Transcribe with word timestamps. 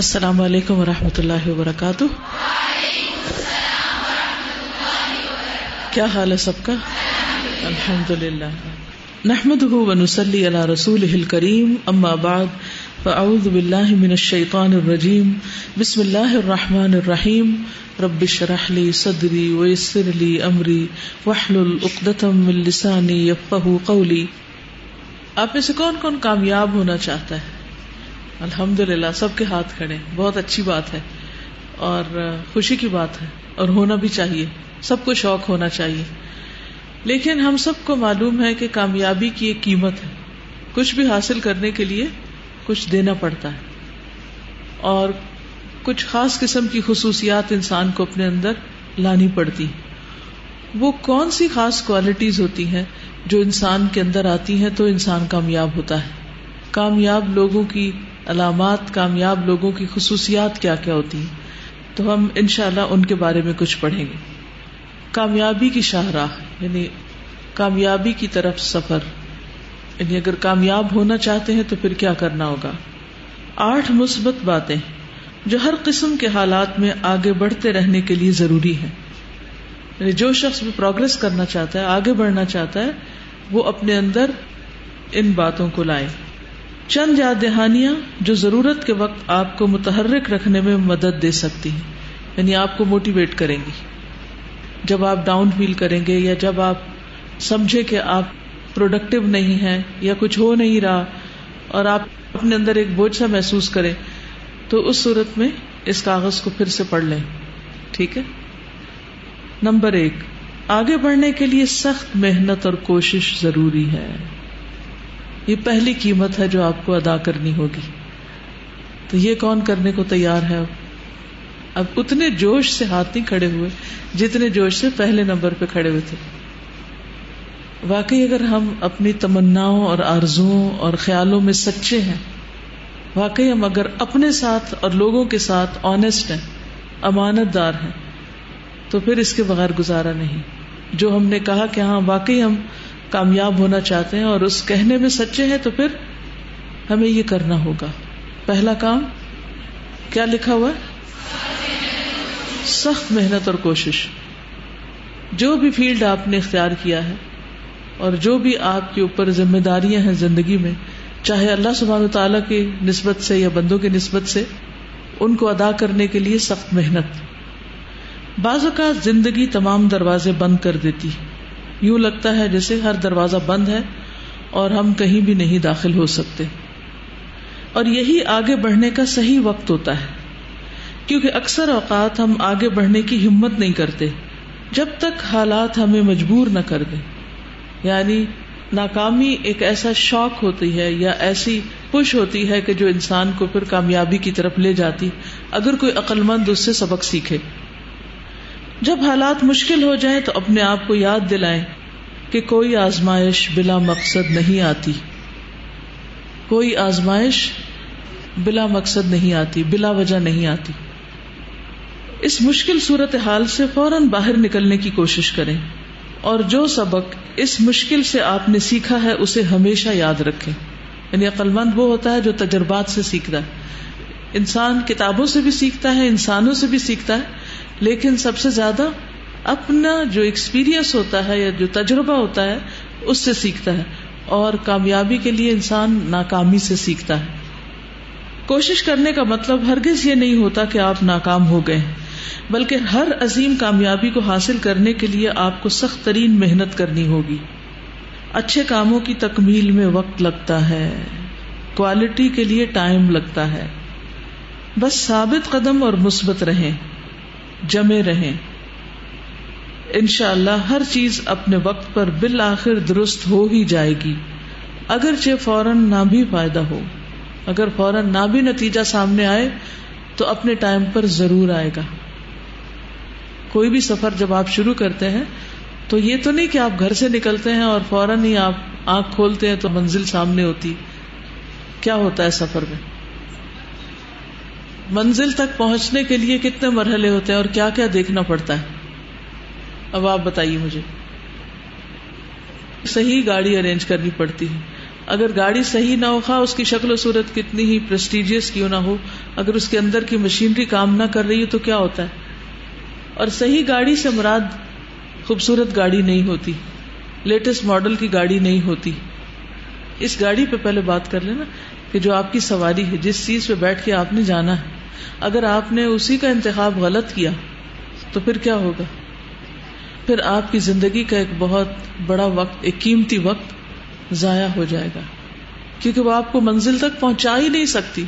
السلام 0.00 0.40
علیکم 0.44 0.78
و 0.80 0.84
رحمۃ 0.86 1.18
اللہ 1.18 1.46
وبرکاتہ 1.48 2.04
کیا 5.92 6.04
حال 6.14 6.32
ہے 6.32 6.36
سب 6.42 6.58
کا 6.62 6.72
الحمد 7.70 8.10
للہ 8.22 8.48
نحمد 9.30 9.62
رسول 10.72 11.22
کریم 11.28 11.74
اما 11.94 12.12
من 13.04 14.10
الشیطان 14.10 14.72
الرجیم 14.80 15.32
بسم 15.78 16.00
اللہ 16.06 16.34
الرحمٰن 16.44 16.94
الرحیم 17.02 17.56
ربش 18.08 18.40
رحلی 18.54 18.90
صدری 19.02 19.48
ویسر 19.58 20.10
علی 20.14 20.36
عمری 20.52 20.84
وحل 21.26 21.58
العقدم 21.66 22.46
السانی 22.56 23.20
ابلی 23.50 24.24
آپ 25.36 25.48
میں 25.54 25.62
سے 25.62 25.72
کون 25.76 25.96
کون 26.02 26.18
کامیاب 26.30 26.72
ہونا 26.74 26.96
چاہتا 27.10 27.36
ہے 27.40 27.54
الحمد 28.44 28.80
للہ 28.88 29.10
سب 29.14 29.36
کے 29.36 29.44
ہاتھ 29.50 29.72
کھڑے 29.76 29.96
بہت 30.14 30.36
اچھی 30.36 30.62
بات 30.62 30.92
ہے 30.94 30.98
اور 31.90 32.04
خوشی 32.52 32.76
کی 32.76 32.88
بات 32.92 33.20
ہے 33.20 33.26
اور 33.62 33.68
ہونا 33.76 33.94
بھی 34.02 34.08
چاہیے 34.16 34.44
سب 34.88 35.04
کو 35.04 35.14
شوق 35.20 35.48
ہونا 35.48 35.68
چاہیے 35.76 36.02
لیکن 37.10 37.40
ہم 37.40 37.56
سب 37.64 37.78
کو 37.84 37.94
معلوم 37.96 38.42
ہے 38.44 38.52
کہ 38.60 38.66
کامیابی 38.72 39.28
کی 39.36 39.46
ایک 39.46 39.62
قیمت 39.62 40.02
ہے 40.04 40.08
کچھ 40.74 40.94
بھی 40.94 41.06
حاصل 41.08 41.40
کرنے 41.46 41.70
کے 41.78 41.84
لیے 41.92 42.06
کچھ 42.66 42.90
دینا 42.92 43.14
پڑتا 43.20 43.52
ہے 43.52 44.84
اور 44.92 45.10
کچھ 45.82 46.04
خاص 46.06 46.38
قسم 46.40 46.66
کی 46.72 46.80
خصوصیات 46.86 47.52
انسان 47.52 47.90
کو 47.96 48.02
اپنے 48.08 48.26
اندر 48.26 48.52
لانی 49.06 49.28
پڑتی 49.34 49.66
وہ 50.80 50.90
کون 51.08 51.30
سی 51.38 51.48
خاص 51.54 51.80
کوالٹیز 51.86 52.40
ہوتی 52.40 52.66
ہیں 52.74 52.84
جو 53.32 53.38
انسان 53.46 53.86
کے 53.92 54.00
اندر 54.00 54.24
آتی 54.32 54.56
ہیں 54.62 54.70
تو 54.76 54.84
انسان 54.94 55.26
کامیاب 55.36 55.70
ہوتا 55.76 56.02
ہے 56.04 56.70
کامیاب 56.78 57.32
لوگوں 57.34 57.62
کی 57.72 57.90
علامات 58.32 58.92
کامیاب 58.94 59.44
لوگوں 59.46 59.70
کی 59.72 59.84
خصوصیات 59.94 60.58
کیا 60.62 60.74
کیا 60.84 60.94
ہوتی 60.94 61.18
ہیں 61.18 61.94
تو 61.96 62.12
ہم 62.12 62.26
ان 62.40 62.46
شاء 62.54 62.64
اللہ 62.66 62.92
ان 62.94 63.04
کے 63.10 63.14
بارے 63.20 63.42
میں 63.44 63.52
کچھ 63.58 63.76
پڑھیں 63.80 63.98
گے 64.04 64.16
کامیابی 65.18 65.68
کی 65.76 65.80
شاہراہ 65.90 66.40
یعنی 66.62 66.86
کامیابی 67.60 68.12
کی 68.22 68.26
طرف 68.36 68.60
سفر 68.60 69.06
یعنی 69.98 70.16
اگر 70.16 70.34
کامیاب 70.46 70.94
ہونا 70.94 71.16
چاہتے 71.26 71.54
ہیں 71.54 71.62
تو 71.68 71.76
پھر 71.82 71.92
کیا 72.02 72.12
کرنا 72.24 72.46
ہوگا 72.46 72.70
آٹھ 73.68 73.90
مثبت 74.00 74.44
باتیں 74.44 74.76
جو 75.52 75.58
ہر 75.64 75.74
قسم 75.84 76.16
کے 76.20 76.26
حالات 76.34 76.78
میں 76.80 76.92
آگے 77.14 77.32
بڑھتے 77.44 77.72
رہنے 77.72 78.00
کے 78.10 78.14
لیے 78.22 78.30
ضروری 78.42 78.74
ہیں 78.82 78.88
یعنی 79.98 80.12
جو 80.22 80.32
شخص 80.42 80.62
بھی 80.62 80.70
پروگرس 80.76 81.16
کرنا 81.18 81.44
چاہتا 81.54 81.80
ہے 81.80 81.84
آگے 81.98 82.12
بڑھنا 82.22 82.44
چاہتا 82.56 82.84
ہے 82.84 82.90
وہ 83.52 83.62
اپنے 83.74 83.96
اندر 83.98 84.30
ان 85.20 85.30
باتوں 85.36 85.68
کو 85.74 85.82
لائے 85.90 86.08
چند 86.94 87.18
یاد 87.18 87.40
دہانیاں 87.42 87.92
جو 88.26 88.34
ضرورت 88.44 88.84
کے 88.86 88.92
وقت 88.98 89.22
آپ 89.36 89.56
کو 89.58 89.66
متحرک 89.66 90.30
رکھنے 90.32 90.60
میں 90.66 90.76
مدد 90.90 91.20
دے 91.22 91.30
سکتی 91.38 91.70
ہیں 91.78 91.94
یعنی 92.36 92.54
آپ 92.56 92.76
کو 92.78 92.84
موٹیویٹ 92.94 93.34
کریں 93.38 93.56
گی 93.66 93.70
جب 94.90 95.04
آپ 95.04 95.24
ڈاؤن 95.26 95.50
فیل 95.56 95.72
کریں 95.80 95.98
گے 96.06 96.18
یا 96.18 96.34
جب 96.44 96.60
آپ 96.60 96.82
سمجھے 97.46 97.82
کہ 97.92 97.98
آپ 98.18 98.28
پروڈکٹیو 98.74 99.22
نہیں 99.36 99.58
ہیں 99.62 99.80
یا 100.08 100.14
کچھ 100.18 100.38
ہو 100.38 100.54
نہیں 100.60 100.80
رہا 100.80 101.04
اور 101.78 101.84
آپ 101.94 102.02
اپنے 102.40 102.54
اندر 102.54 102.76
ایک 102.82 102.94
بوجھ 102.96 103.16
سا 103.16 103.26
محسوس 103.34 103.68
کریں 103.78 103.92
تو 104.68 104.86
اس 104.88 104.96
صورت 105.02 105.36
میں 105.38 105.48
اس 105.92 106.02
کاغذ 106.02 106.40
کو 106.42 106.50
پھر 106.56 106.68
سے 106.76 106.84
پڑھ 106.90 107.04
لیں 107.04 107.20
ٹھیک 107.96 108.16
ہے 108.18 108.22
نمبر 109.70 109.92
ایک 110.04 110.22
آگے 110.78 110.96
بڑھنے 111.08 111.32
کے 111.42 111.46
لیے 111.46 111.66
سخت 111.76 112.16
محنت 112.28 112.66
اور 112.66 112.74
کوشش 112.90 113.34
ضروری 113.40 113.86
ہے 113.92 114.06
یہ 115.46 115.54
پہلی 115.64 115.92
قیمت 116.02 116.38
ہے 116.38 116.46
جو 116.54 116.62
آپ 116.62 116.84
کو 116.86 116.94
ادا 116.94 117.16
کرنی 117.28 117.52
ہوگی 117.56 117.80
تو 119.10 119.16
یہ 119.26 119.34
کون 119.40 119.60
کرنے 119.66 119.92
کو 119.98 120.04
تیار 120.14 120.48
ہے 120.50 120.56
اب 120.58 120.84
اب 121.80 122.00
اتنے 122.02 122.28
جوش 122.40 122.72
سے 122.72 122.84
ہاتھ 122.92 123.08
نہیں 123.16 123.26
کھڑے 123.26 123.46
ہوئے 123.52 123.68
جتنے 124.22 124.48
جوش 124.56 124.76
سے 124.76 124.88
پہلے 124.96 125.24
نمبر 125.30 125.54
پہ 125.58 125.66
کھڑے 125.72 125.88
ہوئے 125.90 126.00
تھے 126.08 126.16
واقعی 127.88 128.22
اگر 128.24 128.40
ہم 128.52 128.72
اپنی 128.88 129.12
تمنا 129.24 129.64
اور 129.90 129.98
آرزوں 130.12 130.58
اور 130.86 130.92
خیالوں 131.04 131.40
میں 131.48 131.52
سچے 131.62 132.00
ہیں 132.08 132.16
واقعی 133.14 133.50
ہم 133.52 133.64
اگر 133.64 133.86
اپنے 134.06 134.30
ساتھ 134.38 134.74
اور 134.80 134.96
لوگوں 135.02 135.24
کے 135.34 135.38
ساتھ 135.48 135.78
آنےسٹ 135.92 136.30
ہیں 136.30 136.40
امانت 137.10 137.54
دار 137.54 137.78
ہیں 137.82 137.90
تو 138.90 139.00
پھر 139.06 139.18
اس 139.26 139.32
کے 139.34 139.42
بغیر 139.52 139.70
گزارا 139.78 140.12
نہیں 140.22 140.42
جو 141.02 141.16
ہم 141.16 141.26
نے 141.34 141.38
کہا 141.50 141.66
کہ 141.76 141.80
ہاں 141.90 142.00
واقعی 142.06 142.42
ہم 142.42 142.54
کامیاب 143.10 143.58
ہونا 143.58 143.80
چاہتے 143.90 144.16
ہیں 144.16 144.24
اور 144.32 144.40
اس 144.48 144.62
کہنے 144.66 144.96
میں 145.02 145.08
سچے 145.18 145.44
ہیں 145.46 145.56
تو 145.62 145.70
پھر 145.76 145.94
ہمیں 146.90 147.06
یہ 147.08 147.22
کرنا 147.28 147.62
ہوگا 147.64 147.86
پہلا 148.46 148.72
کام 148.86 149.04
کیا 150.12 150.24
لکھا 150.32 150.54
ہوا 150.54 150.70
سخت 152.74 153.12
محنت 153.12 153.48
اور 153.48 153.54
کوشش 153.62 154.06
جو 155.42 155.54
بھی 155.62 155.70
فیلڈ 155.78 156.02
آپ 156.12 156.26
نے 156.28 156.36
اختیار 156.42 156.70
کیا 156.82 157.04
ہے 157.08 157.14
اور 158.06 158.12
جو 158.26 158.36
بھی 158.44 158.56
آپ 158.70 158.94
کے 158.94 159.00
اوپر 159.00 159.30
ذمہ 159.40 159.58
داریاں 159.66 160.00
ہیں 160.06 160.12
زندگی 160.22 160.56
میں 160.64 160.70
چاہے 161.28 161.50
اللہ 161.52 161.72
سبحان 161.76 162.02
و 162.04 162.08
تعالیٰ 162.16 162.40
کی 162.48 162.58
نسبت 162.88 163.22
سے 163.28 163.38
یا 163.38 163.48
بندوں 163.54 163.78
کی 163.84 163.88
نسبت 163.98 164.28
سے 164.34 164.42
ان 165.26 165.36
کو 165.42 165.48
ادا 165.48 165.70
کرنے 165.80 166.06
کے 166.14 166.18
لیے 166.26 166.38
سخت 166.48 166.74
محنت 166.80 168.40
بعض 168.46 168.64
اوقات 168.70 169.04
زندگی 169.04 169.46
تمام 169.54 169.86
دروازے 169.94 170.32
بند 170.38 170.56
کر 170.64 170.76
دیتی 170.82 171.08
ہے 171.16 171.25
یوں 171.82 171.98
لگتا 171.98 172.36
ہے 172.36 172.46
جیسے 172.48 172.78
ہر 172.82 172.94
دروازہ 173.02 173.36
بند 173.46 173.68
ہے 173.68 173.80
اور 174.60 174.70
ہم 174.70 174.92
کہیں 174.98 175.20
بھی 175.24 175.34
نہیں 175.40 175.58
داخل 175.66 175.94
ہو 175.98 176.06
سکتے 176.18 176.44
اور 177.78 177.86
یہی 177.96 178.22
آگے 178.34 178.56
بڑھنے 178.66 178.90
کا 178.98 179.04
صحیح 179.14 179.40
وقت 179.44 179.70
ہوتا 179.70 179.96
ہے 180.00 180.06
کیونکہ 181.06 181.32
اکثر 181.40 181.68
اوقات 181.68 182.20
ہم 182.20 182.34
آگے 182.52 182.68
بڑھنے 182.78 183.02
کی 183.10 183.26
ہمت 183.26 183.58
نہیں 183.58 183.72
کرتے 183.82 184.06
جب 184.78 184.88
تک 184.98 185.22
حالات 185.32 185.78
ہمیں 185.78 186.00
مجبور 186.02 186.46
نہ 186.52 186.58
کر 186.68 186.82
دیں 186.92 187.00
یعنی 187.88 188.24
ناکامی 188.76 189.34
ایک 189.48 189.62
ایسا 189.62 189.92
شوق 190.04 190.42
ہوتی 190.42 190.76
ہے 190.78 190.90
یا 190.92 191.10
ایسی 191.26 191.60
پش 191.90 192.14
ہوتی 192.14 192.48
ہے 192.50 192.60
کہ 192.68 192.72
جو 192.80 192.86
انسان 192.94 193.30
کو 193.38 193.46
پھر 193.52 193.64
کامیابی 193.74 194.18
کی 194.24 194.32
طرف 194.38 194.58
لے 194.58 194.72
جاتی 194.80 195.08
اگر 195.60 195.76
کوئی 195.80 195.92
عقلمند 196.02 196.48
اس 196.52 196.64
سے 196.64 196.72
سبق 196.80 197.04
سیکھے 197.10 197.38
جب 198.84 199.02
حالات 199.06 199.42
مشکل 199.44 199.82
ہو 199.82 199.94
جائیں 200.00 200.20
تو 200.24 200.32
اپنے 200.40 200.62
آپ 200.62 200.86
کو 200.86 200.94
یاد 200.94 201.30
دلائیں 201.30 201.62
کہ 202.30 202.40
کوئی 202.48 202.74
آزمائش 202.76 203.48
بلا 203.54 203.76
مقصد 203.84 204.30
نہیں 204.30 204.60
آتی 204.70 204.92
کوئی 206.48 206.74
آزمائش 206.82 207.38
بلا 208.44 208.66
مقصد 208.72 209.10
نہیں 209.10 209.32
آتی 209.34 209.62
بلا 209.70 209.90
وجہ 210.00 210.16
نہیں 210.26 210.46
آتی 210.46 210.72
اس 212.26 212.40
مشکل 212.42 212.80
صورت 212.80 213.14
حال 213.24 213.46
سے 213.56 213.64
فوراً 213.74 214.06
باہر 214.14 214.36
نکلنے 214.44 214.76
کی 214.84 214.90
کوشش 214.98 215.30
کریں 215.32 215.56
اور 216.30 216.40
جو 216.54 216.66
سبق 216.76 217.14
اس 217.44 217.56
مشکل 217.60 218.02
سے 218.10 218.20
آپ 218.28 218.48
نے 218.48 218.58
سیکھا 218.68 219.02
ہے 219.02 219.12
اسے 219.26 219.42
ہمیشہ 219.54 219.88
یاد 219.94 220.20
رکھیں 220.28 220.52
یعنی 220.52 221.26
عقلمند 221.26 221.78
وہ 221.78 221.88
ہوتا 221.90 222.14
ہے 222.14 222.20
جو 222.20 222.32
تجربات 222.44 222.90
سے 222.90 223.02
سیکھ 223.10 223.30
رہا 223.30 223.40
ہے 223.46 223.64
انسان 224.38 224.80
کتابوں 224.86 225.26
سے 225.32 225.40
بھی 225.40 225.50
سیکھتا 225.60 225.94
ہے 225.96 226.06
انسانوں 226.08 226.54
سے 226.62 226.66
بھی 226.70 226.78
سیکھتا 226.86 227.16
ہے 227.18 227.45
لیکن 227.80 228.16
سب 228.16 228.36
سے 228.38 228.50
زیادہ 228.50 228.88
اپنا 229.54 229.92
جو 230.12 230.22
ایکسپیرئنس 230.22 230.94
ہوتا 230.94 231.26
ہے 231.28 231.38
یا 231.40 231.50
جو 231.58 231.66
تجربہ 231.72 232.12
ہوتا 232.18 232.44
ہے 232.44 232.58
اس 233.12 233.18
سے 233.18 233.32
سیکھتا 233.40 233.72
ہے 233.78 233.82
اور 234.36 234.52
کامیابی 234.64 235.16
کے 235.22 235.30
لیے 235.30 235.50
انسان 235.50 235.98
ناکامی 236.10 236.58
سے 236.68 236.76
سیکھتا 236.84 237.18
ہے 237.20 237.34
کوشش 238.46 238.82
کرنے 238.82 239.12
کا 239.12 239.22
مطلب 239.34 239.66
ہرگز 239.66 240.06
یہ 240.06 240.14
نہیں 240.14 240.36
ہوتا 240.42 240.64
کہ 240.72 240.78
آپ 240.78 241.02
ناکام 241.02 241.46
ہو 241.48 241.60
گئے 241.66 241.80
بلکہ 242.50 242.90
ہر 242.92 243.08
عظیم 243.22 243.54
کامیابی 243.60 244.10
کو 244.16 244.20
حاصل 244.26 244.58
کرنے 244.66 244.92
کے 245.02 245.06
لیے 245.14 245.30
آپ 245.44 245.62
کو 245.62 245.68
سخت 245.76 246.04
ترین 246.04 246.38
محنت 246.40 246.76
کرنی 246.78 247.06
ہوگی 247.06 247.36
اچھے 248.42 248.62
کاموں 248.68 249.00
کی 249.06 249.14
تکمیل 249.26 249.70
میں 249.78 249.86
وقت 249.98 250.22
لگتا 250.22 250.68
ہے 250.68 250.88
کوالٹی 251.76 252.28
کے 252.34 252.44
لیے 252.50 252.66
ٹائم 252.80 253.10
لگتا 253.16 253.50
ہے 253.52 253.66
بس 254.80 255.00
ثابت 255.06 255.50
قدم 255.50 255.82
اور 255.82 255.92
مثبت 256.04 256.42
رہیں 256.50 256.70
جمے 257.74 258.00
ان 260.00 260.06
شاء 260.14 260.30
اللہ 260.30 260.64
ہر 260.68 260.82
چیز 260.90 261.20
اپنے 261.34 261.56
وقت 261.64 261.92
پر 261.94 262.10
بالآخر 262.20 262.78
درست 262.88 263.26
ہو 263.30 263.42
ہی 263.52 263.64
جائے 263.74 263.92
گی 264.04 264.14
اگرچہ 264.96 265.36
فوراً 265.42 265.82
نہ 265.90 266.02
بھی 266.10 266.22
فائدہ 266.30 266.62
ہو 266.70 266.80
اگر 267.52 267.68
فوراً 267.76 268.10
نہ 268.12 268.24
بھی 268.30 268.40
نتیجہ 268.48 268.82
سامنے 268.94 269.26
آئے 269.26 269.48
تو 270.16 270.26
اپنے 270.32 270.54
ٹائم 270.64 270.84
پر 270.92 271.06
ضرور 271.20 271.48
آئے 271.58 271.70
گا 271.76 271.82
کوئی 273.52 273.70
بھی 273.70 273.80
سفر 273.90 274.14
جب 274.18 274.34
آپ 274.40 274.48
شروع 274.56 274.74
کرتے 274.82 275.10
ہیں 275.10 275.22
تو 275.88 275.98
یہ 276.08 276.16
تو 276.22 276.30
نہیں 276.38 276.46
کہ 276.52 276.58
آپ 276.66 276.80
گھر 276.86 276.92
سے 277.00 277.08
نکلتے 277.14 277.52
ہیں 277.58 277.66
اور 277.70 277.80
فوراً 277.88 278.24
ہی 278.24 278.36
آپ 278.46 278.88
آنکھ 278.98 279.14
کھولتے 279.14 279.48
ہیں 279.48 279.56
تو 279.64 279.68
منزل 279.78 280.04
سامنے 280.14 280.44
ہوتی 280.50 280.74
کیا 281.86 281.94
ہوتا 282.04 282.24
ہے 282.24 282.30
سفر 282.40 282.64
میں 282.70 282.78
منزل 284.94 285.30
تک 285.36 285.56
پہنچنے 285.56 286.02
کے 286.08 286.16
لیے 286.16 286.36
کتنے 286.42 286.68
مرحلے 286.74 287.08
ہوتے 287.10 287.32
ہیں 287.32 287.36
اور 287.36 287.44
کیا 287.52 287.68
کیا 287.76 287.86
دیکھنا 287.92 288.22
پڑتا 288.26 288.58
ہے 288.58 288.74
اب 289.98 290.06
آپ 290.06 290.20
بتائیے 290.24 290.58
مجھے 290.62 290.80
صحیح 292.92 293.22
گاڑی 293.26 293.56
ارینج 293.56 293.84
کرنی 293.86 294.10
پڑتی 294.16 294.48
ہے 294.48 294.58
اگر 295.14 295.34
گاڑی 295.36 295.62
صحیح 295.72 295.96
نہ 296.00 296.06
ہوا 296.16 296.36
اس 296.44 296.54
کی 296.54 296.64
شکل 296.72 296.90
و 296.92 296.96
صورت 297.06 297.34
کتنی 297.34 297.64
ہی 297.70 297.78
پرسٹیجیس 297.88 298.50
کیوں 298.50 298.68
نہ 298.68 298.76
ہو 298.86 298.96
اگر 299.42 299.54
اس 299.60 299.68
کے 299.68 299.78
اندر 299.78 300.04
کی 300.10 300.16
مشینری 300.28 300.64
کام 300.74 300.94
نہ 300.96 301.02
کر 301.14 301.24
رہی 301.26 301.40
ہو 301.40 301.46
تو 301.50 301.58
کیا 301.68 301.76
ہوتا 301.76 302.02
ہے 302.02 302.24
اور 303.24 303.28
صحیح 303.40 303.62
گاڑی 303.68 303.96
سے 304.04 304.10
مراد 304.16 304.48
خوبصورت 305.26 305.76
گاڑی 305.76 306.02
نہیں 306.02 306.26
ہوتی 306.26 306.52
لیٹسٹ 307.32 307.64
ماڈل 307.64 307.94
کی 308.00 308.12
گاڑی 308.12 308.38
نہیں 308.46 308.60
ہوتی 308.66 308.92
اس 310.06 310.20
گاڑی 310.20 310.44
پہ 310.50 310.56
پہلے 310.62 310.80
بات 310.94 311.10
کر 311.10 311.20
لینا 311.24 311.44
کہ 311.92 311.98
جو 312.06 312.12
آپ 312.14 312.32
کی 312.32 312.40
سواری 312.52 312.84
ہے 312.92 312.96
جس 313.02 313.24
چیز 313.26 313.46
پہ 313.46 313.54
بیٹھ 313.58 313.84
کے 313.84 313.92
آپ 314.00 314.12
نے 314.12 314.22
جانا 314.30 314.60
ہے 314.62 314.74
اگر 315.28 315.44
آپ 315.50 315.72
نے 315.72 315.84
اسی 315.94 316.16
کا 316.22 316.28
انتخاب 316.30 316.78
غلط 316.82 317.12
کیا 317.14 317.30
تو 318.12 318.20
پھر 318.24 318.38
کیا 318.46 318.54
ہوگا 318.64 318.84
پھر 320.06 320.20
آپ 320.30 320.52
کی 320.52 320.58
زندگی 320.68 321.02
کا 321.12 321.16
ایک 321.18 321.28
بہت 321.38 321.68
بڑا 322.06 322.24
وقت 322.40 322.64
ایک 322.68 322.80
قیمتی 322.82 323.18
وقت 323.28 324.14
ضائع 324.24 324.46
ہو 324.56 324.64
جائے 324.72 324.88
گا 324.94 325.00
کیونکہ 325.80 326.00
وہ 326.00 326.12
آپ 326.12 326.32
کو 326.32 326.40
منزل 326.50 326.78
تک 326.78 327.00
پہنچا 327.00 327.36
ہی 327.38 327.48
نہیں 327.48 327.64
سکتی 327.72 328.04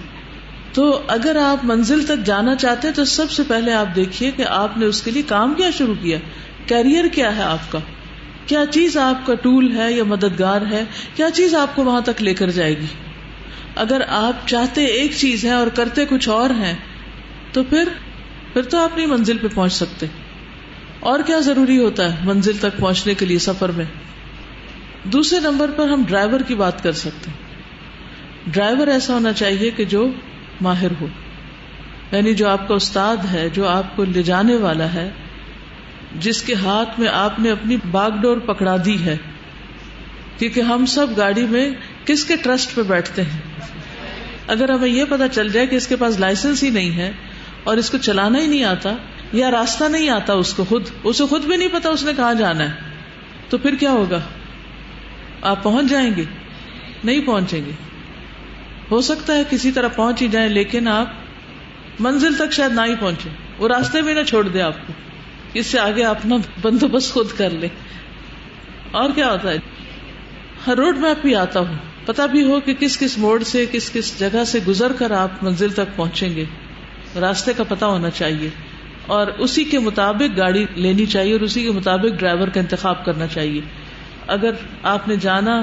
تو 0.74 0.84
اگر 1.16 1.36
آپ 1.42 1.64
منزل 1.70 2.02
تک 2.06 2.24
جانا 2.26 2.54
چاہتے 2.64 2.90
تو 2.96 3.04
سب 3.18 3.30
سے 3.30 3.42
پہلے 3.48 3.72
آپ 3.72 3.94
دیکھیے 3.96 4.30
کہ 4.36 4.44
آپ 4.58 4.76
نے 4.78 4.84
اس 4.86 5.02
کے 5.02 5.10
لیے 5.10 5.22
کام 5.28 5.54
کیا 5.58 5.70
شروع 5.78 5.94
کیا 6.02 6.18
کیریئر 6.68 7.06
کیا 7.14 7.34
ہے 7.36 7.42
آپ 7.42 7.70
کا 7.72 7.78
کیا 8.46 8.64
چیز 8.72 8.96
آپ 9.08 9.26
کا 9.26 9.34
ٹول 9.42 9.70
ہے 9.76 9.90
یا 9.92 10.04
مددگار 10.12 10.66
ہے 10.70 10.84
کیا 11.14 11.30
چیز 11.40 11.54
آپ 11.64 11.74
کو 11.76 11.84
وہاں 11.84 12.00
تک 12.10 12.22
لے 12.22 12.34
کر 12.42 12.50
جائے 12.60 12.76
گی 12.78 12.86
اگر 13.84 14.02
آپ 14.18 14.46
چاہتے 14.48 14.84
ایک 14.84 15.12
چیز 15.16 15.44
ہے 15.44 15.50
اور 15.52 15.66
کرتے 15.76 16.04
کچھ 16.10 16.28
اور 16.28 16.50
ہیں 16.58 16.74
تو 17.52 17.62
پھر 17.70 17.88
پھر 18.52 18.62
تو 18.70 18.78
آپ 18.80 18.96
نہیں 18.96 19.06
منزل 19.06 19.38
پہ 19.38 19.48
پہنچ 19.54 19.72
سکتے 19.72 20.06
اور 21.10 21.20
کیا 21.26 21.38
ضروری 21.46 21.78
ہوتا 21.78 22.10
ہے 22.12 22.24
منزل 22.26 22.56
تک 22.60 22.78
پہنچنے 22.78 23.14
کے 23.14 23.26
لیے 23.26 23.38
سفر 23.48 23.70
میں 23.76 23.84
دوسرے 25.12 25.38
نمبر 25.40 25.70
پر 25.76 25.88
ہم 25.88 26.02
ڈرائیور 26.08 26.40
کی 26.48 26.54
بات 26.62 26.82
کر 26.82 26.92
سکتے 27.02 27.30
ہیں 27.30 28.52
ڈرائیور 28.52 28.86
ایسا 28.94 29.14
ہونا 29.14 29.32
چاہیے 29.42 29.70
کہ 29.76 29.84
جو 29.94 30.06
ماہر 30.66 30.90
ہو 31.00 31.06
یعنی 32.12 32.34
جو 32.34 32.48
آپ 32.48 32.66
کا 32.68 32.74
استاد 32.74 33.24
ہے 33.32 33.48
جو 33.54 33.66
آپ 33.68 33.94
کو 33.96 34.04
لے 34.14 34.22
جانے 34.28 34.56
والا 34.66 34.92
ہے 34.92 35.08
جس 36.26 36.42
کے 36.42 36.54
ہاتھ 36.62 36.98
میں 37.00 37.08
آپ 37.12 37.38
نے 37.40 37.50
اپنی 37.50 37.76
باغ 37.90 38.16
ڈور 38.20 38.36
پکڑا 38.46 38.76
دی 38.84 38.96
ہے 39.04 39.16
کیونکہ 40.38 40.60
ہم 40.72 40.86
سب 40.94 41.16
گاڑی 41.16 41.46
میں 41.50 41.66
کس 42.08 42.24
کے 42.24 42.36
ٹرسٹ 42.42 42.74
پہ 42.74 42.82
بیٹھتے 42.92 43.22
ہیں 43.30 43.64
اگر 44.52 44.68
ہمیں 44.72 44.88
یہ 44.88 45.04
پتا 45.08 45.28
چل 45.36 45.48
جائے 45.54 45.66
کہ 45.72 45.76
اس 45.76 45.86
کے 45.88 45.96
پاس 46.02 46.18
لائسنس 46.20 46.62
ہی 46.62 46.68
نہیں 46.76 46.92
ہے 46.96 47.10
اور 47.70 47.76
اس 47.80 47.90
کو 47.90 47.98
چلانا 48.06 48.38
ہی 48.40 48.46
نہیں 48.52 48.64
آتا 48.64 48.92
یا 49.38 49.50
راستہ 49.50 49.84
نہیں 49.94 50.08
آتا 50.14 50.32
اس 50.44 50.52
کو 50.60 50.64
خود 50.68 50.86
اسے 51.10 51.26
خود 51.32 51.44
بھی 51.50 51.56
نہیں 51.56 51.68
پتا 51.72 51.88
اس 51.96 52.04
نے 52.04 52.12
کہاں 52.20 52.32
جانا 52.38 52.68
ہے 52.68 53.48
تو 53.50 53.58
پھر 53.64 53.74
کیا 53.82 53.90
ہوگا 53.96 54.20
آپ 55.50 55.62
پہنچ 55.62 55.90
جائیں 55.90 56.10
گے 56.16 56.24
نہیں 56.30 57.20
پہنچیں 57.26 57.60
گے 57.66 57.72
ہو 58.90 59.00
سکتا 59.10 59.36
ہے 59.36 59.42
کسی 59.50 59.70
طرح 59.80 59.92
پہنچ 59.96 60.22
ہی 60.22 60.28
جائیں 60.36 60.48
لیکن 60.52 60.88
آپ 60.94 62.00
منزل 62.06 62.34
تک 62.38 62.52
شاید 62.60 62.72
نہ 62.80 62.86
ہی 62.90 62.94
پہنچے 63.00 63.30
وہ 63.58 63.68
راستے 63.74 64.02
میں 64.08 64.14
نہ 64.14 64.22
چھوڑ 64.32 64.42
دے 64.48 64.62
آپ 64.70 64.80
کو 64.86 64.92
اس 65.60 65.66
سے 65.74 65.78
آگے 65.80 66.04
اپنا 66.14 66.36
بندوبست 66.62 67.12
خود 67.18 67.32
کر 67.42 67.58
لے 67.64 67.68
اور 69.02 69.14
کیا 69.20 69.30
ہوتا 69.32 69.52
ہے 69.54 70.74
روڈ 70.80 70.96
میپ 71.02 71.20
بھی 71.22 71.34
آتا 71.42 71.60
ہوں 71.66 71.76
پتا 72.08 72.24
بھی 72.32 72.42
ہو 72.50 72.58
کہ 72.66 72.72
کس 72.80 72.96
کس 72.98 73.14
موڑ 73.22 73.38
سے 73.48 73.64
کس 73.70 73.90
کس 73.94 74.18
جگہ 74.18 74.42
سے 74.50 74.58
گزر 74.66 74.92
کر 75.00 75.10
آپ 75.22 75.42
منزل 75.48 75.72
تک 75.78 75.94
پہنچیں 75.96 76.34
گے 76.36 76.44
راستے 77.24 77.52
کا 77.56 77.64
پتہ 77.72 77.84
ہونا 77.94 78.10
چاہیے 78.20 78.48
اور 79.16 79.26
اسی 79.46 79.64
کے 79.72 79.78
مطابق 79.88 80.36
گاڑی 80.38 80.64
لینی 80.86 81.06
چاہیے 81.16 81.32
اور 81.32 81.40
اسی 81.48 81.62
کے 81.64 81.70
مطابق 81.80 82.18
ڈرائیور 82.22 82.48
کا 82.54 82.60
انتخاب 82.60 83.04
کرنا 83.10 83.26
چاہیے 83.34 83.60
اگر 84.36 84.64
آپ 84.94 85.08
نے 85.08 85.16
جانا 85.26 85.56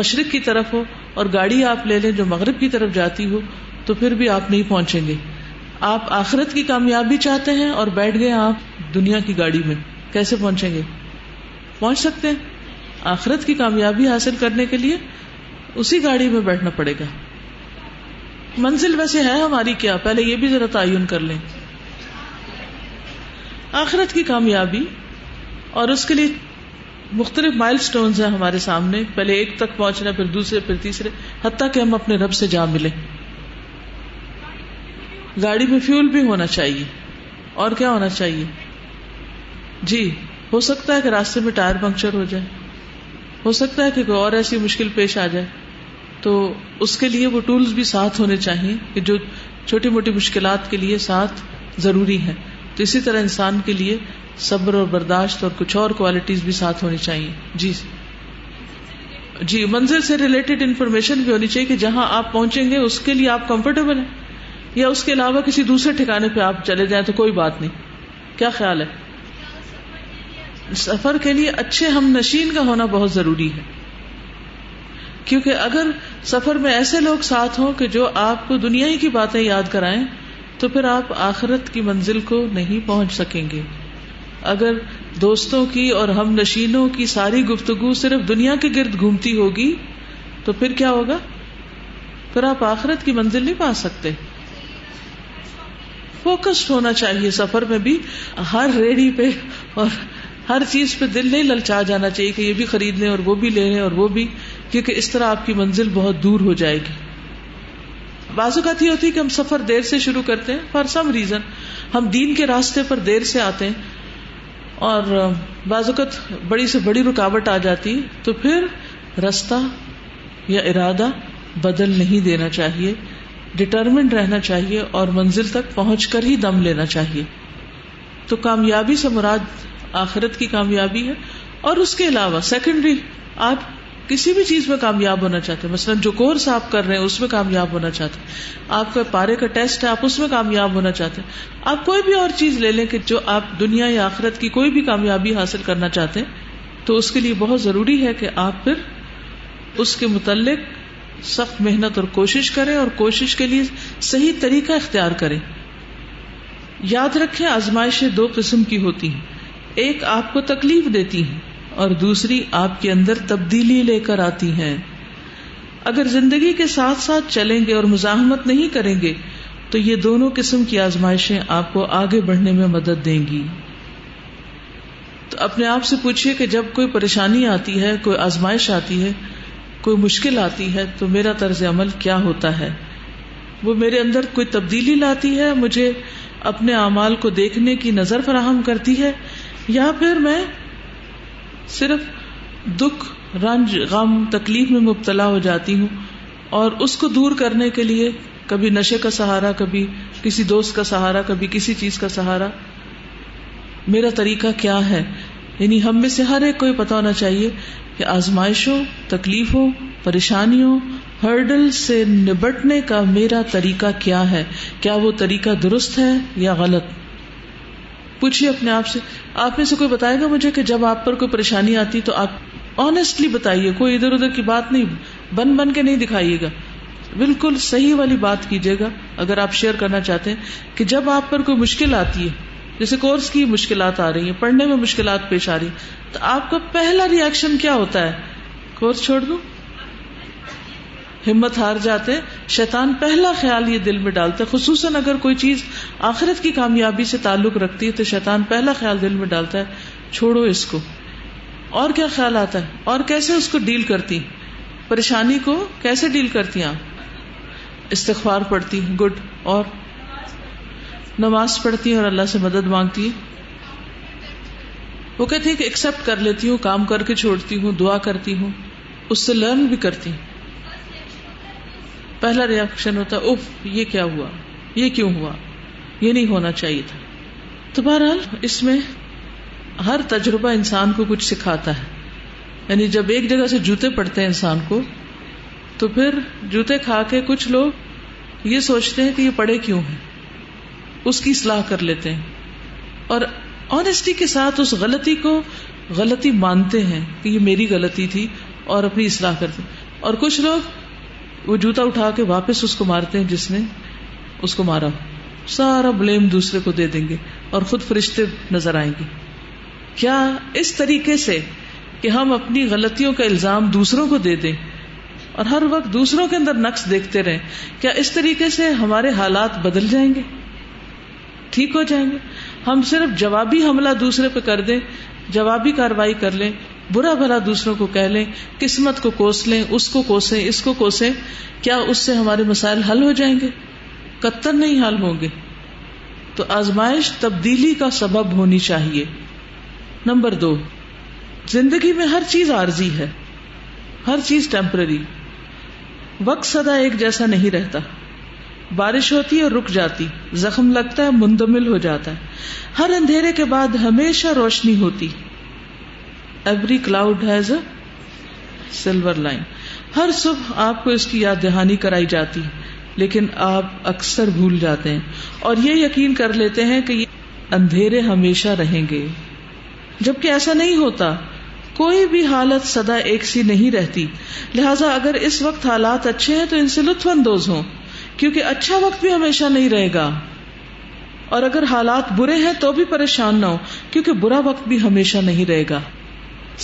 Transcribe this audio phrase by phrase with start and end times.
[0.00, 0.82] مشرق کی طرف ہو
[1.20, 3.40] اور گاڑی آپ لے لیں جو مغرب کی طرف جاتی ہو
[3.86, 5.14] تو پھر بھی آپ نہیں پہنچیں گے
[5.92, 8.68] آپ آخرت کی کامیابی چاہتے ہیں اور بیٹھ گئے آپ
[8.98, 9.74] دنیا کی گاڑی میں
[10.18, 10.82] کیسے پہنچیں گے
[11.78, 12.60] پہنچ سکتے ہیں
[13.16, 14.96] آخرت کی کامیابی حاصل کرنے کے لیے
[15.78, 17.04] اسی گاڑی میں بیٹھنا پڑے گا
[18.62, 21.36] منزل ویسے ہے ہماری کیا پہلے یہ بھی ذرا تعین کر لیں
[23.82, 24.84] آخرت کی کامیابی
[25.80, 26.28] اور اس کے لیے
[27.20, 31.10] مختلف مائل سٹونز ہیں ہمارے سامنے پہلے ایک تک پہنچنا پھر دوسرے پھر تیسرے
[31.44, 33.00] حتیٰ کہ ہم اپنے رب سے جا ملیں
[35.42, 36.84] گاڑی میں فیول بھی ہونا چاہیے
[37.64, 38.44] اور کیا ہونا چاہیے
[39.92, 40.08] جی
[40.52, 42.44] ہو سکتا ہے کہ راستے میں ٹائر پنکچر ہو جائے
[43.44, 45.44] ہو سکتا ہے کہ کوئی اور ایسی مشکل پیش آ جائے
[46.22, 46.32] تو
[46.86, 49.16] اس کے لیے وہ ٹولز بھی ساتھ ہونے چاہیے کہ جو
[49.66, 51.40] چھوٹی موٹی مشکلات کے لیے ساتھ
[51.86, 52.34] ضروری ہیں
[52.76, 53.96] تو اسی طرح انسان کے لیے
[54.48, 57.30] صبر اور برداشت اور کچھ اور کوالٹیز بھی ساتھ ہونی چاہیے
[57.64, 57.72] جی
[59.50, 63.14] جی منزل سے ریلیٹڈ انفارمیشن بھی ہونی چاہیے کہ جہاں آپ پہنچیں گے اس کے
[63.20, 67.04] لیے آپ کمفرٹیبل ہیں یا اس کے علاوہ کسی دوسرے ٹھکانے پہ آپ چلے جائیں
[67.06, 67.70] تو کوئی بات نہیں
[68.38, 68.86] کیا خیال ہے
[70.78, 73.62] سفر کے لیے اچھے ہم نشین کا ہونا بہت ضروری ہے
[75.24, 75.86] کیونکہ اگر
[76.30, 79.70] سفر میں ایسے لوگ ساتھ ہوں کہ جو آپ کو دنیا ہی کی باتیں یاد
[79.72, 80.02] کرائیں
[80.58, 83.60] تو پھر آپ آخرت کی منزل کو نہیں پہنچ سکیں گے
[84.52, 84.74] اگر
[85.20, 89.74] دوستوں کی اور ہم نشینوں کی ساری گفتگو صرف دنیا کے گرد گھومتی ہوگی
[90.44, 91.16] تو پھر کیا ہوگا
[92.32, 94.10] پھر آپ آخرت کی منزل نہیں پا سکتے
[96.22, 97.98] فوکسڈ ہونا چاہیے سفر میں بھی
[98.52, 99.28] ہر ریڑھی پہ
[99.82, 99.86] اور
[100.48, 103.34] ہر چیز پہ دل نہیں للچا جانا چاہیے کہ یہ بھی خرید لیں اور وہ
[103.44, 104.26] بھی لے لیں اور وہ بھی
[104.70, 106.98] کیونکہ اس طرح آپ کی منزل بہت دور ہو جائے گی
[108.44, 111.40] اوقات یہ ہوتی ہے کہ ہم سفر دیر سے شروع کرتے ہیں فار سم ریزن
[111.94, 116.18] ہم دین کے راستے پر دیر سے آتے ہیں اور اوقات
[116.48, 118.66] بڑی سے بڑی رکاوٹ آ جاتی تو پھر
[119.26, 119.60] رستہ
[120.54, 121.08] یا ارادہ
[121.62, 122.92] بدل نہیں دینا چاہیے
[123.56, 127.22] ڈٹرمنٹ رہنا چاہیے اور منزل تک پہنچ کر ہی دم لینا چاہیے
[128.28, 129.48] تو کامیابی سے مراد
[129.98, 131.14] آخرت کی کامیابی ہے
[131.68, 132.94] اور اس کے علاوہ سیکنڈری
[133.48, 133.62] آپ
[134.08, 137.04] کسی بھی چیز میں کامیاب ہونا چاہتے ہیں مثلاً جو کورس آپ کر رہے ہیں
[137.04, 140.28] اس میں کامیاب ہونا چاہتے ہیں آپ کا پارے کا ٹیسٹ ہے آپ اس میں
[140.30, 141.28] کامیاب ہونا چاہتے ہیں
[141.72, 144.70] آپ کوئی بھی اور چیز لے لیں کہ جو آپ دنیا یا آخرت کی کوئی
[144.78, 148.64] بھی کامیابی حاصل کرنا چاہتے ہیں تو اس کے لیے بہت ضروری ہے کہ آپ
[148.64, 153.62] پھر اس کے متعلق سخت محنت اور کوشش کریں اور کوشش کے لیے
[154.10, 155.38] صحیح طریقہ اختیار کریں
[156.96, 159.38] یاد رکھیں آزمائشیں دو قسم کی ہوتی ہیں
[159.82, 161.38] ایک آپ کو تکلیف دیتی ہیں
[161.82, 164.76] اور دوسری آپ کے اندر تبدیلی لے کر آتی ہیں
[165.90, 169.12] اگر زندگی کے ساتھ ساتھ چلیں گے اور مزاحمت نہیں کریں گے
[169.70, 173.42] تو یہ دونوں قسم کی آزمائشیں آپ کو آگے بڑھنے میں مدد دیں گی
[175.30, 179.12] تو اپنے آپ سے پوچھیے کہ جب کوئی پریشانی آتی ہے کوئی آزمائش آتی ہے
[179.82, 182.70] کوئی مشکل آتی ہے تو میرا طرز عمل کیا ہوتا ہے
[183.62, 185.90] وہ میرے اندر کوئی تبدیلی لاتی ہے مجھے
[186.50, 189.12] اپنے اعمال کو دیکھنے کی نظر فراہم کرتی ہے
[189.74, 190.38] یا پھر میں
[191.78, 192.06] صرف
[192.80, 193.04] دکھ
[193.42, 196.00] رنج غم تکلیف میں مبتلا ہو جاتی ہوں
[196.60, 198.10] اور اس کو دور کرنے کے لیے
[198.52, 199.84] کبھی نشے کا سہارا کبھی
[200.22, 202.48] کسی دوست کا سہارا کبھی کسی چیز کا سہارا
[203.94, 205.02] میرا طریقہ کیا ہے
[205.58, 207.50] یعنی ہم میں سے ہر ایک کو یہ پتا ہونا چاہیے
[207.96, 209.66] کہ آزمائشوں تکلیفوں
[210.04, 210.78] پریشانیوں
[211.22, 214.42] ہرڈل سے نبٹنے کا میرا طریقہ کیا ہے
[214.86, 216.12] کیا وہ طریقہ درست ہے
[216.46, 216.92] یا غلط
[218.20, 218.98] پوچھیے اپنے آپ سے
[219.44, 222.14] آپ میں سے کوئی بتائے گا مجھے کہ جب آپ پر کوئی پریشانی آتی تو
[222.22, 226.48] آپ آنےسٹلی بتائیے کوئی ادھر ادھر کی بات نہیں بن بن کے نہیں دکھائیے گا
[227.18, 228.88] بالکل صحیح والی بات کیجیے گا
[229.24, 232.96] اگر آپ شیئر کرنا چاہتے ہیں کہ جب آپ پر کوئی مشکل آتی ہے جیسے
[233.00, 236.50] کورس کی مشکلات آ رہی ہیں پڑھنے میں مشکلات پیش آ رہی ہیں تو آپ
[236.50, 239.36] کا پہلا ریئیکشن کیا ہوتا ہے کورس چھوڑ دوں
[241.26, 242.12] ہمت ہار جاتے
[242.56, 245.62] شیطان پہلا خیال یہ دل میں ڈالتا ہے خصوصاً اگر کوئی چیز
[246.10, 249.64] آخرت کی کامیابی سے تعلق رکھتی ہے تو شیطان پہلا خیال دل میں ڈالتا ہے
[250.18, 250.78] چھوڑو اس کو
[251.80, 254.18] اور کیا خیال آتا ہے اور کیسے اس کو ڈیل کرتی
[254.88, 259.20] پریشانی کو کیسے ڈیل کرتی آپ استغفار پڑھتی گڈ
[259.54, 259.64] اور
[261.26, 263.08] نماز پڑھتی اور اللہ سے مدد مانگتی
[265.18, 268.34] وہ کہتی ہے کہ ایکسپٹ کر لیتی ہوں کام کر کے چھوڑتی ہوں دعا کرتی
[268.42, 268.50] ہوں
[269.14, 270.18] اس سے لرن بھی کرتی ہوں
[272.20, 274.28] پہلا ریئیکشن ہوتا ہے اف یہ کیا ہوا
[274.78, 275.32] یہ کیوں ہوا
[276.00, 276.98] یہ نہیں ہونا چاہیے تھا
[277.74, 278.76] تو بہرحال اس میں
[279.86, 284.26] ہر تجربہ انسان کو کچھ سکھاتا ہے یعنی جب ایک جگہ سے جوتے پڑتے ہیں
[284.28, 284.80] انسان کو
[285.78, 286.18] تو پھر
[286.52, 289.96] جوتے کھا کے کچھ لوگ یہ سوچتے ہیں کہ یہ پڑے کیوں ہیں
[291.10, 293.20] اس کی اصلاح کر لیتے ہیں اور
[293.78, 295.40] آنےسٹی کے ساتھ اس غلطی کو
[295.96, 298.26] غلطی مانتے ہیں کہ یہ میری غلطی تھی
[298.74, 299.48] اور اپنی اصلاح ہیں
[300.08, 300.68] اور کچھ لوگ
[301.46, 303.58] وہ جوتا اٹھا کے واپس اس کو مارتے ہیں جس نے
[304.48, 304.88] اس کو مارا
[305.56, 307.16] سارا بلیم دوسرے کو دے دیں گے
[307.56, 309.04] اور خود فرشتے نظر آئیں گے
[309.94, 310.18] کیا
[310.60, 311.38] اس طریقے سے
[312.00, 314.52] کہ ہم اپنی غلطیوں کا الزام دوسروں کو دے دیں
[315.40, 317.38] اور ہر وقت دوسروں کے اندر نقص دیکھتے رہیں
[317.80, 320.20] کیا اس طریقے سے ہمارے حالات بدل جائیں گے
[321.56, 322.16] ٹھیک ہو جائیں گے
[322.66, 324.78] ہم صرف جوابی حملہ دوسرے پہ کر دیں
[325.36, 326.50] جوابی کاروائی کر لیں
[326.92, 328.24] برا بھلا دوسروں کو کہہ لیں
[328.58, 331.10] قسمت کو کوس لیں اس کو کوسے اس کو کوسے
[331.62, 333.48] کیا اس سے ہمارے مسائل حل ہو جائیں گے
[334.22, 335.28] کتر نہیں حل ہوں گے
[336.36, 339.04] تو آزمائش تبدیلی کا سبب ہونی چاہیے
[340.06, 340.54] نمبر دو
[341.54, 343.06] زندگی میں ہر چیز عارضی ہے
[344.06, 344.98] ہر چیز ٹیمپرری
[346.24, 347.78] وقت سدا ایک جیسا نہیں رہتا
[348.76, 350.06] بارش ہوتی ہے اور رک جاتی
[350.42, 355.08] زخم لگتا ہے مندمل ہو جاتا ہے ہر اندھیرے کے بعد ہمیشہ روشنی ہوتی
[356.48, 357.56] every cloud has a
[358.82, 359.38] silver lining
[359.96, 362.40] ہر صبح آپ کو اس کی یاد دہانی کرائی جاتی
[363.02, 364.98] لیکن آپ اکثر بھول جاتے ہیں
[365.48, 369.06] اور یہ یقین کر لیتے ہیں کہ یہ اندھیرے ہمیشہ رہیں گے
[370.08, 371.12] جبکہ ایسا نہیں ہوتا
[371.76, 374.06] کوئی بھی حالت سدا ایک سی نہیں رہتی
[374.54, 377.62] لہٰذا اگر اس وقت حالات اچھے ہیں تو ان سے لطف اندوز ہوں
[378.16, 380.08] کیونکہ اچھا وقت بھی ہمیشہ نہیں رہے گا
[381.36, 383.56] اور اگر حالات برے ہیں تو بھی پریشان نہ ہو
[383.90, 385.80] کیونکہ برا وقت بھی ہمیشہ نہیں رہے گا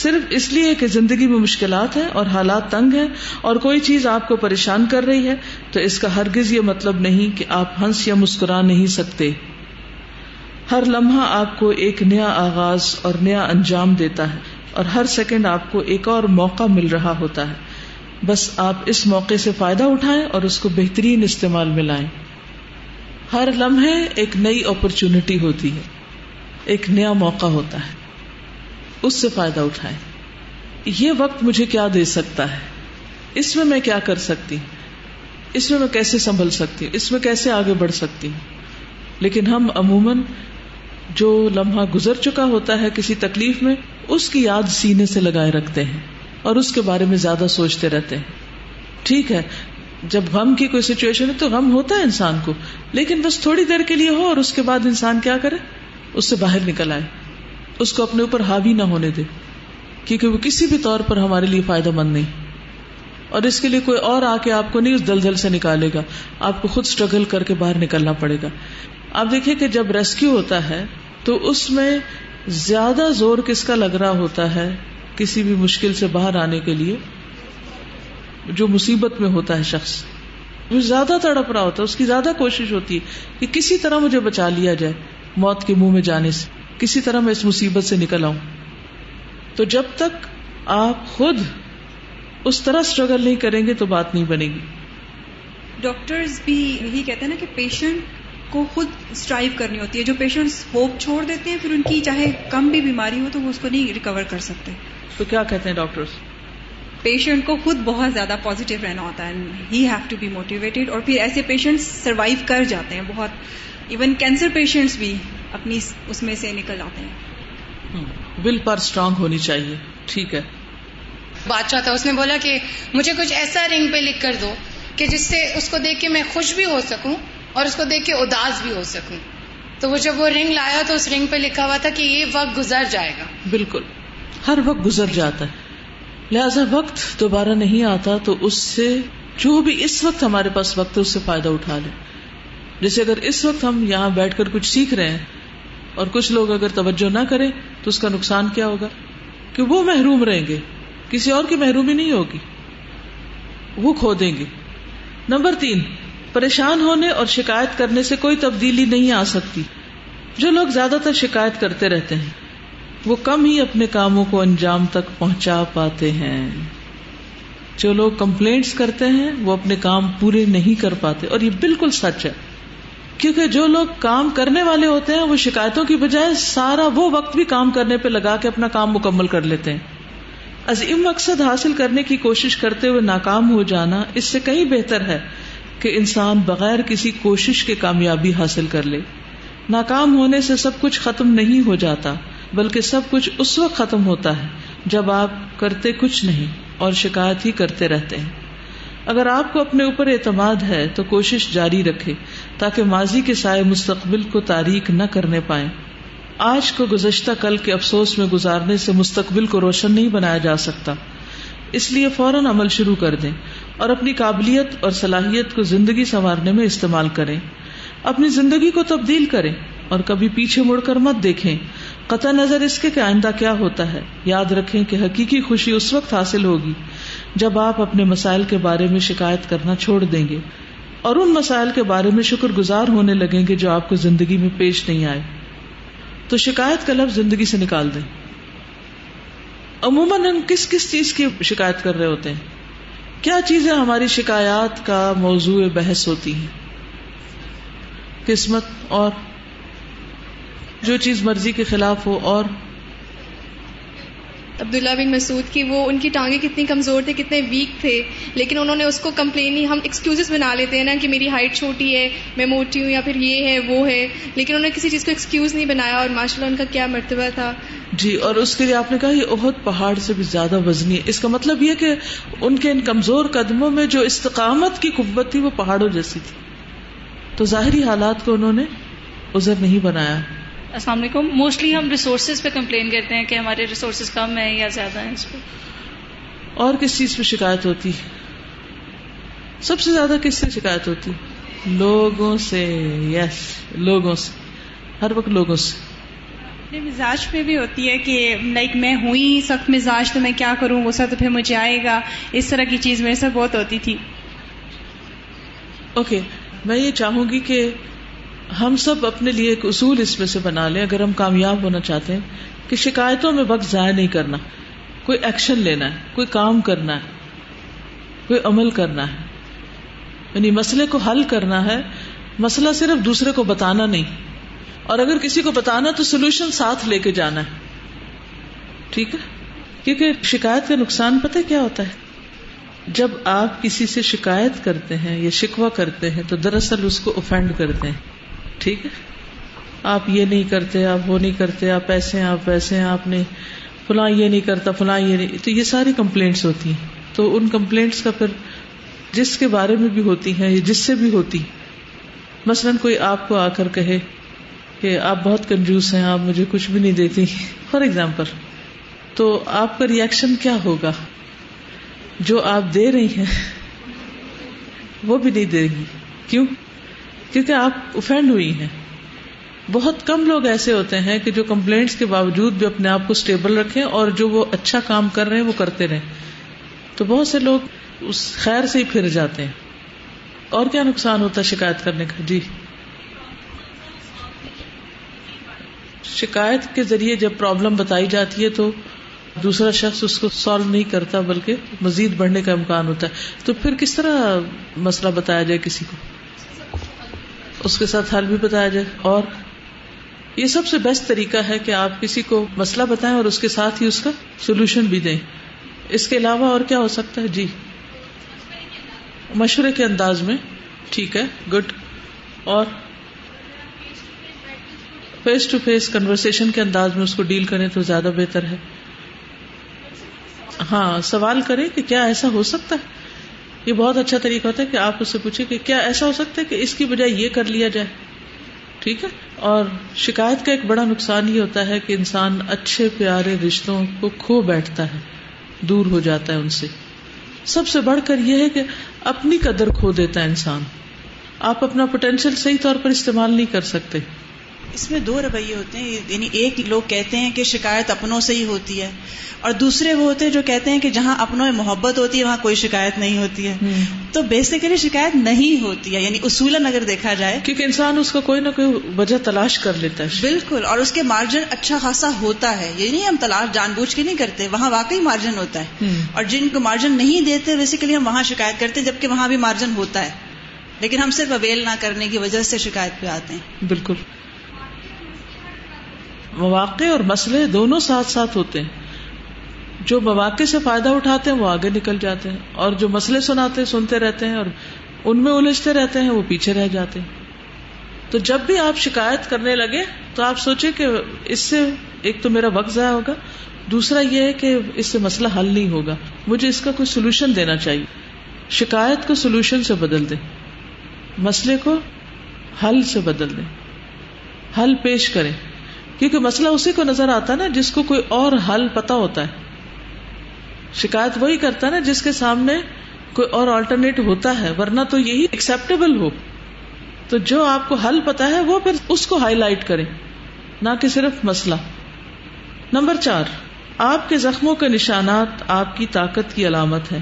[0.03, 3.07] صرف اس لیے کہ زندگی میں مشکلات ہیں اور حالات تنگ ہیں
[3.51, 5.35] اور کوئی چیز آپ کو پریشان کر رہی ہے
[5.77, 9.31] تو اس کا ہرگز یہ مطلب نہیں کہ آپ ہنس یا مسکرا نہیں سکتے
[10.71, 14.39] ہر لمحہ آپ کو ایک نیا آغاز اور نیا انجام دیتا ہے
[14.79, 19.05] اور ہر سیکنڈ آپ کو ایک اور موقع مل رہا ہوتا ہے بس آپ اس
[19.13, 22.07] موقع سے فائدہ اٹھائیں اور اس کو بہترین استعمال میں لائیں
[23.33, 27.95] ہر لمحے ایک نئی اپرچونٹی ہوتی ہے ایک نیا موقع ہوتا ہے
[29.03, 29.95] اس سے فائدہ اٹھائے
[30.99, 32.59] یہ وقت مجھے کیا دے سکتا ہے
[33.41, 34.75] اس میں میں کیا کر سکتی ہوں
[35.59, 38.55] اس میں میں کیسے سنبھل سکتی ہوں اس میں کیسے آگے بڑھ سکتی ہوں
[39.25, 40.23] لیکن ہم عموماً
[41.17, 43.75] جو لمحہ گزر چکا ہوتا ہے کسی تکلیف میں
[44.17, 45.99] اس کی یاد سینے سے لگائے رکھتے ہیں
[46.49, 48.45] اور اس کے بارے میں زیادہ سوچتے رہتے ہیں
[49.09, 49.43] ٹھیک ہے
[50.15, 52.53] جب غم کی کوئی سچویشن ہے تو غم ہوتا ہے انسان کو
[52.99, 55.57] لیکن بس تھوڑی دیر کے لیے ہو اور اس کے بعد انسان کیا کرے
[56.15, 57.03] اس سے باہر نکل آئے
[57.85, 59.23] اس کو اپنے اوپر حاوی نہ ہونے دے
[60.05, 62.45] کیونکہ وہ کسی بھی طور پر ہمارے لیے فائدہ مند نہیں
[63.37, 65.89] اور اس کے لیے کوئی اور آ کے آپ کو نہیں اس دلدل سے نکالے
[65.95, 66.03] گا
[66.49, 68.49] آپ کو خود اسٹرگل کر کے باہر نکلنا پڑے گا
[69.23, 70.85] آپ دیکھیں کہ جب ریسکیو ہوتا ہے
[71.25, 71.91] تو اس میں
[72.67, 74.69] زیادہ زور کس کا لگ رہا ہوتا ہے
[75.17, 76.97] کسی بھی مشکل سے باہر آنے کے لیے
[78.61, 79.95] جو مصیبت میں ہوتا ہے شخص
[80.71, 83.99] وہ زیادہ تڑپ رہا ہوتا ہے اس کی زیادہ کوشش ہوتی ہے کہ کسی طرح
[84.07, 84.93] مجھے بچا لیا جائے
[85.45, 88.35] موت کے منہ میں جانے سے کسی طرح میں اس مصیبت سے نکل آؤں
[89.57, 90.27] تو جب تک
[90.79, 91.39] آپ خود
[92.51, 94.61] اس طرح اسٹرگل نہیں کریں گے تو بات نہیں بنے گی
[95.81, 98.15] ڈاکٹرز بھی یہی کہتے ہیں نا کہ پیشنٹ
[98.51, 102.01] کو خود اسٹرائیو کرنی ہوتی ہے جو پیشنٹ ہوپ چھوڑ دیتے ہیں پھر ان کی
[102.09, 104.73] چاہے کم بھی بیماری ہو تو وہ اس کو نہیں ریکور کر سکتے
[105.17, 106.15] تو کیا کہتے ہیں ڈاکٹر
[107.03, 109.35] پیشنٹ کو خود بہت زیادہ پازیٹیو رہنا ہوتا ہے
[109.73, 113.45] ہیو ٹو بی موٹیویٹیڈ اور پھر ایسے پیشنٹ سروائیو کر جاتے ہیں بہت
[113.95, 115.13] ایون کینسر پیشنٹس بھی
[115.59, 115.79] اپنی
[116.11, 118.05] اس میں سے نکل آتے ہیں
[118.45, 119.75] ول پر اسٹرانگ ہونی چاہیے
[120.13, 120.41] ٹھیک ہے
[121.47, 122.57] بادشاہ تھا اس نے بولا کہ
[122.95, 124.53] مجھے کچھ ایسا رنگ پہ لکھ کر دو
[124.97, 127.15] کہ جس سے اس کو دیکھ کے میں خوش بھی ہو سکوں
[127.59, 129.19] اور اس کو دیکھ کے اداس بھی ہو سکوں
[129.81, 132.25] تو وہ جب وہ رنگ لایا تو اس رنگ پہ لکھا ہوا تھا کہ یہ
[132.33, 133.83] وقت گزر جائے گا بالکل
[134.47, 138.89] ہر وقت گزر جاتا ہے لہذا وقت دوبارہ نہیں آتا تو اس سے
[139.45, 141.91] جو بھی اس وقت ہمارے پاس وقت ہے اس سے فائدہ اٹھا لیں
[142.81, 145.25] جیسے اگر اس وقت ہم یہاں بیٹھ کر کچھ سیکھ رہے ہیں
[146.01, 147.51] اور کچھ لوگ اگر توجہ نہ کریں
[147.83, 148.89] تو اس کا نقصان کیا ہوگا
[149.55, 150.59] کہ وہ محروم رہیں گے
[151.11, 152.39] کسی اور کی محرومی نہیں ہوگی
[153.87, 154.45] وہ کھو دیں گے
[155.29, 155.81] نمبر تین
[156.33, 159.63] پریشان ہونے اور شکایت کرنے سے کوئی تبدیلی نہیں آ سکتی
[160.39, 162.35] جو لوگ زیادہ تر شکایت کرتے رہتے ہیں
[163.11, 166.39] وہ کم ہی اپنے کاموں کو انجام تک پہنچا پاتے ہیں
[167.85, 171.91] جو لوگ کمپلینٹس کرتے ہیں وہ اپنے کام پورے نہیں کر پاتے اور یہ بالکل
[172.01, 172.33] سچ ہے
[173.19, 177.37] کیونکہ جو لوگ کام کرنے والے ہوتے ہیں وہ شکایتوں کی بجائے سارا وہ وقت
[177.37, 179.95] بھی کام کرنے پہ لگا کے اپنا کام مکمل کر لیتے ہیں
[180.75, 185.07] عظیم مقصد حاصل کرنے کی کوشش کرتے ہوئے ناکام ہو جانا اس سے کہیں بہتر
[185.11, 185.19] ہے
[185.81, 189.01] کہ انسان بغیر کسی کوشش کے کامیابی حاصل کر لے
[189.75, 192.15] ناکام ہونے سے سب کچھ ختم نہیں ہو جاتا
[192.55, 194.47] بلکہ سب کچھ اس وقت ختم ہوتا ہے
[194.95, 195.31] جب آپ
[195.61, 196.53] کرتے کچھ نہیں
[196.87, 198.46] اور شکایت ہی کرتے رہتے ہیں
[199.13, 202.13] اگر آپ کو اپنے اوپر اعتماد ہے تو کوشش جاری رکھے
[202.59, 205.69] تاکہ ماضی کے سائے مستقبل کو تاریخ نہ کرنے پائے
[206.47, 210.57] آج کو گزشتہ کل کے افسوس میں گزارنے سے مستقبل کو روشن نہیں بنایا جا
[210.65, 210.95] سکتا
[211.81, 213.31] اس لیے فوراً عمل شروع کر دیں
[213.85, 217.39] اور اپنی قابلیت اور صلاحیت کو زندگی سنوارنے میں استعمال کریں
[218.13, 219.53] اپنی زندگی کو تبدیل کریں
[219.95, 221.55] اور کبھی پیچھے مڑ کر مت دیکھیں
[222.11, 224.01] قطع نظر اس کے کہ آئندہ کیا ہوتا ہے
[224.35, 226.73] یاد رکھیں کہ حقیقی خوشی اس وقت حاصل ہوگی
[227.43, 230.39] جب آپ اپنے مسائل کے بارے میں شکایت کرنا چھوڑ دیں گے
[231.09, 234.37] اور ان مسائل کے بارے میں شکر گزار ہونے لگیں گے جو آپ کو زندگی
[234.45, 235.21] میں پیش نہیں آئے
[236.29, 238.01] تو شکایت کا لفظ زندگی سے نکال دیں
[239.89, 244.85] عموماً ہم کس کس چیز کی شکایت کر رہے ہوتے ہیں کیا چیزیں ہماری شکایات
[244.87, 247.45] کا موضوع بحث ہوتی ہیں
[248.27, 248.71] قسمت
[249.01, 249.11] اور
[250.87, 252.45] جو چیز مرضی کے خلاف ہو اور
[254.61, 257.91] عبداللہ بن مسعود کی وہ ان کی ٹانگیں کتنی کمزور تھے کتنے ویک تھے
[258.35, 261.29] لیکن انہوں نے اس کو کمپلین نہیں ہم ایکسکیوز بنا لیتے ہیں نا کہ میری
[261.31, 263.99] ہائٹ چھوٹی ہے میں موٹی ہوں یا پھر یہ ہے وہ ہے
[264.35, 266.87] لیکن انہوں نے کسی چیز کو ایکسکیوز نہیں بنایا اور ماشاء اللہ ان کا کیا
[266.95, 267.53] مرتبہ تھا
[268.03, 270.97] جی اور اس کے لیے آپ نے کہا یہ بہت پہاڑ سے بھی زیادہ وزنی
[270.97, 271.95] ہے اس کا مطلب یہ کہ
[272.41, 276.39] ان کے ان کمزور قدموں میں جو استقامت کی قوت تھی وہ پہاڑوں جیسی تھی
[277.37, 278.65] تو ظاہری حالات کو انہوں نے
[279.35, 280.19] ازر نہیں بنایا
[280.79, 284.67] السلام علیکم موسٹلی ہم ریسورسز پہ کمپلین کرتے ہیں کہ ہمارے ریسورسز کم ہیں یا
[284.73, 285.39] زیادہ ہیں اس پہ
[286.65, 287.93] اور کس چیز پہ شکایت ہوتی
[289.69, 291.13] سب سے زیادہ کس سے شکایت ہوتی
[291.85, 292.61] لوگوں سے
[293.15, 293.39] یس
[293.89, 294.37] لوگوں سے
[295.03, 298.19] ہر وقت لوگوں سے مزاج پہ بھی ہوتی ہے کہ
[298.59, 299.17] لائک میں ہوں
[299.49, 302.01] سخت مزاج تو میں کیا کروں وہ تو پھر مجھے آئے گا
[302.41, 303.97] اس طرح کی چیز میرے سے بہت ہوتی تھی
[306.03, 306.21] اوکے
[306.71, 307.61] میں یہ چاہوں گی کہ
[308.61, 311.81] ہم سب اپنے لیے ایک اصول اس میں سے بنا لیں اگر ہم کامیاب ہونا
[311.89, 314.37] چاہتے ہیں کہ شکایتوں میں وقت ضائع نہیں کرنا
[315.05, 317.15] کوئی ایکشن لینا ہے کوئی کام کرنا ہے
[318.27, 319.25] کوئی عمل کرنا ہے
[320.35, 321.81] یعنی مسئلے کو حل کرنا ہے
[322.47, 324.25] مسئلہ صرف دوسرے کو بتانا نہیں
[324.95, 327.65] اور اگر کسی کو بتانا تو سولوشن ساتھ لے کے جانا ہے
[328.95, 329.19] ٹھیک ہے
[329.85, 335.19] کیونکہ شکایت کا نقصان پتہ کیا ہوتا ہے جب آپ کسی سے شکایت کرتے ہیں
[335.23, 338.15] یا شکوا کرتے ہیں تو دراصل اس کو افینڈ کرتے ہیں
[338.65, 338.91] ٹھیک ہے
[339.95, 343.07] آپ یہ نہیں کرتے آپ وہ نہیں کرتے آپ ایسے ہیں آپ ویسے ہیں آپ
[343.15, 343.23] نے
[343.87, 347.49] فلاں یہ نہیں کرتا فلاں یہ نہیں تو یہ ساری کمپلینٹس ہوتی ہیں تو ان
[347.53, 348.33] کمپلینٹس کا پھر
[349.13, 351.39] جس کے بارے میں بھی ہوتی ہیں جس سے بھی ہوتی
[352.53, 353.99] مثلاً کوئی آپ کو آ کر کہے
[354.81, 357.25] کہ آپ بہت کنجوس ہیں آپ مجھے کچھ بھی نہیں دیتی
[357.71, 358.35] فار ایگزامپل
[359.21, 359.29] تو
[359.61, 360.93] آپ کا ریئیکشن کیا ہوگا
[362.31, 365.85] جو آپ دے رہی ہیں وہ بھی نہیں دے گی
[366.29, 366.45] کیوں
[367.37, 368.67] کیونکہ آپ افینڈ ہوئی ہیں
[369.73, 373.13] بہت کم لوگ ایسے ہوتے ہیں کہ جو کمپلینٹس کے باوجود بھی اپنے آپ کو
[373.19, 375.99] اسٹیبل رکھے اور جو وہ اچھا کام کر رہے ہیں وہ کرتے رہے
[376.97, 377.67] تو بہت سے لوگ
[378.13, 380.09] اس خیر سے ہی پھر جاتے ہیں
[380.59, 382.41] اور کیا نقصان ہوتا ہے شکایت کرنے کا جی
[386.15, 388.71] شکایت کے ذریعے جب پرابلم بتائی جاتی ہے تو
[389.43, 393.55] دوسرا شخص اس کو سالو نہیں کرتا بلکہ مزید بڑھنے کا امکان ہوتا ہے تو
[393.63, 394.27] پھر کس طرح
[394.91, 396.07] مسئلہ بتایا جائے کسی کو
[397.67, 399.23] اس کے ساتھ حل بھی بتایا جائے اور
[400.41, 403.49] یہ سب سے بیسٹ طریقہ ہے کہ آپ کسی کو مسئلہ بتائیں اور اس کے
[403.55, 404.11] ساتھ ہی اس کا
[404.47, 405.17] سولوشن بھی دیں
[405.99, 407.47] اس کے علاوہ اور کیا ہو سکتا ہے جی
[409.43, 410.37] مشورے کے انداز میں
[410.97, 411.73] ٹھیک ہے گڈ
[412.57, 412.67] اور
[415.25, 418.57] فیس ٹو فیس کنورسن کے انداز میں اس کو ڈیل کریں تو زیادہ بہتر ہے
[420.71, 422.95] ہاں سوال کریں کہ کیا ایسا ہو سکتا ہے
[423.67, 426.13] یہ بہت اچھا طریقہ ہوتا ہے کہ آپ اس سے پوچھیں کہ کیا ایسا ہو
[426.19, 427.87] سکتا ہے کہ اس کی بجائے یہ کر لیا جائے
[428.81, 429.09] ٹھیک ہے
[429.53, 429.65] اور
[430.07, 434.41] شکایت کا ایک بڑا نقصان یہ ہوتا ہے کہ انسان اچھے پیارے رشتوں کو کھو
[434.51, 434.99] بیٹھتا ہے
[435.71, 436.67] دور ہو جاتا ہے ان سے
[437.55, 438.63] سب سے بڑھ کر یہ ہے کہ
[439.15, 440.63] اپنی قدر کھو دیتا ہے انسان
[441.53, 443.99] آپ اپنا پوٹینشیل صحیح طور پر استعمال نہیں کر سکتے
[444.77, 448.35] اس میں دو رویے ہوتے ہیں یعنی ایک لوگ کہتے ہیں کہ شکایت اپنوں سے
[448.39, 448.89] ہی ہوتی ہے
[449.47, 452.25] اور دوسرے وہ ہوتے ہیں جو کہتے ہیں کہ جہاں اپنوں میں محبت ہوتی ہے
[452.25, 453.73] وہاں کوئی شکایت نہیں ہوتی ہے
[454.13, 458.21] تو بیسیکلی شکایت نہیں ہوتی ہے یعنی اصول اگر دیکھا جائے کیونکہ انسان اس کا
[458.29, 462.11] کوئی نہ کوئی وجہ تلاش کر لیتا ہے بالکل اور اس کے مارجن اچھا خاصا
[462.21, 465.93] ہوتا ہے یعنی ہم تلاش جان بوجھ کے نہیں کرتے وہاں واقعی مارجن ہوتا ہے
[466.17, 469.73] اور جن کو مارجن نہیں دیتے بیسیکلی ہم وہاں شکایت کرتے جبکہ وہاں بھی مارجن
[469.83, 470.11] ہوتا ہے
[470.81, 474.05] لیکن ہم صرف اویل نہ کرنے کی وجہ سے شکایت پہ آتے ہیں بالکل
[476.39, 481.49] مواقع اور مسئلے دونوں ساتھ ساتھ ہوتے ہیں جو مواقع سے فائدہ اٹھاتے ہیں وہ
[481.49, 484.47] آگے نکل جاتے ہیں اور جو مسئلے سناتے سنتے رہتے ہیں اور
[485.11, 487.25] ان میں الجھتے رہتے ہیں وہ پیچھے رہ جاتے ہیں
[488.11, 489.83] تو جب بھی آپ شکایت کرنے لگے
[490.15, 490.87] تو آپ سوچے کہ
[491.37, 491.63] اس سے
[492.09, 493.15] ایک تو میرا وقت ضائع ہوگا
[493.71, 495.95] دوسرا یہ ہے کہ اس سے مسئلہ حل نہیں ہوگا
[496.33, 497.85] مجھے اس کا کوئی سولوشن دینا چاہیے
[498.59, 500.17] شکایت کو سولوشن سے بدل دیں
[501.29, 501.75] مسئلے کو
[502.63, 503.49] حل سے بدل دیں
[504.59, 505.33] حل پیش کریں
[505.99, 509.45] کیونکہ مسئلہ اسی کو نظر آتا نا جس کو کوئی اور حل پتا ہوتا ہے
[510.83, 512.57] شکایت وہی کرتا نا جس کے سامنے
[513.19, 516.09] کوئی اور آلٹرنیٹ ہوتا ہے ورنہ تو یہی ایکسپٹیبل ہو
[517.09, 519.85] تو جو آپ کو حل پتا ہے وہ پھر اس کو ہائی لائٹ کرے
[520.69, 521.55] نہ کہ صرف مسئلہ
[522.73, 523.33] نمبر چار
[523.87, 527.01] آپ کے زخموں کے نشانات آپ کی طاقت کی علامت ہے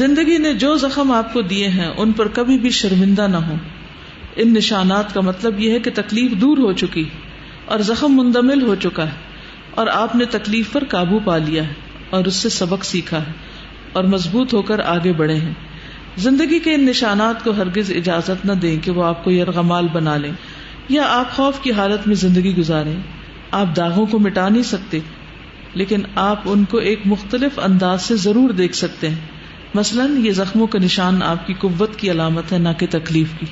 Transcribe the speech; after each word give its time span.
زندگی 0.00 0.36
نے 0.44 0.52
جو 0.64 0.74
زخم 0.86 1.12
آپ 1.18 1.32
کو 1.32 1.40
دیے 1.52 1.68
ہیں 1.76 1.90
ان 2.04 2.12
پر 2.20 2.28
کبھی 2.40 2.58
بھی 2.64 2.70
شرمندہ 2.80 3.26
نہ 3.34 3.44
ہو 3.48 3.54
ان 4.44 4.52
نشانات 4.54 5.14
کا 5.14 5.20
مطلب 5.28 5.60
یہ 5.66 5.72
ہے 5.72 5.78
کہ 5.86 5.90
تکلیف 6.00 6.32
دور 6.40 6.58
ہو 6.66 6.72
چکی 6.82 7.04
اور 7.74 7.78
زخم 7.86 8.12
مندمل 8.16 8.62
ہو 8.66 8.74
چکا 8.82 9.04
ہے 9.12 9.74
اور 9.80 9.86
آپ 9.92 10.14
نے 10.16 10.24
تکلیف 10.34 10.72
پر 10.72 10.84
قابو 10.90 11.18
پا 11.24 11.36
لیا 11.46 11.66
ہے 11.68 11.72
اور 12.16 12.24
اس 12.30 12.34
سے 12.44 12.48
سبق 12.56 12.84
سیکھا 12.84 13.18
ہے 13.26 13.32
اور 13.98 14.04
مضبوط 14.12 14.54
ہو 14.54 14.60
کر 14.68 14.80
آگے 14.92 15.12
بڑھے 15.20 15.34
ہیں 15.36 15.52
زندگی 16.26 16.58
کے 16.66 16.74
ان 16.74 16.84
نشانات 16.86 17.42
کو 17.44 17.50
ہرگز 17.56 17.90
اجازت 17.96 18.44
نہ 18.46 18.52
دیں 18.64 18.76
کہ 18.84 18.90
وہ 18.98 19.04
آپ 19.04 19.24
کو 19.24 19.30
یرغمال 19.30 19.88
بنا 19.92 20.16
لیں 20.26 20.30
یا 20.96 21.06
آپ 21.18 21.32
خوف 21.36 21.60
کی 21.62 21.72
حالت 21.80 22.06
میں 22.08 22.14
زندگی 22.24 22.56
گزارے 22.56 22.94
آپ 23.60 23.76
داغوں 23.76 24.06
کو 24.10 24.18
مٹا 24.28 24.48
نہیں 24.48 24.62
سکتے 24.72 24.98
لیکن 25.80 26.02
آپ 26.28 26.48
ان 26.52 26.64
کو 26.70 26.78
ایک 26.90 27.00
مختلف 27.14 27.58
انداز 27.68 28.02
سے 28.02 28.16
ضرور 28.28 28.50
دیکھ 28.62 28.76
سکتے 28.76 29.08
ہیں 29.10 29.34
مثلاً 29.74 30.16
یہ 30.26 30.32
زخموں 30.40 30.66
کا 30.74 30.78
نشان 30.82 31.22
آپ 31.34 31.46
کی 31.46 31.54
قوت 31.66 31.96
کی 32.00 32.10
علامت 32.10 32.52
ہے 32.52 32.58
نہ 32.68 32.68
کہ 32.78 32.86
تکلیف 32.90 33.32
کی 33.40 33.46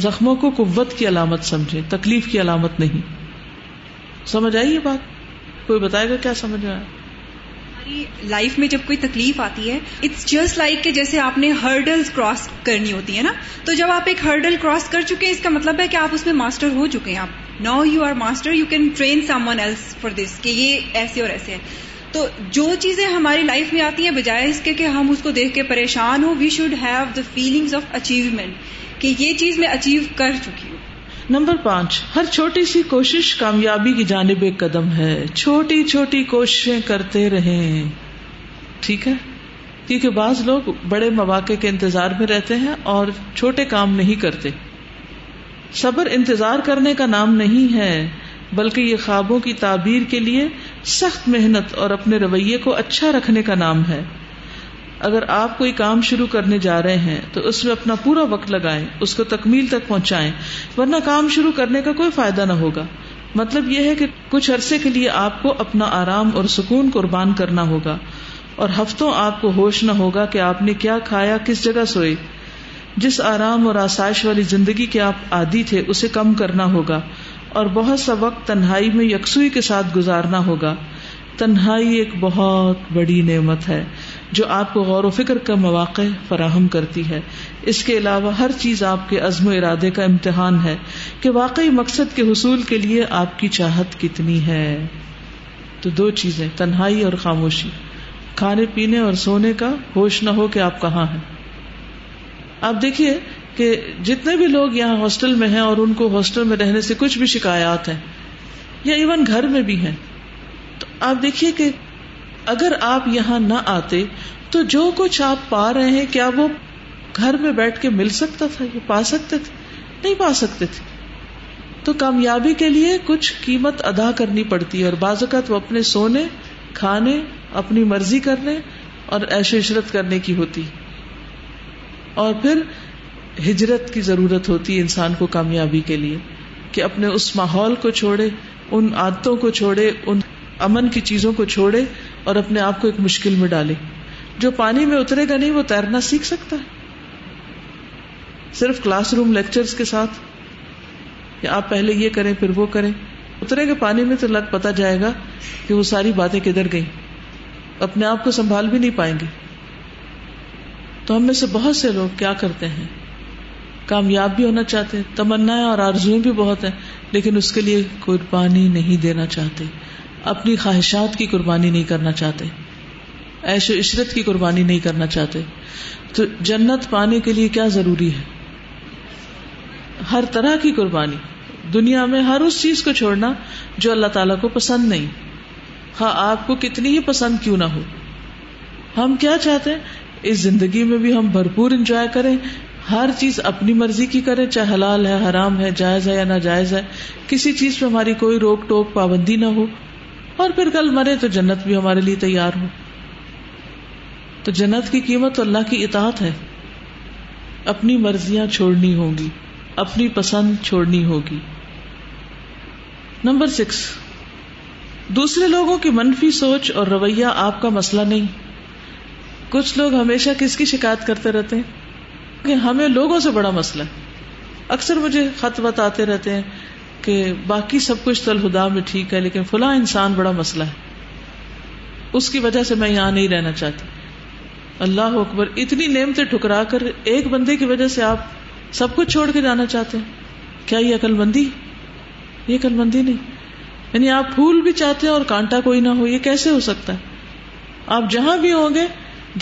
زخموں 0.00 0.34
کو 0.40 0.50
قوت 0.56 0.96
کی 0.98 1.08
علامت 1.08 1.44
سمجھے 1.44 1.80
تکلیف 1.90 2.26
کی 2.32 2.40
علامت 2.40 2.78
نہیں 2.80 3.00
سمجھ 4.30 4.56
آئی 4.56 4.72
یہ 4.74 4.78
بات 4.82 5.10
کوئی 5.66 5.80
بتائے 5.80 6.08
گا 6.10 6.16
کیا 6.22 6.34
سمجھ 6.40 6.64
آیا 6.64 6.76
ہماری 6.76 8.04
لائف 8.28 8.58
میں 8.58 8.66
جب 8.72 8.78
کوئی 8.86 8.96
تکلیف 9.00 9.38
آتی 9.40 9.70
ہے 9.70 9.78
اٹس 10.02 10.26
جسٹ 10.26 10.58
لائک 10.58 10.82
کہ 10.84 10.90
جیسے 10.98 11.18
آپ 11.20 11.38
نے 11.38 11.50
ہرڈل 11.62 12.02
کراس 12.14 12.48
کرنی 12.64 12.92
ہوتی 12.92 13.16
ہے 13.18 13.22
نا 13.22 13.32
تو 13.64 13.72
جب 13.80 13.90
آپ 13.90 14.08
ایک 14.08 14.24
ہرڈل 14.24 14.56
کراس 14.62 14.88
کر 14.90 15.00
چکے 15.08 15.26
ہیں 15.26 15.32
اس 15.34 15.40
کا 15.42 15.50
مطلب 15.50 15.80
ہے 15.80 15.88
کہ 15.90 15.96
آپ 15.96 16.08
اس 16.14 16.26
میں 16.26 16.34
ماسٹر 16.34 16.68
ہو 16.76 16.86
چکے 16.92 17.10
ہیں 17.10 17.18
آپ 17.18 17.60
now 17.64 17.84
you 17.84 18.04
are 18.04 18.12
master 18.24 18.52
you 18.52 18.66
can 18.70 18.88
train 18.96 19.26
someone 19.48 19.60
else 19.60 19.84
for 20.02 20.10
this 20.22 20.38
کہ 20.42 20.48
یہ 20.48 20.96
ایسے 21.02 21.20
اور 21.22 21.30
ایسے 21.30 21.52
ہیں 21.52 21.58
تو 22.12 22.26
جو 22.52 22.68
چیزیں 22.80 23.06
ہماری 23.06 23.42
لائف 23.42 23.72
میں 23.72 23.80
آتی 23.82 24.04
ہیں 24.04 24.10
بجائے 24.14 24.48
اس 24.48 24.60
کے 24.64 24.74
کہ 24.80 24.86
ہم 24.96 25.10
اس 25.10 25.22
کو 25.22 25.30
دیکھ 25.38 25.54
کے 25.54 25.62
پریشان 25.68 26.24
ہو 26.24 26.34
we 26.38 26.48
should 26.56 26.74
have 26.82 27.04
the 27.16 27.20
feelings 27.34 27.74
of 27.74 27.82
achievement 28.00 28.56
کہ 29.02 29.12
یہ 29.18 29.32
چیز 29.38 29.58
میں 29.58 29.68
اچیو 29.68 30.02
کر 30.16 30.32
چکی 30.44 30.68
ہوں 30.70 30.76
نمبر 31.34 31.56
پانچ 31.62 32.00
ہر 32.14 32.24
چھوٹی 32.32 32.64
سی 32.72 32.82
کوشش 32.90 33.34
کامیابی 33.36 33.92
کی 33.92 34.04
جانب 34.10 34.42
ایک 34.48 34.58
قدم 34.58 34.90
ہے 34.98 35.12
چھوٹی 35.42 35.82
چھوٹی 35.92 36.22
کوششیں 36.32 36.78
کرتے 36.86 37.28
رہیں 37.30 37.88
ٹھیک 38.86 39.06
ہے 39.08 39.12
کیونکہ 39.86 40.10
بعض 40.20 40.40
لوگ 40.46 40.70
بڑے 40.94 41.08
مواقع 41.18 41.52
کے 41.60 41.68
انتظار 41.68 42.10
میں 42.18 42.26
رہتے 42.34 42.56
ہیں 42.64 42.74
اور 42.94 43.06
چھوٹے 43.34 43.64
کام 43.74 43.96
نہیں 44.02 44.20
کرتے 44.26 44.50
صبر 45.82 46.08
انتظار 46.18 46.58
کرنے 46.64 46.94
کا 46.94 47.06
نام 47.18 47.34
نہیں 47.42 47.74
ہے 47.76 47.92
بلکہ 48.60 48.80
یہ 48.90 48.96
خوابوں 49.04 49.38
کی 49.48 49.52
تعبیر 49.66 50.02
کے 50.10 50.18
لیے 50.28 50.46
سخت 50.96 51.28
محنت 51.34 51.74
اور 51.84 51.90
اپنے 52.00 52.16
رویے 52.26 52.58
کو 52.68 52.74
اچھا 52.84 53.12
رکھنے 53.18 53.42
کا 53.50 53.54
نام 53.66 53.82
ہے 53.88 54.02
اگر 55.08 55.24
آپ 55.34 55.56
کوئی 55.58 55.72
کام 55.78 56.00
شروع 56.08 56.26
کرنے 56.32 56.58
جا 56.64 56.80
رہے 56.82 56.96
ہیں 57.04 57.20
تو 57.32 57.40
اس 57.50 57.64
میں 57.64 57.72
اپنا 57.72 57.94
پورا 58.02 58.22
وقت 58.32 58.50
لگائیں 58.50 58.84
اس 59.06 59.14
کو 59.20 59.24
تکمیل 59.32 59.66
تک 59.70 59.86
پہنچائیں 59.88 60.30
ورنہ 60.76 60.96
کام 61.04 61.28
شروع 61.36 61.50
کرنے 61.56 61.80
کا 61.86 61.92
کوئی 62.00 62.10
فائدہ 62.18 62.44
نہ 62.50 62.56
ہوگا 62.60 62.84
مطلب 63.40 63.68
یہ 63.72 63.88
ہے 63.88 63.94
کہ 64.00 64.06
کچھ 64.30 64.50
عرصے 64.58 64.78
کے 64.82 64.90
لیے 64.98 65.08
آپ 65.22 65.42
کو 65.42 65.54
اپنا 65.66 65.88
آرام 66.02 66.30
اور 66.40 66.44
سکون 66.54 66.90
قربان 66.98 67.32
کرنا 67.42 67.62
ہوگا 67.70 67.96
اور 68.62 68.68
ہفتوں 68.78 69.10
آپ 69.24 69.40
کو 69.40 69.50
ہوش 69.56 69.82
نہ 69.90 69.92
ہوگا 70.02 70.24
کہ 70.34 70.40
آپ 70.50 70.62
نے 70.68 70.74
کیا 70.86 70.98
کھایا 71.08 71.36
کس 71.46 71.64
جگہ 71.64 71.84
سوئے 71.94 72.14
جس 73.06 73.20
آرام 73.34 73.66
اور 73.66 73.74
آسائش 73.88 74.24
والی 74.24 74.42
زندگی 74.54 74.86
کے 74.94 75.00
آپ 75.10 75.34
عادی 75.40 75.62
تھے 75.72 75.82
اسے 75.94 76.08
کم 76.20 76.34
کرنا 76.44 76.64
ہوگا 76.72 77.00
اور 77.60 77.66
بہت 77.80 78.00
سا 78.00 78.14
وقت 78.20 78.46
تنہائی 78.48 78.90
میں 78.98 79.04
یکسوئی 79.04 79.48
کے 79.56 79.60
ساتھ 79.70 79.96
گزارنا 79.96 80.44
ہوگا 80.46 80.74
تنہائی 81.38 81.94
ایک 81.98 82.10
بہت 82.20 82.92
بڑی 82.94 83.20
نعمت 83.30 83.68
ہے 83.68 83.82
جو 84.38 84.44
آپ 84.58 84.72
کو 84.74 84.82
غور 84.88 85.04
و 85.04 85.08
فکر 85.14 85.38
کا 85.46 85.54
مواقع 85.62 86.02
فراہم 86.28 86.66
کرتی 86.74 87.02
ہے 87.08 87.20
اس 87.72 87.82
کے 87.84 87.96
علاوہ 87.98 88.32
ہر 88.38 88.50
چیز 88.60 88.82
آپ 88.90 89.08
کے 89.10 89.18
عزم 89.28 89.46
و 89.46 89.50
ارادے 89.56 89.90
کا 89.98 90.04
امتحان 90.10 90.58
ہے 90.64 90.76
کہ 91.20 91.30
واقعی 91.38 91.68
مقصد 91.80 92.14
کے 92.16 92.22
حصول 92.30 92.62
کے 92.70 92.78
لیے 92.84 93.04
آپ 93.18 93.38
کی 93.38 93.48
چاہت 93.58 94.00
کتنی 94.00 94.38
ہے 94.46 94.64
تو 95.80 95.90
دو 95.98 96.10
چیزیں 96.22 96.46
تنہائی 96.56 97.02
اور 97.08 97.12
خاموشی 97.22 97.68
کھانے 98.42 98.66
پینے 98.74 98.98
اور 99.08 99.12
سونے 99.26 99.52
کا 99.64 99.70
ہوش 99.96 100.22
نہ 100.22 100.30
ہو 100.40 100.46
کہ 100.54 100.58
آپ 100.70 100.80
کہاں 100.80 101.04
ہیں 101.12 101.20
آپ 102.70 102.82
دیکھیے 102.82 103.12
کہ 103.56 103.70
جتنے 104.08 104.36
بھی 104.40 104.46
لوگ 104.56 104.74
یہاں 104.74 104.96
ہاسٹل 105.00 105.34
میں 105.42 105.48
ہیں 105.54 105.60
اور 105.68 105.76
ان 105.86 105.92
کو 106.02 106.06
ہاسٹل 106.16 106.44
میں 106.52 106.56
رہنے 106.56 106.80
سے 106.88 106.94
کچھ 106.98 107.18
بھی 107.22 107.26
شکایات 107.36 107.88
ہیں 107.88 107.98
یا 108.84 108.94
ایون 109.00 109.24
گھر 109.30 109.46
میں 109.56 109.62
بھی 109.70 109.76
ہیں 109.86 109.94
تو 110.78 110.86
آپ 111.10 111.22
دیکھیے 111.22 111.50
کہ 111.56 111.70
اگر 112.50 112.72
آپ 112.82 113.06
یہاں 113.08 113.38
نہ 113.40 113.54
آتے 113.74 114.02
تو 114.50 114.62
جو 114.74 114.90
کچھ 114.96 115.20
آپ 115.22 115.48
پا 115.48 115.72
رہے 115.74 115.90
ہیں 115.90 116.04
کیا 116.12 116.28
وہ 116.36 116.46
گھر 117.16 117.36
میں 117.40 117.52
بیٹھ 117.58 117.80
کے 117.82 117.88
مل 117.90 118.08
سکتا 118.20 118.46
تھا 118.56 118.64
پا 118.86 119.02
سکتے 119.10 119.36
تھے 119.44 119.52
نہیں 120.02 120.14
پا 120.18 120.32
سکتے 120.34 120.66
تھے 120.76 120.90
تو 121.84 121.92
کامیابی 121.98 122.52
کے 122.58 122.68
لیے 122.68 122.96
کچھ 123.06 123.32
قیمت 123.44 123.84
ادا 123.86 124.10
کرنی 124.16 124.42
پڑتی 124.54 124.80
ہے 124.80 124.84
اور 124.86 124.92
بعض 125.00 125.22
اوقات 125.22 125.50
وہ 125.50 125.56
اپنے 125.56 125.82
سونے 125.92 126.22
کھانے 126.74 127.20
اپنی 127.62 127.84
مرضی 127.94 128.18
کرنے 128.26 128.58
اور 129.14 129.20
ایش 129.38 129.54
عشرت 129.54 129.92
کرنے 129.92 130.18
کی 130.26 130.34
ہوتی 130.36 130.62
اور 132.24 132.34
پھر 132.42 132.62
ہجرت 133.48 133.92
کی 133.94 134.00
ضرورت 134.10 134.48
ہوتی 134.48 134.78
انسان 134.80 135.14
کو 135.18 135.26
کامیابی 135.36 135.80
کے 135.86 135.96
لیے 135.96 136.18
کہ 136.72 136.82
اپنے 136.82 137.06
اس 137.16 137.34
ماحول 137.36 137.74
کو 137.82 137.90
چھوڑے 138.00 138.28
ان 138.76 138.92
عادتوں 139.04 139.36
کو 139.44 139.50
چھوڑے 139.60 139.90
ان 140.06 140.20
امن 140.66 140.88
کی 140.94 141.00
چیزوں 141.10 141.32
کو 141.36 141.44
چھوڑے 141.54 141.84
اور 142.30 142.36
اپنے 142.36 142.60
آپ 142.60 142.80
کو 142.80 142.88
ایک 142.88 143.00
مشکل 143.00 143.34
میں 143.38 143.48
ڈالے 143.48 143.74
جو 144.44 144.50
پانی 144.56 144.84
میں 144.86 144.96
اترے 144.98 145.24
گا 145.28 145.36
نہیں 145.36 145.50
وہ 145.56 145.62
تیرنا 145.72 146.00
سیکھ 146.10 146.26
سکتا 146.26 146.56
ہے 146.56 146.80
صرف 148.60 148.82
کلاس 148.82 149.12
روم 149.14 149.32
لیکچر 149.32 149.62
یہ 151.42 152.08
کریں 152.14 152.32
پھر 152.40 152.50
وہ 152.56 152.64
کریں 152.76 152.90
اترے 153.42 153.66
گا 153.68 153.74
پانی 153.78 154.02
میں 154.10 154.16
تو 154.20 154.26
لگ 154.26 154.42
پتا 154.50 154.70
جائے 154.80 155.00
گا 155.00 155.10
کہ 155.66 155.74
وہ 155.74 155.82
ساری 155.92 156.12
باتیں 156.16 156.38
کدھر 156.44 156.66
گئی 156.72 156.84
اپنے 157.86 158.06
آپ 158.06 158.22
کو 158.24 158.30
سنبھال 158.38 158.68
بھی 158.74 158.78
نہیں 158.78 158.96
پائیں 158.96 159.14
گے 159.20 159.26
تو 161.06 161.16
ہم 161.16 161.24
میں 161.26 161.34
سے 161.40 161.46
بہت 161.52 161.76
سے 161.76 161.90
لوگ 161.98 162.08
کیا 162.18 162.32
کرتے 162.42 162.68
ہیں 162.76 162.86
کامیاب 163.86 164.36
بھی 164.36 164.44
ہونا 164.44 164.62
چاہتے 164.74 165.00
تمنا 165.22 165.56
اور 165.70 165.78
آرزویں 165.88 166.18
بھی 166.28 166.32
بہت 166.42 166.64
ہیں 166.64 166.70
لیکن 167.16 167.36
اس 167.36 167.50
کے 167.52 167.60
لیے 167.70 167.82
قربانی 168.04 168.66
نہیں 168.78 169.02
دینا 169.02 169.26
چاہتے 169.36 169.64
اپنی 170.30 170.54
خواہشات 170.62 171.16
کی 171.18 171.26
قربانی 171.30 171.70
نہیں 171.70 171.84
کرنا 171.88 172.10
چاہتے 172.20 172.44
ایش 173.52 173.68
و 173.70 173.74
عشرت 173.78 174.12
کی 174.14 174.22
قربانی 174.22 174.62
نہیں 174.62 174.78
کرنا 174.84 175.06
چاہتے 175.14 175.40
تو 176.16 176.24
جنت 176.50 176.88
پانے 176.90 177.18
کے 177.24 177.32
لیے 177.38 177.48
کیا 177.56 177.66
ضروری 177.76 178.10
ہے 178.14 180.02
ہر 180.12 180.24
طرح 180.32 180.56
کی 180.62 180.72
قربانی 180.76 181.16
دنیا 181.74 182.04
میں 182.12 182.20
ہر 182.28 182.40
اس 182.46 182.60
چیز 182.62 182.82
کو 182.84 182.92
چھوڑنا 183.00 183.32
جو 183.78 183.90
اللہ 183.92 184.14
تعالی 184.18 184.34
کو 184.40 184.48
پسند 184.58 184.88
نہیں 184.88 185.06
ہاں 186.00 186.12
آپ 186.28 186.46
کو 186.46 186.54
کتنی 186.66 186.92
ہی 186.96 187.00
پسند 187.12 187.42
کیوں 187.44 187.56
نہ 187.56 187.64
ہو 187.76 187.80
ہم 188.96 189.16
کیا 189.20 189.36
چاہتے 189.42 189.70
ہیں 189.70 190.00
اس 190.30 190.38
زندگی 190.40 190.82
میں 190.92 190.98
بھی 191.04 191.16
ہم 191.16 191.28
بھرپور 191.32 191.70
انجوائے 191.78 192.06
کریں 192.14 192.36
ہر 192.90 193.10
چیز 193.18 193.38
اپنی 193.50 193.72
مرضی 193.84 194.06
کی 194.14 194.20
کریں 194.30 194.46
چاہے 194.56 194.74
حلال 194.74 195.06
ہے 195.06 195.18
حرام 195.28 195.60
ہے 195.60 195.70
جائز 195.82 196.08
ہے 196.08 196.14
یا 196.14 196.24
ناجائز 196.32 196.72
ہے 196.74 196.80
کسی 197.28 197.52
چیز 197.62 197.78
پہ 197.80 197.84
ہماری 197.86 198.14
کوئی 198.20 198.38
روک 198.40 198.68
ٹوک 198.68 198.92
پابندی 198.94 199.36
نہ 199.44 199.52
ہو 199.58 199.66
اور 200.40 200.50
پھر 200.54 200.70
کل 200.72 200.90
مرے 200.98 201.14
تو 201.20 201.26
جنت 201.36 201.66
بھی 201.66 201.76
ہمارے 201.76 202.00
لیے 202.00 202.16
تیار 202.26 202.52
ہو 202.60 202.66
تو 204.44 204.50
جنت 204.60 204.90
کی 204.92 205.00
قیمت 205.08 205.34
تو 205.36 205.42
اللہ 205.42 205.68
کی 205.70 205.82
اطاعت 205.84 206.20
ہے 206.22 206.30
اپنی 207.72 207.96
مرضیاں 208.04 208.46
چھوڑنی 208.52 208.94
ہوگی 208.94 209.28
اپنی 209.82 210.08
پسند 210.14 210.54
چھوڑنی 210.68 211.04
ہوگی 211.04 211.38
نمبر 213.24 213.46
سکس 213.58 213.84
دوسرے 215.16 215.46
لوگوں 215.48 215.76
کی 215.84 215.90
منفی 216.00 216.30
سوچ 216.38 216.70
اور 216.80 216.86
رویہ 216.94 217.26
آپ 217.44 217.60
کا 217.62 217.68
مسئلہ 217.76 218.02
نہیں 218.14 218.26
کچھ 219.50 219.76
لوگ 219.78 219.94
ہمیشہ 219.94 220.30
کس 220.38 220.56
کی 220.56 220.64
شکایت 220.72 221.06
کرتے 221.06 221.32
رہتے 221.32 221.56
ہیں 221.56 222.44
کہ 222.46 222.52
ہمیں 222.66 222.86
لوگوں 222.98 223.18
سے 223.26 223.30
بڑا 223.38 223.50
مسئلہ 223.60 223.82
ہے 223.92 224.00
اکثر 224.76 224.96
مجھے 225.02 225.26
خط 225.40 225.60
بتاتے 225.60 226.06
رہتے 226.06 226.34
ہیں 226.34 226.42
کہ 227.04 227.14
باقی 227.46 227.78
سب 227.88 228.04
کچھ 228.04 228.22
تو 228.24 228.30
الخدا 228.30 228.66
میں 228.76 228.82
ٹھیک 228.90 229.14
ہے 229.14 229.20
لیکن 229.20 229.44
فلاں 229.50 229.74
انسان 229.76 230.12
بڑا 230.16 230.30
مسئلہ 230.42 230.64
ہے 230.72 230.90
اس 232.18 232.28
کی 232.30 232.38
وجہ 232.44 232.62
سے 232.70 232.74
میں 232.82 232.88
یہاں 232.88 233.10
نہیں 233.18 233.28
رہنا 233.34 233.52
چاہتی 233.62 233.86
اللہ 234.86 235.16
اکبر 235.20 235.48
اتنی 235.62 235.86
نعمتیں 235.96 236.24
ٹھکرا 236.30 236.62
کر 236.70 236.82
ایک 237.14 237.26
بندے 237.34 237.56
کی 237.56 237.64
وجہ 237.72 237.88
سے 237.96 238.02
آپ 238.08 238.24
سب 238.80 238.94
کچھ 238.96 239.10
چھوڑ 239.16 239.30
کے 239.36 239.40
جانا 239.42 239.66
چاہتے 239.74 239.98
ہیں 239.98 240.66
کیا 240.68 240.78
یہ 240.84 240.94
عقل 240.94 241.12
مندی 241.22 241.44
یہ 242.46 242.56
عقل 242.58 242.74
مندی 242.80 243.02
نہیں 243.08 243.90
یعنی 243.92 244.10
آپ 244.18 244.34
پھول 244.34 244.60
بھی 244.66 244.72
چاہتے 244.82 245.06
ہیں 245.06 245.12
اور 245.14 245.24
کانٹا 245.32 245.60
کوئی 245.64 245.80
نہ 245.86 245.96
ہو 245.98 246.06
یہ 246.10 246.18
کیسے 246.26 246.50
ہو 246.56 246.60
سکتا 246.68 246.92
ہے 246.98 247.10
آپ 247.96 248.10
جہاں 248.10 248.36
بھی 248.44 248.52
ہوں 248.52 248.74
گے 248.74 248.86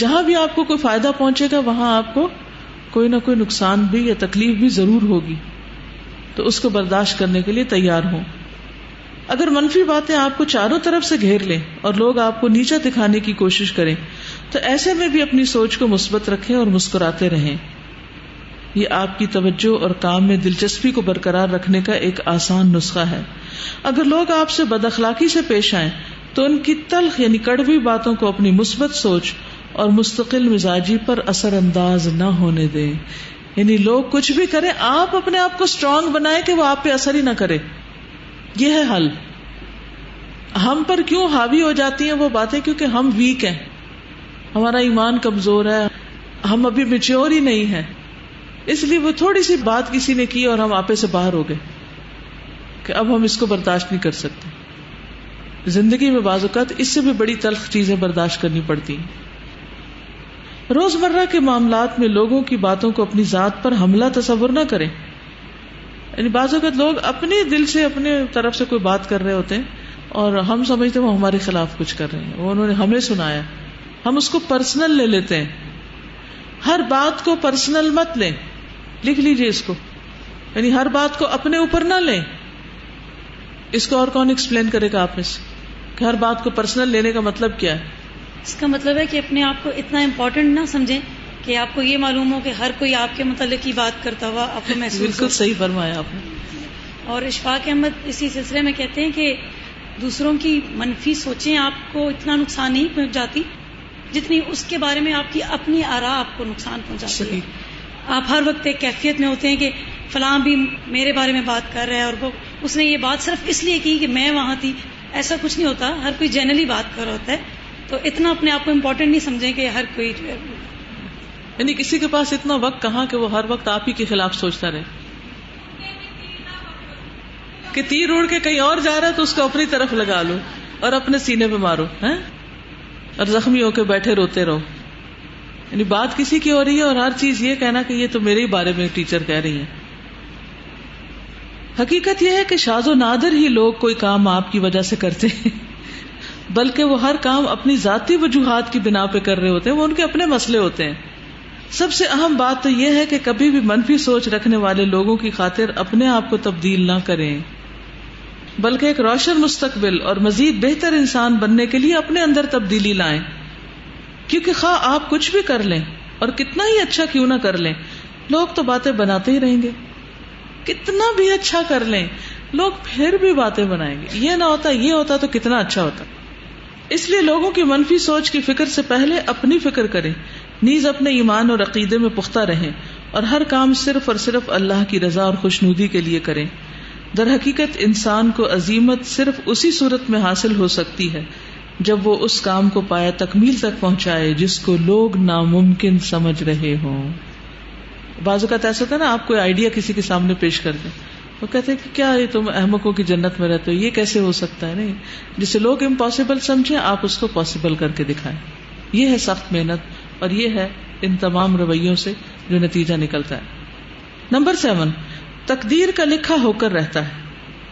جہاں 0.04 0.22
بھی 0.28 0.34
آپ 0.44 0.54
کو 0.56 0.64
کوئی 0.70 0.78
فائدہ 0.88 1.10
پہنچے 1.18 1.46
گا 1.52 1.58
وہاں 1.70 1.94
آپ 1.96 2.12
کو 2.14 2.28
کوئی 2.96 3.08
نہ 3.14 3.22
کوئی 3.24 3.36
نقصان 3.44 3.86
بھی 3.90 4.06
یا 4.06 4.14
تکلیف 4.24 4.56
بھی 4.60 4.68
ضرور 4.80 5.02
ہوگی 5.12 5.34
تو 6.36 6.46
اس 6.46 6.60
کو 6.60 6.68
برداشت 6.76 7.18
کرنے 7.18 7.42
کے 7.46 7.52
لیے 7.52 7.64
تیار 7.74 8.02
ہوں 8.12 8.22
اگر 9.34 9.46
منفی 9.56 9.82
باتیں 9.88 10.14
آپ 10.16 10.38
کو 10.38 10.44
چاروں 10.52 10.78
طرف 10.82 11.04
سے 11.04 11.16
گھیر 11.26 11.42
لیں 11.50 11.58
اور 11.88 11.94
لوگ 12.04 12.18
آپ 12.18 12.40
کو 12.40 12.48
نیچا 12.54 12.76
دکھانے 12.84 13.20
کی 13.26 13.32
کوشش 13.42 13.72
کریں 13.72 13.94
تو 14.52 14.58
ایسے 14.70 14.94
میں 15.00 15.08
بھی 15.08 15.22
اپنی 15.22 15.44
سوچ 15.50 15.76
کو 15.78 15.88
مثبت 15.88 16.28
رکھیں 16.34 16.56
اور 16.56 16.66
مسکراتے 16.76 17.28
رہیں 17.36 17.54
یہ 18.74 18.86
آپ 18.96 19.18
کی 19.18 19.26
توجہ 19.36 19.68
اور 19.84 19.90
کام 20.06 20.26
میں 20.28 20.36
دلچسپی 20.42 20.90
کو 20.96 21.00
برقرار 21.06 21.48
رکھنے 21.54 21.80
کا 21.86 21.92
ایک 22.08 22.20
آسان 22.34 22.72
نسخہ 22.72 23.06
ہے 23.10 23.20
اگر 23.90 24.04
لوگ 24.14 24.30
آپ 24.32 24.50
سے 24.56 24.64
بد 24.74 24.84
اخلاقی 24.90 25.28
سے 25.34 25.40
پیش 25.48 25.74
آئیں 25.82 25.90
تو 26.34 26.44
ان 26.44 26.58
کی 26.68 26.74
تلخ 26.90 27.20
یعنی 27.20 27.38
کڑوی 27.48 27.78
باتوں 27.86 28.14
کو 28.20 28.28
اپنی 28.28 28.50
مثبت 28.58 28.94
سوچ 28.96 29.32
اور 29.82 29.88
مستقل 29.96 30.48
مزاجی 30.48 30.96
پر 31.06 31.20
اثر 31.34 31.52
انداز 31.62 32.06
نہ 32.22 32.30
ہونے 32.42 32.66
دیں 32.74 32.92
یعنی 33.56 33.76
لوگ 33.86 34.02
کچھ 34.10 34.30
بھی 34.32 34.44
کریں 34.50 34.70
آپ 34.88 35.14
اپنے 35.16 35.38
آپ 35.38 35.56
کو 35.58 35.64
اسٹرانگ 35.64 36.08
بنائے 36.16 36.40
کہ 36.46 36.52
وہ 36.58 36.64
آپ 36.64 36.82
پہ 36.84 36.90
اثر 36.92 37.14
ہی 37.14 37.20
نہ 37.28 37.30
کرے 37.38 37.58
یہ 38.60 38.72
ہے 38.72 38.82
حل 38.94 39.08
ہم 40.64 40.82
پر 40.86 41.00
کیوں 41.06 41.28
ہاوی 41.32 41.62
ہو 41.62 41.72
جاتی 41.80 42.04
ہیں 42.04 42.12
وہ 42.20 42.28
باتیں 42.38 42.60
کیونکہ 42.64 42.94
ہم 42.96 43.10
ویک 43.16 43.44
ہیں 43.44 43.58
ہمارا 44.54 44.78
ایمان 44.86 45.18
کمزور 45.26 45.64
ہے 45.72 45.86
ہم 46.50 46.66
ابھی 46.66 46.84
مچیور 46.92 47.30
ہی 47.30 47.40
نہیں 47.48 47.70
ہے 47.72 47.82
اس 48.74 48.82
لیے 48.90 48.98
وہ 49.04 49.10
تھوڑی 49.18 49.42
سی 49.48 49.56
بات 49.64 49.92
کسی 49.92 50.14
نے 50.20 50.26
کی 50.34 50.44
اور 50.52 50.58
ہم 50.58 50.72
آپے 50.78 50.94
سے 51.02 51.06
باہر 51.10 51.32
ہو 51.38 51.42
گئے 51.48 51.56
کہ 52.86 52.92
اب 53.02 53.14
ہم 53.14 53.22
اس 53.28 53.36
کو 53.36 53.46
برداشت 53.54 53.92
نہیں 53.92 54.02
کر 54.02 54.18
سکتے 54.22 55.70
زندگی 55.76 56.10
میں 56.10 56.20
بعض 56.26 56.44
اوقات 56.44 56.72
اس 56.84 56.88
سے 56.94 57.00
بھی 57.06 57.12
بڑی 57.16 57.34
تلخ 57.46 57.68
چیزیں 57.70 57.94
برداشت 58.04 58.40
کرنی 58.42 58.60
پڑتی 58.68 58.96
ہیں 58.98 59.28
روز 60.74 60.94
مرہ 61.02 61.24
کے 61.30 61.38
معاملات 61.46 61.98
میں 62.00 62.08
لوگوں 62.08 62.40
کی 62.48 62.56
باتوں 62.64 62.90
کو 62.96 63.02
اپنی 63.02 63.22
ذات 63.30 63.62
پر 63.62 63.74
حملہ 63.80 64.04
تصور 64.14 64.50
نہ 64.58 64.60
کریں 64.70 64.88
یعنی 64.88 66.28
بعض 66.36 66.54
اوقات 66.54 66.76
لوگ 66.76 66.96
اپنے 67.10 67.42
دل 67.50 67.64
سے 67.72 67.84
اپنے 67.84 68.12
طرف 68.32 68.56
سے 68.56 68.64
کوئی 68.72 68.80
بات 68.84 69.08
کر 69.08 69.22
رہے 69.22 69.32
ہوتے 69.32 69.54
ہیں 69.54 69.62
اور 70.22 70.36
ہم 70.52 70.62
سمجھتے 70.70 70.98
ہیں 70.98 71.06
وہ 71.06 71.14
ہمارے 71.16 71.38
خلاف 71.46 71.76
کچھ 71.78 71.96
کر 71.98 72.10
رہے 72.12 72.22
ہیں 72.24 72.36
وہ 72.42 72.50
انہوں 72.50 72.66
نے 72.66 72.72
ہمیں 72.82 72.98
سنایا 73.08 73.40
ہم 74.06 74.16
اس 74.16 74.28
کو 74.30 74.38
پرسنل 74.48 74.96
لے 74.96 75.06
لیتے 75.14 75.36
ہیں 75.36 75.70
ہر 76.66 76.80
بات 76.88 77.24
کو 77.24 77.34
پرسنل 77.42 77.90
مت 78.00 78.16
لیں 78.22 78.30
لکھ 79.04 79.20
لیجیے 79.26 79.48
اس 79.54 79.62
کو 79.66 79.74
یعنی 80.54 80.72
ہر 80.72 80.86
بات 80.98 81.18
کو 81.18 81.26
اپنے 81.38 81.56
اوپر 81.64 81.84
نہ 81.94 82.00
لیں 82.08 82.20
اس 83.78 83.86
کو 83.88 83.96
اور 83.98 84.08
کون 84.18 84.28
ایکسپلین 84.30 84.70
کرے 84.70 84.88
گا 84.92 85.02
آپ 85.02 85.16
میں 85.16 85.24
سے 85.32 85.42
کہ 85.98 86.04
ہر 86.04 86.14
بات 86.26 86.44
کو 86.44 86.50
پرسنل 86.60 86.88
لینے 86.96 87.12
کا 87.12 87.20
مطلب 87.32 87.58
کیا 87.58 87.78
ہے 87.78 87.88
اس 88.42 88.54
کا 88.60 88.66
مطلب 88.74 88.96
ہے 88.98 89.04
کہ 89.10 89.18
اپنے 89.18 89.42
آپ 89.42 89.62
کو 89.62 89.70
اتنا 89.80 90.00
امپورٹنٹ 90.02 90.58
نہ 90.58 90.64
سمجھیں 90.72 91.00
کہ 91.44 91.56
آپ 91.56 91.74
کو 91.74 91.82
یہ 91.82 91.96
معلوم 92.04 92.32
ہو 92.32 92.38
کہ 92.44 92.50
ہر 92.58 92.70
کوئی 92.78 92.94
آپ 92.94 93.16
کے 93.16 93.24
متعلق 93.24 93.66
ہی 93.66 93.72
بات 93.72 94.02
کرتا 94.04 94.28
ہوا 94.28 94.46
آپ 94.56 94.68
کو 94.68 94.74
محسوس 94.78 95.00
بالکل 95.00 95.28
صحیح 95.38 95.52
فرمایا 95.58 95.98
آپ 95.98 96.14
نے 96.14 96.68
اور 97.14 97.22
اشفاق 97.30 97.68
احمد 97.68 98.06
اسی 98.12 98.28
سلسلے 98.34 98.62
میں 98.62 98.72
کہتے 98.76 99.04
ہیں 99.04 99.10
کہ 99.14 99.34
دوسروں 100.00 100.32
کی 100.42 100.58
منفی 100.82 101.14
سوچیں 101.22 101.56
آپ 101.58 101.80
کو 101.92 102.08
اتنا 102.08 102.36
نقصان 102.42 102.72
نہیں 102.72 102.88
پہنچاتی 102.94 103.42
جتنی 104.12 104.40
اس 104.52 104.64
کے 104.68 104.78
بارے 104.84 105.00
میں 105.06 105.12
آپ 105.14 105.32
کی 105.32 105.42
اپنی 105.56 105.82
آرا 105.96 106.18
آپ 106.18 106.36
کو 106.36 106.44
نقصان 106.44 106.80
پہنچا 106.88 107.24
ہے 107.32 107.40
آپ 108.16 108.22
ہر 108.28 108.40
وقت 108.46 108.66
ایک 108.66 108.80
کیفیت 108.80 109.20
میں 109.20 109.28
ہوتے 109.28 109.48
ہیں 109.48 109.56
کہ 109.56 109.70
فلاں 110.12 110.38
بھی 110.46 110.54
میرے 110.96 111.12
بارے 111.18 111.32
میں 111.32 111.42
بات 111.46 111.72
کر 111.72 111.86
رہا 111.88 111.96
ہے 111.96 112.02
اور 112.02 112.14
وہ 112.20 112.30
اس 112.68 112.76
نے 112.76 112.84
یہ 112.84 112.96
بات 113.06 113.22
صرف 113.28 113.42
اس 113.54 113.62
لیے 113.64 113.78
کی 113.82 113.96
کہ 113.98 114.06
میں 114.18 114.30
وہاں 114.38 114.54
تھی 114.60 114.72
ایسا 115.20 115.34
کچھ 115.42 115.56
نہیں 115.58 115.68
ہوتا 115.68 115.92
ہر 116.02 116.12
کوئی 116.18 116.28
جنرلی 116.38 116.64
بات 116.74 116.94
کر 116.96 117.04
رہا 117.04 117.12
ہوتا 117.12 117.32
ہے 117.32 117.59
تو 117.90 117.98
اتنا 118.08 118.30
اپنے 118.30 118.50
آپ 118.50 118.64
کو 118.64 118.70
امپورٹینٹ 118.70 119.10
نہیں 119.10 119.20
سمجھیں 119.22 119.52
کہ 119.52 119.68
ہر 119.76 119.84
کوئی 119.94 120.08
جو 120.18 120.26
ہے 120.26 120.34
یعنی 121.58 121.72
کسی 121.78 121.98
کے 121.98 122.06
پاس 122.10 122.32
اتنا 122.32 122.54
وقت 122.64 122.76
کہاں 122.82 123.04
کہ 123.12 123.16
وہ 123.22 123.30
ہر 123.32 123.44
وقت 123.52 123.68
آپ 123.68 123.86
ہی 123.88 123.92
کے 124.00 124.04
خلاف 124.10 124.34
سوچتا 124.34 124.68
رہے 124.74 124.82
کہ 127.72 127.82
تیر 127.88 128.06
روڑ 128.10 128.20
کے 128.32 128.38
کہیں 128.44 128.58
اور 128.66 128.76
جا 128.84 128.92
رہا 129.00 129.08
ہے 129.08 129.12
تو 129.16 129.22
اس 129.28 129.32
کو 129.38 129.42
اپنی 129.50 129.66
طرف 129.72 129.92
لگا 130.02 130.18
لو 130.28 130.36
اور 130.86 130.92
اپنے 130.98 131.18
سینے 131.24 131.48
پہ 131.54 131.58
مارو 131.64 131.86
اور 132.12 133.26
زخمی 133.36 133.62
ہو 133.62 133.70
کے 133.76 133.82
بیٹھے 133.90 134.14
روتے 134.18 134.44
رہو 134.50 134.58
یعنی 135.70 135.84
بات 135.94 136.14
کسی 136.16 136.38
کی 136.44 136.50
ہو 136.52 136.60
رہی 136.64 136.76
ہے 136.76 136.82
اور 136.90 136.96
ہر 137.04 137.16
چیز 137.24 137.40
یہ 137.42 137.54
کہنا 137.64 137.82
کہ 137.88 137.94
یہ 138.02 138.06
تو 138.12 138.20
میرے 138.28 138.40
ہی 138.44 138.48
بارے 138.54 138.72
میں 138.76 138.86
ٹیچر 138.94 139.22
کہہ 139.32 139.42
رہی 139.46 139.58
ہے 139.58 139.66
حقیقت 141.82 142.22
یہ 142.22 142.36
ہے 142.38 142.44
کہ 142.52 142.56
شاز 142.66 142.86
و 142.94 142.94
نادر 143.04 143.36
ہی 143.42 143.48
لوگ 143.60 143.72
کوئی 143.86 143.94
کام 144.06 144.28
آپ 144.34 144.46
کی 144.52 144.58
وجہ 144.68 144.82
سے 144.92 144.96
کرتے 145.06 145.26
ہیں 145.34 145.50
بلکہ 146.54 146.84
وہ 146.90 147.00
ہر 147.00 147.16
کام 147.22 147.46
اپنی 147.48 147.76
ذاتی 147.86 148.16
وجوہات 148.20 148.72
کی 148.72 148.78
بنا 148.84 149.04
پہ 149.14 149.18
کر 149.26 149.38
رہے 149.40 149.48
ہوتے 149.56 149.70
ہیں 149.70 149.76
وہ 149.76 149.84
ان 149.84 149.92
کے 149.94 150.02
اپنے 150.02 150.26
مسئلے 150.32 150.58
ہوتے 150.58 150.84
ہیں 150.86 150.94
سب 151.80 151.92
سے 151.98 152.06
اہم 152.14 152.34
بات 152.36 152.62
تو 152.62 152.68
یہ 152.68 152.96
ہے 152.98 153.04
کہ 153.10 153.18
کبھی 153.24 153.50
بھی 153.56 153.60
منفی 153.72 153.98
سوچ 154.04 154.28
رکھنے 154.34 154.56
والے 154.64 154.84
لوگوں 154.94 155.16
کی 155.16 155.30
خاطر 155.36 155.70
اپنے 155.84 156.06
آپ 156.14 156.30
کو 156.30 156.36
تبدیل 156.48 156.86
نہ 156.86 156.96
کریں 157.04 157.32
بلکہ 158.66 158.86
ایک 158.86 159.00
روشن 159.08 159.40
مستقبل 159.40 160.00
اور 160.12 160.16
مزید 160.26 160.58
بہتر 160.64 160.92
انسان 161.02 161.36
بننے 161.44 161.66
کے 161.74 161.78
لیے 161.86 161.94
اپنے 161.96 162.20
اندر 162.28 162.46
تبدیلی 162.56 162.92
لائیں 163.02 163.20
کیونکہ 164.32 164.58
خواہ 164.60 164.86
آپ 164.92 165.08
کچھ 165.10 165.30
بھی 165.36 165.42
کر 165.52 165.62
لیں 165.72 165.80
اور 166.24 166.28
کتنا 166.42 166.64
ہی 166.74 166.80
اچھا 166.80 167.04
کیوں 167.12 167.26
نہ 167.26 167.40
کر 167.42 167.56
لیں 167.66 167.72
لوگ 168.36 168.54
تو 168.54 168.62
باتیں 168.72 168.92
بناتے 169.04 169.32
ہی 169.32 169.40
رہیں 169.46 169.60
گے 169.62 169.70
کتنا 170.72 171.12
بھی 171.16 171.32
اچھا 171.32 171.60
کر 171.68 171.84
لیں 171.94 172.06
لوگ 172.62 172.84
پھر 172.90 173.16
بھی 173.20 173.32
باتیں 173.38 173.64
بنائیں 173.72 173.94
گے 174.02 174.06
یہ 174.26 174.36
نہ 174.42 174.48
ہوتا 174.54 174.70
یہ 174.80 174.92
ہوتا 174.92 175.16
تو 175.24 175.26
کتنا 175.36 175.58
اچھا 175.66 175.82
ہوتا 175.84 176.04
اس 176.96 177.08
لیے 177.10 177.20
لوگوں 177.22 177.50
کی 177.56 177.62
منفی 177.72 177.96
سوچ 178.04 178.30
کی 178.30 178.40
فکر 178.42 178.66
سے 178.76 178.82
پہلے 178.86 179.18
اپنی 179.32 179.58
فکر 179.66 179.86
کریں 179.96 180.12
نیز 180.62 180.86
اپنے 180.86 181.10
ایمان 181.16 181.50
اور 181.50 181.58
عقیدے 181.66 181.98
میں 182.04 182.08
پختہ 182.14 182.38
رہیں 182.50 182.70
اور 183.18 183.22
ہر 183.32 183.42
کام 183.50 183.74
صرف 183.82 184.08
اور 184.08 184.16
صرف 184.24 184.50
اللہ 184.58 184.82
کی 184.88 185.00
رضا 185.00 185.22
اور 185.24 185.34
خوش 185.42 185.62
ندی 185.62 185.86
کے 185.92 186.00
لیے 186.08 186.18
کریں 186.28 186.44
در 187.16 187.34
حقیقت 187.34 187.76
انسان 187.86 188.30
کو 188.36 188.50
عظیمت 188.54 189.06
صرف 189.12 189.40
اسی 189.54 189.70
صورت 189.78 190.10
میں 190.10 190.20
حاصل 190.22 190.54
ہو 190.56 190.68
سکتی 190.78 191.12
ہے 191.12 191.22
جب 191.88 192.06
وہ 192.06 192.16
اس 192.24 192.40
کام 192.48 192.68
کو 192.74 192.80
پایا 192.88 193.10
تکمیل 193.24 193.56
تک 193.60 193.80
پہنچائے 193.80 194.32
جس 194.42 194.58
کو 194.64 194.76
لوگ 194.86 195.16
ناممکن 195.30 195.98
سمجھ 196.10 196.42
رہے 196.50 196.74
ہوں 196.82 197.02
بازو 198.24 198.46
کا 198.46 198.56
ہوتا 198.66 198.94
ہے 198.94 198.98
نا 198.98 199.12
آپ 199.12 199.26
کو 199.28 199.38
آئیڈیا 199.40 199.68
کسی 199.74 199.92
کے 199.92 200.02
سامنے 200.12 200.34
پیش 200.40 200.60
کر 200.66 200.72
دیں 200.84 200.90
وہ 201.40 201.46
کہتے 201.52 201.74
کہ 201.82 201.90
کیا 201.96 202.10
یہ 202.20 202.26
تم 202.32 202.48
احمقوں 202.54 202.92
کی 202.92 203.02
جنت 203.10 203.38
میں 203.40 203.48
رہتے 203.48 203.70
ہو 203.70 203.76
یہ 203.76 203.90
کیسے 203.98 204.20
ہو 204.20 204.32
سکتا 204.38 204.68
ہے 204.68 204.74
نہیں 204.74 204.92
جسے 205.40 205.58
لوگ 205.58 205.82
امپاسبل 205.82 206.40
سمجھے 206.46 206.76
آپ 206.76 207.04
اس 207.08 207.16
کو 207.18 207.26
پاسبل 207.32 207.74
کر 207.82 207.92
کے 208.00 208.04
دکھائیں 208.10 208.36
یہ 208.92 209.08
ہے 209.08 209.18
سخت 209.26 209.52
محنت 209.52 210.22
اور 210.22 210.30
یہ 210.40 210.58
ہے 210.58 210.68
ان 211.08 211.16
تمام 211.20 211.56
رویوں 211.56 211.94
سے 212.04 212.12
جو 212.50 212.58
نتیجہ 212.64 212.94
نکلتا 213.04 213.36
ہے 213.36 214.32
نمبر 214.32 214.54
سیون 214.62 214.90
تقدیر 215.46 215.90
کا 215.96 216.04
لکھا 216.04 216.34
ہو 216.42 216.52
کر 216.62 216.72
رہتا 216.78 217.04
ہے 217.06 217.18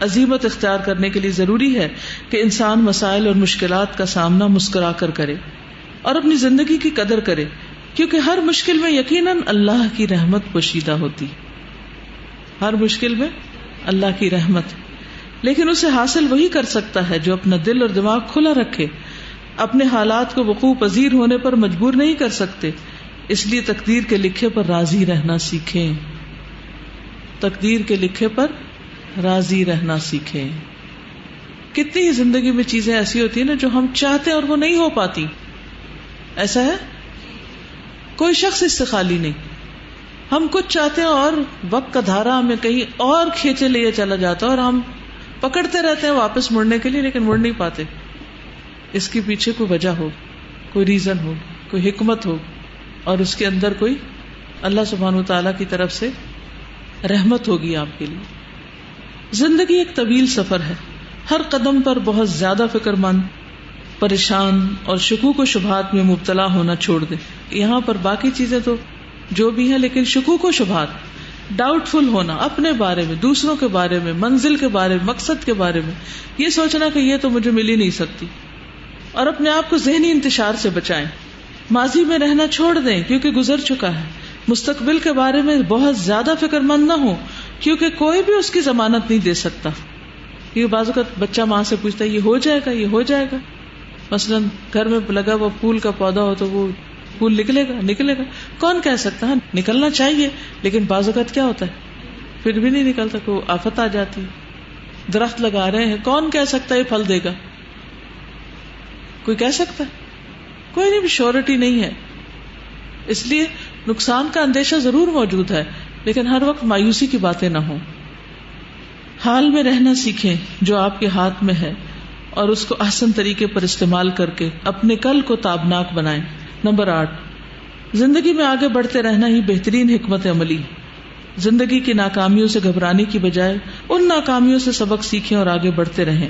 عظیمت 0.03 0.45
اختیار 0.45 0.79
کرنے 0.85 1.09
کے 1.09 1.19
لیے 1.19 1.31
ضروری 1.41 1.75
ہے 1.75 1.87
کہ 2.29 2.41
انسان 2.41 2.79
مسائل 2.83 3.27
اور 3.27 3.35
مشکلات 3.43 3.97
کا 3.97 4.05
سامنا 4.15 4.47
مسکرا 4.55 4.91
کر 5.03 5.11
کرے 5.19 5.35
اور 6.09 6.15
اپنی 6.15 6.35
زندگی 6.45 6.77
کی 6.83 6.89
قدر 7.01 7.19
کرے 7.29 7.45
کیونکہ 7.93 8.27
ہر 8.31 8.37
مشکل 8.45 8.77
میں 8.83 8.91
یقیناً 8.91 9.39
اللہ 9.53 9.85
کی 9.97 10.07
رحمت 10.07 10.51
پوشیدہ 10.51 10.91
ہوتی 11.03 11.25
ہر 12.61 12.73
مشکل 12.83 13.15
میں 13.21 13.27
اللہ 13.91 14.17
کی 14.19 14.29
رحمت 14.29 14.73
لیکن 15.47 15.69
اسے 15.69 15.89
حاصل 15.89 16.25
وہی 16.29 16.47
کر 16.53 16.65
سکتا 16.75 17.09
ہے 17.09 17.19
جو 17.27 17.33
اپنا 17.33 17.57
دل 17.65 17.81
اور 17.81 17.89
دماغ 17.99 18.19
کھلا 18.31 18.53
رکھے 18.61 18.87
اپنے 19.65 19.85
حالات 19.91 20.35
کو 20.35 20.43
وقوع 20.45 20.73
پذیر 20.79 21.13
ہونے 21.19 21.37
پر 21.45 21.55
مجبور 21.65 21.93
نہیں 22.01 22.13
کر 22.19 22.29
سکتے 22.39 22.71
اس 23.35 23.45
لیے 23.47 23.61
تقدیر 23.71 24.03
کے 24.09 24.17
لکھے 24.17 24.49
پر 24.55 24.65
راضی 24.75 25.05
رہنا 25.05 25.35
تقدیر 27.39 27.81
کے 27.87 27.95
لکھے 27.95 28.27
پر 28.35 28.51
راضی 29.23 29.63
رہنا 29.65 29.97
سیکھے 30.05 30.43
کتنی 31.73 32.01
ہی 32.03 32.11
زندگی 32.17 32.51
میں 32.57 32.63
چیزیں 32.71 32.93
ایسی 32.95 33.21
ہوتی 33.21 33.39
ہیں 33.39 33.47
نا 33.47 33.53
جو 33.59 33.67
ہم 33.73 33.85
چاہتے 34.01 34.29
ہیں 34.29 34.35
اور 34.35 34.43
وہ 34.47 34.55
نہیں 34.63 34.75
ہو 34.77 34.89
پاتی 34.95 35.25
ایسا 36.45 36.63
ہے 36.65 36.75
کوئی 38.21 38.33
شخص 38.43 38.63
اس 38.63 38.77
سے 38.77 38.85
خالی 38.89 39.17
نہیں 39.27 39.48
ہم 40.31 40.47
کچھ 40.51 40.67
چاہتے 40.73 41.01
ہیں 41.01 41.07
اور 41.09 41.33
وقت 41.69 41.93
کا 41.93 41.99
دھارا 42.05 42.37
ہمیں 42.39 42.55
کہیں 42.61 42.81
اور 43.03 43.27
کھینچے 43.35 43.67
لیے 43.67 43.91
چلا 43.99 44.15
جاتا 44.23 44.47
اور 44.47 44.57
ہم 44.63 44.79
پکڑتے 45.41 45.81
رہتے 45.81 46.07
ہیں 46.07 46.13
واپس 46.13 46.51
مڑنے 46.51 46.77
کے 46.83 46.89
لیے 46.89 47.01
لیکن 47.01 47.23
مڑ 47.23 47.37
نہیں 47.37 47.57
پاتے 47.57 47.83
اس 48.99 49.07
کے 49.09 49.21
پیچھے 49.25 49.51
کوئی 49.57 49.71
وجہ 49.71 49.89
ہو 49.99 50.09
کوئی 50.73 50.85
ریزن 50.85 51.19
ہو 51.23 51.33
کوئی 51.71 51.87
حکمت 51.89 52.25
ہو 52.25 52.37
اور 53.11 53.19
اس 53.25 53.35
کے 53.35 53.45
اندر 53.47 53.73
کوئی 53.79 53.95
اللہ 54.69 54.87
سبحان 54.91 55.15
و 55.15 55.23
تعالی 55.31 55.49
کی 55.57 55.65
طرف 55.73 55.93
سے 55.93 56.09
رحمت 57.11 57.47
ہوگی 57.47 57.75
آپ 57.85 57.97
کے 57.99 58.05
لیے 58.05 59.33
زندگی 59.41 59.75
ایک 59.79 59.95
طویل 59.95 60.25
سفر 60.37 60.61
ہے 60.69 60.73
ہر 61.31 61.41
قدم 61.49 61.81
پر 61.89 61.99
بہت 62.11 62.29
زیادہ 62.35 62.65
فکر 62.73 62.93
مند 63.07 63.99
پریشان 63.99 64.59
اور 64.91 64.97
شکوک 65.09 65.39
و 65.39 65.45
شبہات 65.55 65.93
میں 65.93 66.03
مبتلا 66.13 66.45
ہونا 66.53 66.75
چھوڑ 66.87 67.03
دے 67.09 67.15
یہاں 67.61 67.79
پر 67.87 67.97
باقی 68.03 68.29
چیزیں 68.41 68.59
تو 68.65 68.75
جو 69.37 69.49
بھی 69.57 69.71
ہے 69.71 69.77
لیکن 69.77 70.03
شکوک 70.13 70.45
و 70.45 70.51
شبہات 70.59 71.55
ڈاؤٹ 71.55 71.87
فل 71.87 72.07
ہونا 72.13 72.35
اپنے 72.45 72.71
بارے 72.77 73.03
میں 73.07 73.15
دوسروں 73.21 73.55
کے 73.59 73.67
بارے 73.77 73.99
میں 74.03 74.13
منزل 74.19 74.55
کے 74.63 74.67
بارے 74.75 74.95
میں 74.97 75.05
مقصد 75.05 75.45
کے 75.45 75.53
بارے 75.61 75.79
میں 75.85 75.93
یہ 76.37 76.49
سوچنا 76.59 76.89
کہ 76.93 76.99
یہ 76.99 77.17
تو 77.21 77.29
مجھے 77.35 77.51
مل 77.51 77.69
ہی 77.69 77.75
نہیں 77.75 77.91
سکتی 77.97 78.25
اور 79.21 79.27
اپنے 79.27 79.49
آپ 79.49 79.69
کو 79.69 79.77
ذہنی 79.87 80.11
انتشار 80.11 80.55
سے 80.61 80.69
بچائیں 80.73 81.05
ماضی 81.77 82.03
میں 82.11 82.17
رہنا 82.19 82.47
چھوڑ 82.57 82.77
دیں 82.85 83.01
کیونکہ 83.07 83.31
گزر 83.37 83.61
چکا 83.69 83.95
ہے 83.97 84.03
مستقبل 84.47 84.99
کے 85.03 85.11
بارے 85.19 85.41
میں 85.49 85.57
بہت 85.67 85.97
زیادہ 85.97 86.33
فکر 86.41 86.61
مند 86.71 86.87
نہ 86.87 86.93
ہو 87.05 87.13
کیونکہ 87.63 87.89
کوئی 87.97 88.21
بھی 88.25 88.33
اس 88.37 88.49
کی 88.51 88.61
ضمانت 88.67 89.09
نہیں 89.09 89.19
دے 89.25 89.33
سکتا 89.43 89.69
یہ 90.55 90.65
بازو 90.75 90.91
کا 90.95 91.01
بچہ 91.19 91.41
ماں 91.53 91.63
سے 91.71 91.75
پوچھتا 91.81 92.03
ہے 92.03 92.09
یہ 92.09 92.19
ہو 92.27 92.37
جائے 92.45 92.59
گا 92.65 92.71
یہ 92.77 92.87
ہو 92.97 93.01
جائے 93.11 93.25
گا 93.31 93.37
مثلاً 94.11 94.45
گھر 94.73 94.87
میں 94.93 94.99
لگا 95.13 95.33
ہوا 95.39 95.49
پھول 95.59 95.79
کا 95.79 95.91
پودا 95.99 96.21
ہو 96.27 96.33
تو 96.37 96.49
وہ 96.49 96.67
پھول 97.19 97.39
نکلے 97.39 97.67
گا 97.69 97.73
نکلے 97.85 98.17
گا 98.17 98.23
کون 98.59 98.79
کہہ 98.83 98.95
سکتا 99.03 99.27
ہے 99.27 99.33
نکلنا 99.57 99.89
چاہیے 100.01 100.27
لیکن 100.63 100.83
بعض 100.91 101.07
اوقات 101.11 101.33
کیا 101.33 101.45
ہوتا 101.45 101.65
ہے 101.67 101.87
پھر 102.43 102.59
بھی 102.59 102.69
نہیں 102.69 102.83
نکلتا 102.89 103.17
کو 103.25 103.39
آفت 103.55 103.79
آ 103.85 103.87
جاتی 103.95 104.21
درخت 105.13 105.41
لگا 105.45 105.69
رہے 105.71 105.85
ہیں 105.89 105.97
کون 106.03 106.29
کہہ 106.35 106.45
سکتا 106.53 106.75
ہے 106.75 106.83
پھل 106.93 107.03
دے 107.07 107.17
گا 107.25 107.33
کوئی 109.25 109.37
کہہ 109.43 109.51
سکتا 109.59 109.83
ہے 109.83 110.71
کوئی 110.73 110.89
نہیں 110.91 111.07
شیورٹی 111.17 111.55
نہیں 111.65 111.83
ہے 111.83 111.89
اس 113.15 113.25
لیے 113.33 113.45
نقصان 113.87 114.29
کا 114.33 114.41
اندیشہ 114.41 114.75
ضرور 114.87 115.07
موجود 115.19 115.51
ہے 115.59 115.63
لیکن 116.05 116.27
ہر 116.33 116.43
وقت 116.51 116.63
مایوسی 116.73 117.07
کی 117.13 117.17
باتیں 117.29 117.47
نہ 117.59 117.65
ہوں 117.69 117.77
حال 119.25 119.49
میں 119.55 119.63
رہنا 119.71 119.93
سیکھیں 120.05 120.35
جو 120.69 120.77
آپ 120.87 120.99
کے 120.99 121.07
ہاتھ 121.19 121.43
میں 121.49 121.53
ہے 121.61 121.73
اور 122.41 122.49
اس 122.55 122.65
کو 122.65 122.75
احسن 122.87 123.11
طریقے 123.21 123.47
پر 123.55 123.63
استعمال 123.71 124.09
کر 124.19 124.29
کے 124.41 124.49
اپنے 124.73 124.95
کل 125.07 125.21
کو 125.31 125.35
تابناک 125.47 125.93
بنائیں 125.93 126.21
نمبر 126.65 126.87
آٹھ 126.91 127.11
زندگی 127.97 128.31
میں 128.37 128.45
آگے 128.45 128.67
بڑھتے 128.73 129.01
رہنا 129.01 129.27
ہی 129.27 129.39
بہترین 129.47 129.89
حکمت 129.89 130.25
عملی 130.27 130.57
زندگی 131.43 131.79
کی 131.79 131.93
ناکامیوں 131.99 132.47
سے 132.55 132.59
گھبرانے 132.63 133.03
کی 133.11 133.19
بجائے 133.25 133.57
ان 133.95 134.07
ناکامیوں 134.07 134.59
سے 134.59 134.71
سبق 134.79 135.03
سیکھیں 135.03 135.37
اور 135.37 135.47
آگے 135.47 135.71
بڑھتے 135.75 136.05
رہیں 136.05 136.27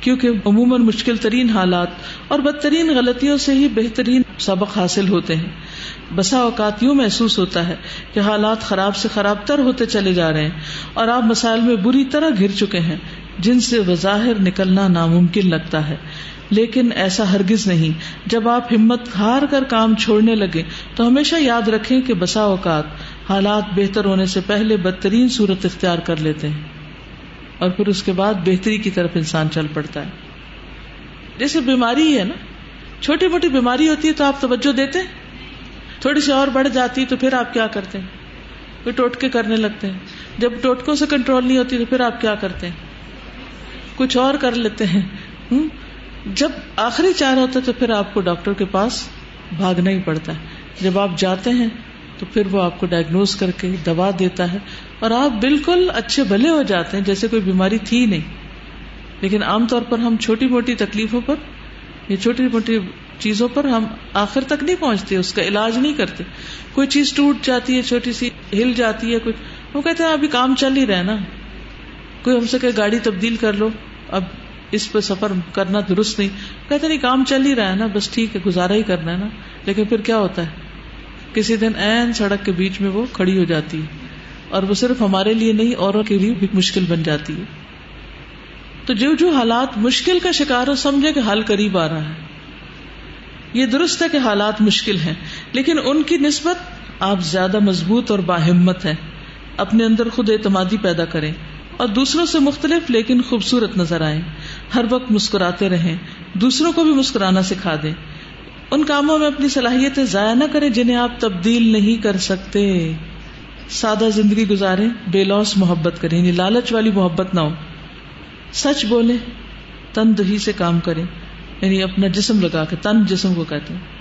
کیونکہ 0.00 0.46
عموماً 0.46 0.82
مشکل 0.84 1.16
ترین 1.22 1.48
حالات 1.50 2.28
اور 2.32 2.38
بدترین 2.46 2.94
غلطیوں 2.96 3.36
سے 3.44 3.54
ہی 3.54 3.66
بہترین 3.74 4.22
سبق 4.46 4.76
حاصل 4.78 5.08
ہوتے 5.08 5.36
ہیں 5.36 6.14
بسا 6.16 6.38
اوقات 6.48 6.82
یوں 6.82 6.94
محسوس 6.94 7.38
ہوتا 7.38 7.66
ہے 7.68 7.74
کہ 8.14 8.20
حالات 8.28 8.62
خراب 8.68 8.96
سے 9.02 9.08
خراب 9.14 9.46
تر 9.46 9.58
ہوتے 9.68 9.86
چلے 9.96 10.12
جا 10.20 10.32
رہے 10.32 10.44
ہیں 10.44 10.94
اور 11.00 11.08
آپ 11.16 11.24
مسائل 11.34 11.60
میں 11.70 11.76
بری 11.88 12.04
طرح 12.12 12.40
گر 12.40 12.56
چکے 12.58 12.80
ہیں 12.90 12.96
جن 13.48 13.60
سے 13.70 13.80
بظاہر 13.86 14.40
نکلنا 14.48 14.86
ناممکن 14.98 15.50
لگتا 15.50 15.86
ہے 15.88 15.96
لیکن 16.50 16.88
ایسا 17.04 17.30
ہرگز 17.32 17.66
نہیں 17.66 17.98
جب 18.30 18.48
آپ 18.48 18.72
ہمت 18.72 19.08
ہار 19.18 19.42
کر 19.50 19.64
کام 19.70 19.94
چھوڑنے 20.02 20.34
لگے 20.34 20.62
تو 20.96 21.06
ہمیشہ 21.06 21.36
یاد 21.40 21.68
رکھیں 21.74 22.00
کہ 22.06 22.14
بسا 22.20 22.42
اوقات 22.54 22.84
حالات 23.28 23.72
بہتر 23.76 24.04
ہونے 24.04 24.26
سے 24.34 24.40
پہلے 24.46 24.76
بدترین 24.82 25.28
صورت 25.36 25.64
اختیار 25.64 25.98
کر 26.06 26.20
لیتے 26.26 26.48
ہیں 26.48 26.62
اور 27.64 27.70
پھر 27.76 27.86
اس 27.88 28.02
کے 28.02 28.12
بعد 28.16 28.34
بہتری 28.44 28.76
کی 28.78 28.90
طرف 28.94 29.10
انسان 29.16 29.48
چل 29.52 29.66
پڑتا 29.74 30.04
ہے 30.06 31.38
جیسے 31.38 31.60
بیماری 31.64 32.16
ہے 32.18 32.24
نا 32.24 32.34
چھوٹی 33.04 33.28
موٹی 33.28 33.48
بیماری 33.54 33.88
ہوتی 33.88 34.08
ہے 34.08 34.12
تو 34.16 34.24
آپ 34.24 34.40
توجہ 34.40 34.72
دیتے 34.76 34.98
ہیں 34.98 36.00
تھوڑی 36.00 36.20
سی 36.20 36.32
اور 36.32 36.48
بڑھ 36.52 36.68
جاتی 36.72 37.04
تو 37.08 37.16
پھر 37.20 37.32
آپ 37.40 37.52
کیا 37.54 37.66
کرتے 37.78 37.98
ہیں 37.98 38.90
ٹوٹکے 38.96 39.28
کرنے 39.28 39.56
لگتے 39.56 39.86
ہیں 39.90 40.38
جب 40.40 40.52
ٹوٹکوں 40.62 40.94
سے 40.96 41.06
کنٹرول 41.10 41.46
نہیں 41.46 41.56
ہوتی 41.58 41.78
تو 41.78 41.84
پھر 41.90 42.00
آپ 42.00 42.20
کیا 42.20 42.34
کرتے 42.40 42.66
ہیں 42.66 43.96
کچھ 43.96 44.16
اور 44.16 44.34
کر 44.40 44.54
لیتے 44.54 44.84
ہیں 44.92 45.00
جب 46.34 46.52
آخری 46.82 47.12
چار 47.18 47.36
ہوتا 47.36 47.58
ہے 47.58 47.64
تو 47.64 47.72
پھر 47.78 47.90
آپ 47.94 48.14
کو 48.14 48.20
ڈاکٹر 48.28 48.52
کے 48.58 48.64
پاس 48.70 49.02
بھاگنا 49.56 49.90
ہی 49.90 49.98
پڑتا 50.04 50.32
ہے 50.36 50.64
جب 50.80 50.98
آپ 50.98 51.10
جاتے 51.18 51.50
ہیں 51.58 51.66
تو 52.18 52.26
پھر 52.32 52.46
وہ 52.50 52.62
آپ 52.62 52.78
کو 52.80 52.86
ڈائگنوز 52.90 53.34
کر 53.36 53.50
کے 53.60 53.70
دوا 53.86 54.10
دیتا 54.18 54.52
ہے 54.52 54.58
اور 55.06 55.10
آپ 55.16 55.32
بالکل 55.42 55.88
اچھے 55.94 56.24
بھلے 56.28 56.48
ہو 56.50 56.62
جاتے 56.70 56.96
ہیں 56.96 57.04
جیسے 57.04 57.28
کوئی 57.28 57.42
بیماری 57.42 57.78
تھی 57.88 58.04
نہیں 58.14 58.34
لیکن 59.20 59.42
عام 59.52 59.66
طور 59.70 59.82
پر 59.88 59.98
ہم 59.98 60.16
چھوٹی 60.24 60.46
موٹی 60.54 60.74
تکلیفوں 60.84 61.20
پر 61.26 61.34
یا 62.08 62.16
چھوٹی 62.22 62.46
موٹی 62.52 62.78
چیزوں 63.18 63.48
پر 63.54 63.64
ہم 63.74 63.84
آخر 64.24 64.44
تک 64.48 64.62
نہیں 64.62 64.80
پہنچتے 64.80 65.16
اس 65.16 65.32
کا 65.34 65.42
علاج 65.42 65.76
نہیں 65.78 65.92
کرتے 66.00 66.24
کوئی 66.72 66.86
چیز 66.96 67.12
ٹوٹ 67.16 67.44
جاتی 67.50 67.76
ہے 67.76 67.82
چھوٹی 67.92 68.12
سی 68.22 68.28
ہل 68.52 68.72
جاتی 68.76 69.14
ہے 69.14 69.18
کوئی 69.28 69.34
وہ 69.74 69.82
کہتے 69.82 70.02
ہیں 70.02 70.10
ابھی 70.12 70.28
کام 70.36 70.54
چل 70.64 70.76
ہی 70.76 70.86
رہا 70.86 70.98
ہے 70.98 71.02
نا 71.02 71.16
کوئی 72.24 72.36
ہم 72.36 72.46
سے 72.50 72.58
کہ 72.58 72.68
گاڑی 72.76 72.98
تبدیل 73.04 73.36
کر 73.44 73.52
لو 73.62 73.68
اب 74.18 74.24
اس 74.76 74.90
پہ 74.92 75.00
سفر 75.08 75.32
کرنا 75.54 75.80
درست 75.88 76.18
نہیں 76.18 76.68
کہتے 76.68 76.88
نہیں 76.88 76.98
کام 77.02 77.24
چل 77.28 77.44
ہی 77.46 77.54
رہا 77.54 77.70
ہے 77.70 77.76
نا 77.76 77.86
بس 77.92 78.08
ٹھیک 78.14 78.34
ہے 78.36 78.40
گزارا 78.46 78.74
ہی 78.74 78.82
کرنا 78.92 79.12
ہے 79.12 79.16
نا 79.16 79.28
لیکن 79.66 79.84
پھر 79.92 80.00
کیا 80.08 80.18
ہوتا 80.18 80.42
ہے 80.46 80.64
کسی 81.34 81.56
دن 81.62 81.74
این 81.86 82.12
سڑک 82.20 82.44
کے 82.44 82.52
بیچ 82.60 82.80
میں 82.80 82.90
وہ 82.90 83.04
کھڑی 83.12 83.38
ہو 83.38 83.44
جاتی 83.52 83.80
ہے 83.80 84.04
اور 84.56 84.62
وہ 84.70 84.74
صرف 84.82 85.00
ہمارے 85.02 85.34
لیے 85.34 85.52
نہیں 85.60 85.74
اور 85.74 85.94
شکار 90.34 90.68
ہو 90.68 90.74
سمجھے 90.82 91.12
کہ 91.12 91.20
حل 91.30 91.42
قریب 91.46 91.78
آ 91.78 91.88
رہا 91.88 92.08
ہے 92.08 93.58
یہ 93.60 93.66
درست 93.74 94.02
ہے 94.02 94.08
کہ 94.12 94.16
حالات 94.26 94.60
مشکل 94.68 95.00
ہیں 95.04 95.14
لیکن 95.58 95.78
ان 95.84 96.02
کی 96.12 96.16
نسبت 96.26 97.02
آپ 97.10 97.22
زیادہ 97.32 97.58
مضبوط 97.70 98.10
اور 98.10 98.18
باہمت 98.32 98.84
ہے 98.84 98.94
اپنے 99.66 99.84
اندر 99.84 100.08
خود 100.18 100.30
اعتمادی 100.36 100.76
پیدا 100.82 101.04
کریں 101.16 101.32
اور 101.84 101.88
دوسروں 102.00 102.26
سے 102.32 102.38
مختلف 102.50 102.90
لیکن 102.90 103.22
خوبصورت 103.30 103.76
نظر 103.76 104.00
آئیں 104.10 104.20
ہر 104.74 104.84
وقت 104.90 105.10
مسکراتے 105.12 105.68
رہیں 105.68 105.94
دوسروں 106.40 106.72
کو 106.76 106.84
بھی 106.84 106.92
مسکرانا 106.94 107.42
سکھا 107.50 107.74
دیں 107.82 107.92
ان 108.74 108.84
کاموں 108.84 109.18
میں 109.18 109.26
اپنی 109.26 109.48
صلاحیتیں 109.56 110.04
ضائع 110.12 110.32
نہ 110.34 110.44
کریں 110.52 110.68
جنہیں 110.78 110.96
آپ 111.02 111.20
تبدیل 111.20 111.68
نہیں 111.72 112.02
کر 112.02 112.16
سکتے 112.30 112.62
سادہ 113.80 114.08
زندگی 114.14 114.48
گزاریں 114.48 114.88
بے 115.12 115.22
لوس 115.24 115.56
محبت 115.58 116.00
کریں 116.00 116.16
یعنی 116.18 116.32
لالچ 116.32 116.72
والی 116.72 116.90
محبت 116.94 117.34
نہ 117.34 117.40
ہو 117.40 117.50
سچ 118.64 118.84
بولیں 118.88 119.16
تن 119.94 120.12
دہی 120.18 120.38
سے 120.44 120.52
کام 120.56 120.80
کریں 120.88 121.04
یعنی 121.60 121.82
اپنا 121.82 122.06
جسم 122.18 122.40
لگا 122.40 122.64
کے 122.70 122.76
تن 122.82 123.04
جسم 123.12 123.34
کو 123.34 123.44
کہتے 123.48 123.74
ہیں 123.74 123.94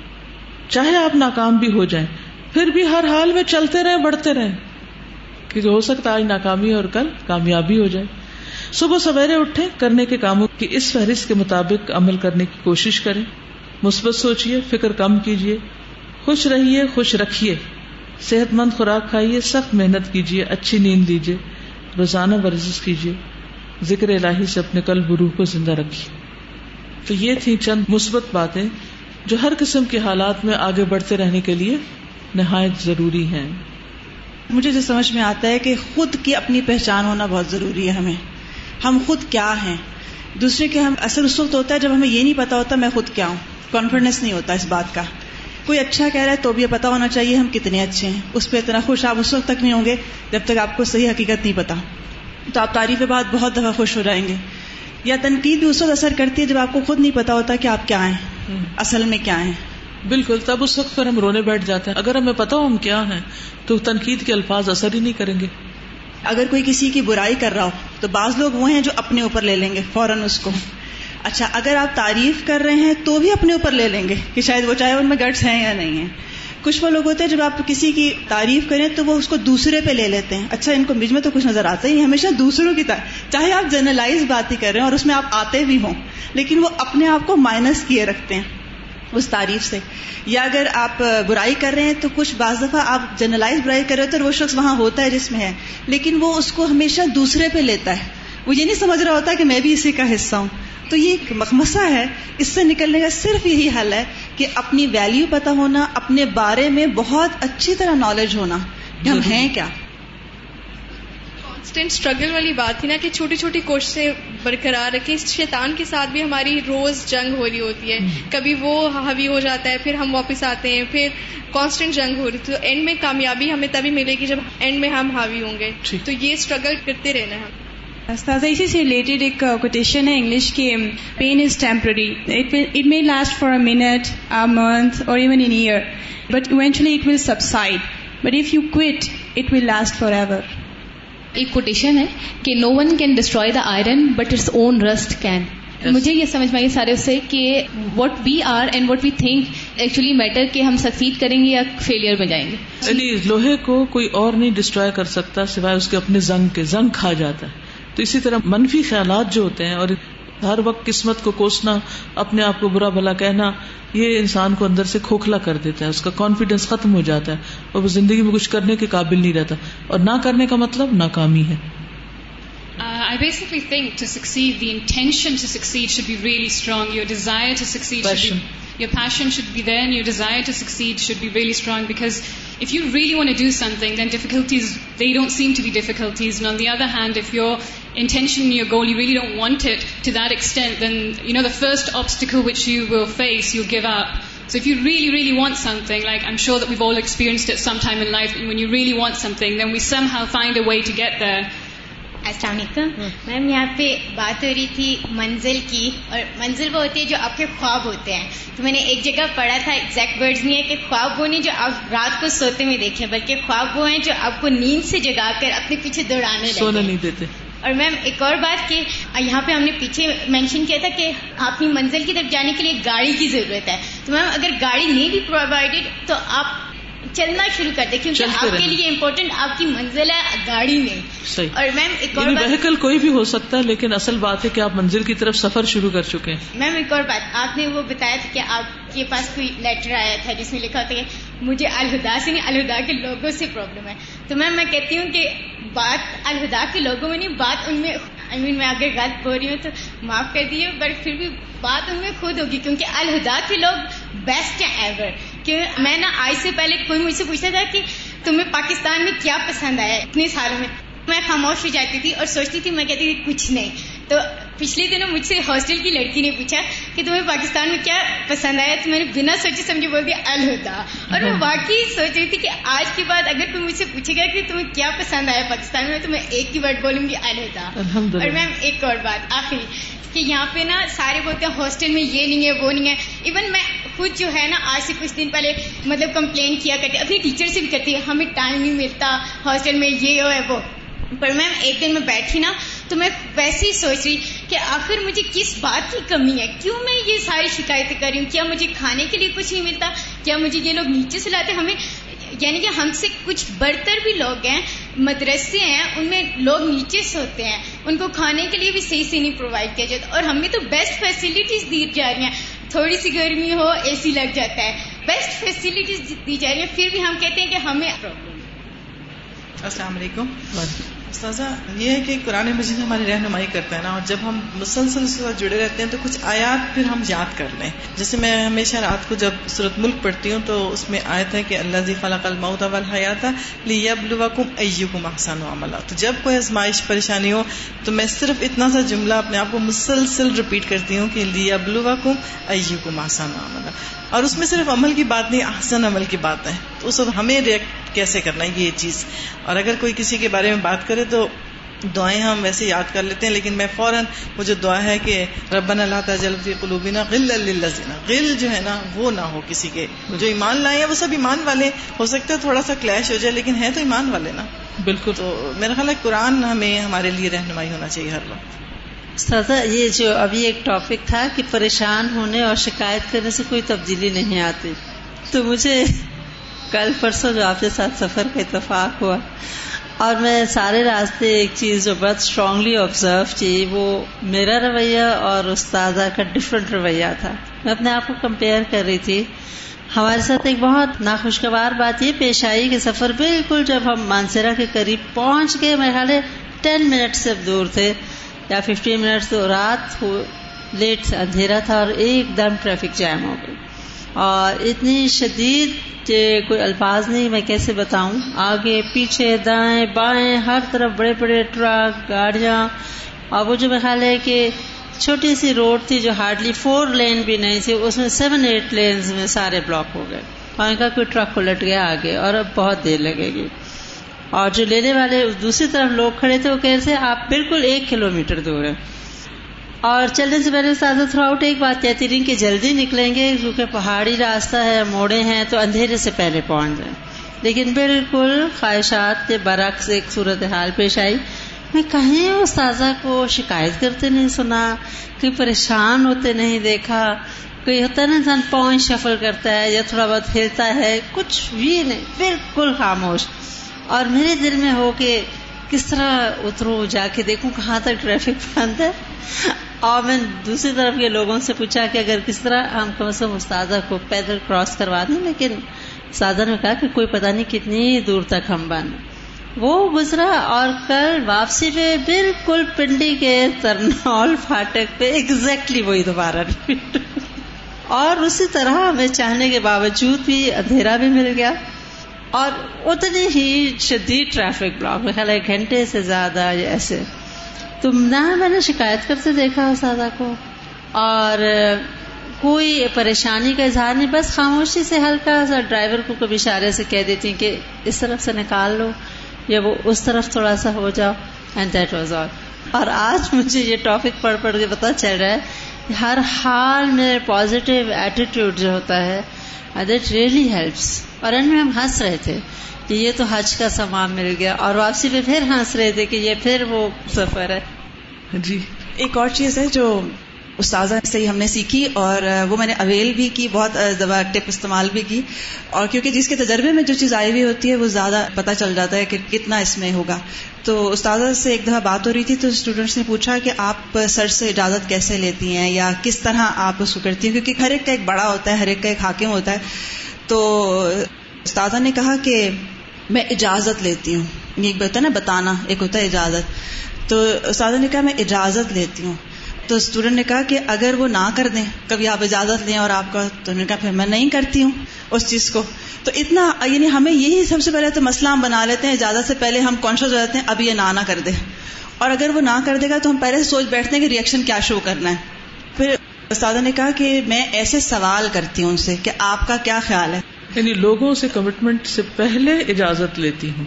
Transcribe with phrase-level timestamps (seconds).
[0.75, 2.05] چاہے آپ ناکام بھی ہو جائیں
[2.53, 4.51] پھر بھی ہر حال میں چلتے رہیں بڑھتے رہیں
[5.49, 8.05] کیونکہ ہو سکتا آج ناکامی اور کل کامیابی ہو جائے
[8.71, 12.99] صبح سویرے اٹھے کرنے کے کاموں کی اس فہرست کے مطابق عمل کرنے کی کوشش
[13.01, 13.19] کرے
[13.83, 15.57] مثبت سوچیے فکر کم کیجیے
[16.25, 17.55] خوش رہیے خوش رکھیے
[18.29, 21.35] صحت مند خوراک کھائیے سخت محنت کیجیے اچھی نیند لیجیے
[21.97, 23.13] روزانہ ورزش کیجیے
[23.87, 26.13] ذکر الہی سے اپنے کل روح کو زندہ رکھیے
[27.07, 28.63] تو یہ تھی چند مثبت باتیں
[29.25, 31.77] جو ہر قسم کے حالات میں آگے بڑھتے رہنے کے لیے
[32.35, 33.47] نہایت ضروری ہیں
[34.49, 37.93] مجھے جو سمجھ میں آتا ہے کہ خود کی اپنی پہچان ہونا بہت ضروری ہے
[37.97, 38.15] ہمیں
[38.83, 39.75] ہم خود کیا ہیں
[40.41, 43.09] دوسرے کے اثر اس وقت ہوتا ہے جب ہمیں یہ نہیں پتا ہوتا میں خود
[43.15, 43.35] کیا ہوں
[43.71, 45.01] کانفیڈینس نہیں ہوتا اس بات کا
[45.65, 48.49] کوئی اچھا کہہ رہا ہے تو بھی پتا ہونا چاہیے ہم کتنے اچھے ہیں اس
[48.51, 49.95] پہ اتنا خوش آپ اس وقت تک نہیں ہوں گے
[50.31, 51.73] جب تک آپ کو صحیح حقیقت نہیں پتا
[52.53, 54.35] تو آپ تعریف کے بعد بہت دفعہ خوش ہو جائیں گے
[55.03, 57.55] یا تنقید بھی اس وقت اثر کرتی ہے جب آپ کو خود نہیں پتا ہوتا
[57.63, 59.51] کہ آپ کیا ہیں اصل میں کیا ہیں
[60.09, 62.77] بالکل تب اس وقت پھر ہم رونے بیٹھ جاتے ہیں اگر ہمیں پتا ہو ہم
[62.87, 63.19] کیا ہیں
[63.65, 65.47] تو تنقید کے الفاظ اثر ہی نہیں کریں گے
[66.23, 69.21] اگر کوئی کسی کی برائی کر رہا ہو تو بعض لوگ وہ ہیں جو اپنے
[69.21, 70.51] اوپر لے لیں گے فوراً اس کو
[71.29, 74.41] اچھا اگر آپ تعریف کر رہے ہیں تو بھی اپنے اوپر لے لیں گے کہ
[74.47, 76.07] شاید وہ چاہے ان میں گٹس ہیں یا نہیں ہیں
[76.63, 79.37] کچھ وہ لوگ ہوتے ہیں جب آپ کسی کی تعریف کریں تو وہ اس کو
[79.49, 82.03] دوسرے پہ لے لیتے ہیں اچھا ان کو مجھ میں تو کچھ نظر آتا ہی
[82.03, 85.15] ہمیشہ دوسروں کی تعریف چاہے آپ جرنلائز بات ہی کر رہے ہیں اور اس میں
[85.15, 85.93] آپ آتے بھی ہوں
[86.41, 88.63] لیکن وہ اپنے آپ کو مائنس کیے رکھتے ہیں
[89.19, 89.79] اس تعریف سے
[90.33, 93.97] یا اگر آپ برائی کر رہے ہیں تو کچھ بعض دفعہ آپ جنرلائز برائی کر
[93.97, 95.51] رہے وہ شخص وہاں ہوتا ہے جس میں ہے
[95.95, 98.07] لیکن وہ اس کو ہمیشہ دوسرے پہ لیتا ہے
[98.47, 100.47] وہ یہ نہیں سمجھ رہا ہوتا کہ میں بھی اسی کا حصہ ہوں
[100.89, 102.05] تو یہ ایک مخمسہ ہے
[102.43, 104.03] اس سے نکلنے کا صرف یہی حل ہے
[104.37, 108.57] کہ اپنی ویلیو پتہ ہونا اپنے بارے میں بہت اچھی طرح نالج ہونا
[109.03, 109.67] کہ ہم ہیں کیا
[111.85, 114.11] اسٹرگل والی بات تھی نا کہ چھوٹی چھوٹی کوششیں
[114.45, 117.97] برقرار رکھیں شیطان کے ساتھ بھی ہماری روز جنگ ہو رہی ہوتی ہے
[118.31, 118.73] کبھی وہ
[119.07, 121.07] حوی ہو جاتا ہے پھر ہم واپس آتے ہیں پھر
[121.53, 124.89] کانسٹنٹ جنگ ہو رہی تو اینڈ میں کامیابی ہمیں تبھی ملے گی جب اینڈ میں
[124.97, 127.53] ہم حاوی ہوں گے تو یہ اسٹرگل کرتے رہنا ہم
[128.13, 130.65] استاذہ اسی سے ریلیٹڈ ایک کوٹیشن ہے انگلش کی
[131.17, 132.53] pain is temporary it
[132.93, 135.79] may last for a minute a month اور even an year
[136.33, 140.53] but it will subside but if you quit will last forever
[141.41, 142.05] ایک کوٹیشن ہے
[142.43, 145.43] کہ no one can destroy the iron but its own rust can
[145.93, 147.41] مجھے یہ سمجھ میں آئی سارے سے کہ
[147.95, 149.47] what we are and what we think
[149.85, 152.55] actually matter کہ ہم سکسیڈ کریں گے یا فیلئر میں جائیں گے
[152.87, 156.63] یعنی لوہے کو کوئی اور نہیں ڈسٹروائے کر سکتا سوائے اس کے اپنے زنگ کے
[156.73, 157.63] زنگ کھا جاتا ہے
[157.95, 159.89] تو اسی طرح منفی خیالات جو ہوتے ہیں اور
[160.47, 161.73] ہر وقت قسمت کو کوسنا
[162.23, 163.47] اپنے آپ کو برا بھلا کہنا
[163.99, 167.31] یہ انسان کو اندر سے کھوکھلا کر دیتا ہے اس کا کانفیڈینس ختم ہو جاتا
[167.37, 167.37] ہے
[167.71, 169.55] اور وہ زندگی میں کچھ کرنے کے قابل نہیں رہتا
[169.87, 171.55] اور نہ کرنے کا مطلب ناکامی ہے
[173.23, 173.29] be
[176.27, 176.51] really
[181.53, 182.15] strong because
[182.57, 186.37] If you really want to do something, then difficulties, they don't seem to be difficulties.
[186.39, 187.57] And on the other hand, if your
[187.95, 191.95] intention and your goal, you really don't want it to that extent, then, the first
[191.95, 194.23] obstacle which you will face, you'll give up.
[194.47, 197.57] So if you really, really want something, like I'm sure that we've all experienced it
[197.57, 200.81] sometime in life, and when you really want something, then we somehow find a way
[200.81, 201.51] to get there.
[202.29, 202.91] السلام علیکم
[203.27, 207.17] میم یہاں پہ بات ہو رہی تھی منزل کی اور منزل وہ ہوتی ہے جو
[207.25, 210.57] آپ کے خواب ہوتے ہیں تو میں نے ایک جگہ پڑھا تھا ایگزیکٹ ورڈز نہیں
[210.57, 213.89] ہے کہ خواب وہ نہیں جو آپ رات کو سوتے میں دیکھیں بلکہ خواب وہ
[213.89, 217.25] ہیں جو آپ کو نیند سے جگا کر اپنے پیچھے دوڑانے سونا نہیں دیتے
[217.67, 218.83] اور میم ایک اور بات کہ
[219.19, 221.11] یہاں پہ ہم نے پیچھے مینشن کیا تھا کہ
[221.45, 224.57] آپ کی منزل کی طرف جانے کے لیے گاڑی کی ضرورت ہے تو میم اگر
[224.61, 226.53] گاڑی نہیں بھی پرووائڈیڈ تو آپ
[227.17, 230.75] چلنا شروع کر دیں کیونکہ آپ کے لیے امپورٹنٹ آپ کی منزل ہے گاڑی
[231.33, 231.49] صحیح.
[231.59, 234.49] اور میم ایک اور وہیکل یعنی کوئی بھی ہو سکتا ہے لیکن اصل بات ہے
[234.57, 237.57] کہ آپ منزل کی طرف سفر شروع کر چکے ہیں میم ایک اور بات آپ
[237.57, 240.81] نے وہ بتایا تھا کہ آپ کے پاس کوئی لیٹر آیا تھا جس میں لکھا
[240.81, 241.03] ہوتا ہے
[241.51, 243.95] مجھے الہدا سے نہیں الہدا کے لوگوں سے پرابلم ہے
[244.27, 245.27] تو میم میں کہتی ہوں کہ
[245.73, 247.95] بات الہدا کے لوگوں میں نہیں بات ان میں
[248.29, 249.69] آئی مین میں اگر غلط بول رہی ہوں تو
[250.11, 251.27] معاف کر دیے بٹ پھر بھی
[251.61, 253.83] بات ان میں خود ہوگی کیونکہ الہدا کے لوگ
[254.25, 255.09] بیسٹ ہیں ایور
[255.45, 257.81] کہ میں نا آج سے پہلے کوئی مجھ سے پوچھتا تھا کہ
[258.23, 260.67] تمہیں پاکستان میں کیا پسند آیا اتنے سالوں میں
[261.07, 263.69] میں خاموش ہو جاتی تھی اور سوچتی تھی میں کہتی تھی کچھ نہیں
[264.09, 264.15] تو
[264.57, 266.61] پچھلے دنوں مجھ سے ہاسٹل کی لڑکی نے پوچھا
[266.95, 270.15] کہ تمہیں پاکستان میں کیا پسند آیا تو میں نے بنا سوچے سمجھے بول دیا
[270.33, 273.75] الہدا اور میں ہاں۔ واقعی سوچ رہی تھی کہ آج کے بعد اگر کوئی مجھ
[273.81, 276.81] سے پوچھے گا کہ تمہیں کیا پسند آیا پاکستان میں تو میں ایک ہی ورڈ
[276.83, 279.63] بولوں گی الہدا اور میم ایک اور بات آخری
[280.15, 282.95] کہ یہاں پہ نا سارے بولتے ہیں ہاسٹل میں یہ نہیں ہے وہ نہیں ہے
[283.29, 283.63] ایون میں
[283.95, 285.51] خود جو ہے نا آج سے کچھ دن پہلے
[285.91, 289.07] مطلب کمپلین کیا کرتی اپنی ٹیچر سے بھی کرتی ہے ہمیں ٹائم نہیں ملتا
[289.45, 290.59] ہاسٹل میں یہ ہے وہ
[291.19, 292.51] پر میم ایک دن میں بیٹھی نا
[292.89, 294.15] تو میں ویسے ہی سوچ رہی
[294.49, 298.19] کہ آخر مجھے کس بات کی کمی ہے کیوں میں یہ ساری شکایتیں کر رہی
[298.19, 299.91] ہوں کیا مجھے کھانے کے لیے کچھ نہیں ملتا
[300.23, 301.73] کیا مجھے یہ لوگ نیچے سے لاتے ہمیں
[302.39, 304.59] یعنی کہ ہم سے کچھ برتر بھی لوگ ہیں
[305.03, 308.81] مدرسے ہیں ان میں لوگ نیچے سے ہوتے ہیں ان کو کھانے کے لیے بھی
[308.81, 312.69] صحیح سے نہیں پرووائڈ کیا جاتا اور ہمیں تو بیسٹ فیسلٹیز دی جا رہی ہیں
[312.71, 314.75] تھوڑی سی گرمی ہو اے سی لگ جاتا ہے
[315.07, 318.33] بیسٹ فیسلٹیز دی جا رہی ہیں پھر بھی ہم کہتے ہیں کہ ہمیں پرابلم
[319.63, 320.25] السلام علیکم
[321.15, 321.47] استاذہ
[321.81, 325.15] یہ ہے کہ قرآن مجید ہماری رہنمائی کرتا ہے نا اور جب ہم مسلسل اس
[325.17, 328.31] کے ساتھ جڑے رہتے ہیں تو کچھ آیات پھر ہم یاد کر لیں جیسے میں
[328.45, 331.85] ہمیشہ رات کو جب صورت ملک پڑھتی ہوں تو اس میں آیا تھا کہ اللہ
[331.89, 333.31] زی فلاق الم اول حیات ہے
[333.71, 333.93] لیا
[334.65, 335.07] ایو و
[335.51, 337.43] عملہ تو جب کوئی آزمائش پریشانی ہو
[337.85, 341.61] تو میں صرف اتنا سا جملہ اپنے آپ کو مسلسل رپیٹ کرتی ہوں کہ لیا
[342.03, 342.23] کم
[342.57, 343.75] ایو کم احسان و عملہ
[344.15, 346.99] اور اس میں صرف عمل کی بات نہیں احسن عمل کی بات ہے تو اس
[346.99, 349.03] وقت ہمیں ریئیکٹ کیسے کرنا ہے یہ چیز
[349.51, 351.27] اور اگر کوئی کسی کے بارے میں بات کرے تو
[351.95, 354.05] دعائیں ہم ویسے یاد کر لیتے ہیں لیکن میں فوراً
[354.37, 355.15] وہ جو دعا ہے کہ
[355.51, 359.69] ربنا اللہ تعالی فی قلوبنا غل للذین غل جو ہے نا وہ نہ ہو کسی
[359.73, 359.85] کے
[360.19, 363.17] جو ایمان لائے ہیں وہ سب ایمان والے ہو سکتا ہے تھوڑا سا کلیش ہو
[363.21, 364.45] جائے لیکن ہے تو ایمان والے نا
[364.87, 365.27] بالکل تو
[365.59, 368.63] میرا خیال ہے قرآن ہمیں ہمارے لیے رہنمائی ہونا چاہیے ہر وقت
[369.25, 373.61] سادہ یہ جو ابھی ایک ٹاپک تھا کہ پریشان ہونے اور شکایت کرنے سے کوئی
[373.67, 374.71] تبدیلی نہیں آتی
[375.31, 375.75] تو مجھے
[376.71, 379.17] کل پرسوں جو آپ کے ساتھ سفر کا اتفاق ہوا
[380.03, 383.83] اور میں سارے راستے ایک چیز جو بہت اسٹرانگلی آبزرو تھی وہ
[384.33, 387.31] میرا رویہ اور استاذہ کا ڈفرینٹ رویہ تھا
[387.63, 389.23] میں اپنے آپ کو کمپیئر کر رہی تھی
[389.95, 394.53] ہمارے ساتھ ایک بہت ناخوشگوار بات یہ پیش آئی کہ سفر بالکل جب ہم مانسرا
[394.57, 396.19] کے قریب پہنچ گئے خیال ہے
[396.61, 397.91] ٹین منٹ سے دور تھے
[398.49, 400.03] یا ففٹین منٹ تو رات
[400.79, 403.55] لیٹ اندھیرا تھا اور ایک دم ٹریفک جام ہو گئی
[404.23, 405.71] اور اتنی شدید
[406.07, 408.13] کہ کوئی الفاظ نہیں میں کیسے بتاؤں
[408.43, 412.67] آگے پیچھے دائیں بائیں ہر طرف بڑے بڑے ٹرک گاڑیاں
[413.37, 414.37] اور وہ جو میرا خیال ہے کہ
[414.99, 418.73] چھوٹی سی روڈ تھی جو ہارڈلی فور لین بھی نہیں تھی اس میں سیون ایٹ
[418.79, 420.21] لینز میں سارے بلاک ہو گئے
[420.55, 423.47] اور ان کا کوئی ٹرک الٹ گیا آگے اور اب بہت دیر لگے گی
[424.41, 427.63] اور جو لینے والے دوسری طرف لوگ کھڑے تھے وہ کہہ رہے تھے آپ بالکل
[427.71, 428.73] ایک کلو میٹر دور ہیں
[429.85, 430.69] اور چلنے سے پہلے
[431.09, 435.21] تھرو آؤٹ ایک بات کہتی رہی کہ جلدی نکلیں گے کیونکہ پہاڑی راستہ ہے موڑے
[435.23, 436.93] ہیں تو اندھیرے سے پہلے پہنچ جائیں
[437.41, 441.17] لیکن بالکل خواہشات کے برعکس ایک صورت حال پیش آئی
[441.73, 442.57] میں کہیں اس
[443.01, 444.63] کو شکایت کرتے نہیں سنا
[445.21, 447.03] کوئی پریشان ہوتے نہیں دیکھا
[447.65, 451.81] کوئی ہوتا نا انسان پاؤں شفل کرتا ہے یا تھوڑا بہت ہلتا ہے کچھ بھی
[451.83, 453.25] نہیں بالکل خاموش
[453.95, 455.11] اور میرے دل میں ہو کہ
[455.75, 458.89] کس طرح اترو جا کے دیکھوں کہاں تک ٹریفک بند ہے
[459.87, 460.15] اور میں
[460.45, 463.79] دوسری طرف کے لوگوں سے پوچھا کہ اگر کس طرح ہم کم از کم استاذہ
[463.89, 465.55] کو پیدل کراس کروا دیں لیکن
[466.11, 470.69] استاذہ نے کہا کہ کوئی پتہ نہیں کتنی دور تک ہم بند وہ گزرا اور
[470.87, 476.97] کل واپسی پہ بالکل پنڈی کے ترنول فاٹک پہ ایکزیکٹلی وہی دوبارہ ریپیٹ
[478.01, 481.53] اور اسی طرح ہمیں چاہنے کے باوجود بھی اندھیرا بھی مل گیا
[482.39, 482.51] اور
[482.91, 483.47] اتنی ہی
[483.87, 487.01] شدید ٹریفک بلاک خیال ایک گھنٹے سے زیادہ ایسے
[487.81, 490.33] تو نہ میں نے شکایت کرتے دیکھا اسادہ کو
[491.03, 491.39] اور
[492.39, 496.83] کوئی پریشانی کا اظہار نہیں بس خاموشی سے ہلکا سا ڈرائیور کو کبھی اشارے سے
[496.89, 497.55] کہہ دیتی کہ
[497.91, 498.89] اس طرف سے نکال لو
[499.47, 501.11] یا وہ اس طرف تھوڑا سا ہو جاؤ
[501.55, 502.27] اینڈ دیٹ واز آل
[502.77, 507.17] اور آج مجھے یہ ٹاپک پڑھ پڑھ کے پتا چل رہا ہے ہر حال میں
[507.25, 509.21] پازیٹیو ایٹیٹیوڈ جو ہوتا ہے
[510.11, 510.85] ریئلی ہیلپس
[511.25, 512.37] اور ان میں ہم ہنس رہے تھے
[512.87, 516.05] کہ یہ تو حج کا سامان مل گیا اور واپسی پہ پھر ہنس رہے تھے
[516.11, 517.59] کہ یہ پھر وہ سفر ہے
[518.47, 518.59] جی
[519.03, 519.85] ایک اور چیز ہے جو
[520.63, 524.21] استاذہ سے ہی ہم نے سیکھی اور وہ میں نے اویل بھی کی بہت زبا
[524.33, 525.19] ٹپ استعمال بھی کی
[525.79, 528.51] اور کیونکہ جس کے تجربے میں جو چیز آئی ہوئی ہوتی ہے وہ زیادہ پتہ
[528.59, 530.17] چل جاتا ہے کہ کتنا اس میں ہوگا
[530.63, 533.97] تو استاذہ سے ایک دفعہ بات ہو رہی تھی تو اسٹوڈنٹس نے پوچھا کہ آپ
[534.15, 537.61] سر سے اجازت کیسے لیتی ہیں یا کس طرح آپ اس کو کرتی ہیں کیونکہ
[537.63, 539.57] ہر ایک کا ایک بڑا ہوتا ہے ہر ایک کا ایک حاکم ہوتا ہے
[540.27, 540.39] تو
[541.43, 542.49] استاذہ نے کہا کہ
[543.15, 547.75] میں اجازت لیتی ہوں ایک ہوتا ہے نا بتانا ایک ہوتا ہے اجازت تو استاذہ
[547.81, 549.13] نے کہا میں اجازت لیتی ہوں
[549.67, 552.89] تو اسٹوڈینٹ نے کہا کہ اگر وہ نہ کر دیں کبھی آپ اجازت لیں اور
[552.99, 554.71] آپ کا تو انہوں نے کہا پھر میں نہیں کرتی ہوں
[555.17, 555.63] اس چیز کو
[556.03, 559.27] تو اتنا یعنی ہمیں یہی سب سے پہلے تو مسئلہ ہم بنا لیتے ہیں اجازت
[559.27, 561.31] سے پہلے ہم کانشیس ہو جاتے ہیں اب یہ نہ کر دے
[562.05, 564.07] اور اگر وہ نہ کر دے گا تو ہم پہلے سے سوچ بیٹھتے ہیں کہ
[564.13, 565.95] ریئیکشن کیا شو کرنا ہے پھر
[566.33, 569.79] استاد نے کہا کہ میں ایسے سوال کرتی ہوں ان سے کہ آپ کا کیا
[569.87, 570.19] خیال ہے
[570.55, 573.65] یعنی لوگوں سے کمٹمنٹ سے پہلے اجازت لیتی ہوں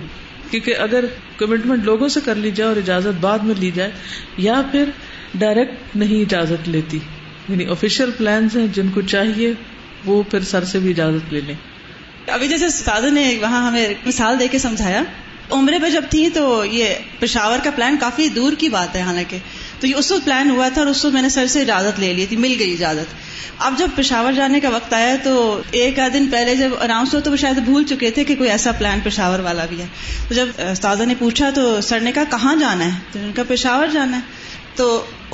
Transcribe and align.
کیونکہ 0.51 0.77
اگر 0.87 1.05
کمٹمنٹ 1.37 1.85
لوگوں 1.85 2.09
سے 2.13 2.21
کر 2.25 2.35
لی 2.45 2.51
جائے 2.61 2.69
اور 2.69 2.77
اجازت 2.83 3.21
بعد 3.21 3.39
میں 3.49 3.55
لی 3.59 3.71
جائے 3.75 3.91
یا 4.45 4.61
پھر 4.71 4.91
ڈائریکٹ 5.37 5.97
نہیں 5.97 6.21
اجازت 6.23 6.69
لیتی 6.69 6.99
یعنی 7.49 7.65
آفیشیل 7.71 8.29
ہیں 8.29 8.67
جن 8.75 8.89
کو 8.95 9.01
چاہیے 9.15 9.53
وہ 10.05 10.23
پھر 10.31 10.43
سر 10.51 10.65
سے 10.73 10.79
بھی 10.79 10.91
اجازت 10.91 11.33
لے 11.33 11.41
لیں 11.47 11.55
ابھی 12.35 12.49
جیسے 12.49 12.65
استاد 12.67 13.03
نے 13.13 13.25
وہاں 13.43 13.67
ہمیں 13.67 13.95
مثال 14.07 14.39
دے 14.41 14.49
کے 14.51 14.59
سمجھایا 14.59 15.03
عمرے 15.57 15.79
میں 15.79 15.89
جب 15.91 16.05
تھی 16.11 16.29
تو 16.31 16.45
یہ 16.71 16.95
پشاور 17.21 17.59
کا 17.65 17.71
پلان 17.77 17.97
کافی 18.01 18.29
دور 18.35 18.53
کی 18.59 18.69
بات 18.69 18.97
ہے 18.97 19.01
حالانکہ 19.03 19.39
تو 19.81 19.87
یہ 19.87 19.95
اس 19.99 20.11
وقت 20.13 20.25
پلان 20.25 20.51
ہوا 20.51 20.69
تھا 20.75 20.81
اور 20.81 20.91
اس 20.91 21.05
وقت 21.05 21.15
میں 21.15 21.23
نے 21.23 21.29
سر 21.37 21.47
سے 21.53 21.61
اجازت 21.61 22.01
لے 22.01 22.13
لی 22.15 22.27
تھی 22.29 22.37
مل 22.45 22.55
گئی 22.59 22.73
اجازت 22.73 23.15
اب 23.67 23.75
جب 23.79 23.89
پشاور 23.97 24.33
جانے 24.33 24.61
کا 24.61 24.69
وقت 24.75 24.93
آیا 24.95 25.15
تو 25.25 25.35
ایک 25.81 25.99
آدھ 25.99 26.13
دن 26.15 26.27
پہلے 26.31 26.55
جب 26.57 26.71
اناؤنس 26.81 27.15
تو 27.25 27.31
وہ 27.31 27.37
شاید 27.45 27.59
بھول 27.71 27.85
چکے 27.91 28.11
تھے 28.15 28.25
کہ 28.25 28.35
کوئی 28.39 28.51
ایسا 28.51 28.73
پلان 28.79 29.01
پشاور 29.05 29.39
والا 29.47 29.65
بھی 29.69 29.81
ہے 29.81 29.87
تو 30.29 30.35
جب 30.35 30.49
استاذہ 30.71 31.03
نے 31.09 31.15
پوچھا 31.19 31.51
تو 31.55 31.81
سر 31.89 32.01
نے 32.01 32.13
کہا 32.15 32.25
کہاں 32.31 32.55
جانا 32.61 32.85
ہے 32.95 32.99
تو 33.13 33.19
ان 33.25 33.33
کا 33.37 33.43
پشاور 33.49 33.87
جانا 33.95 34.17
ہے 34.17 34.57
تو 34.79 34.85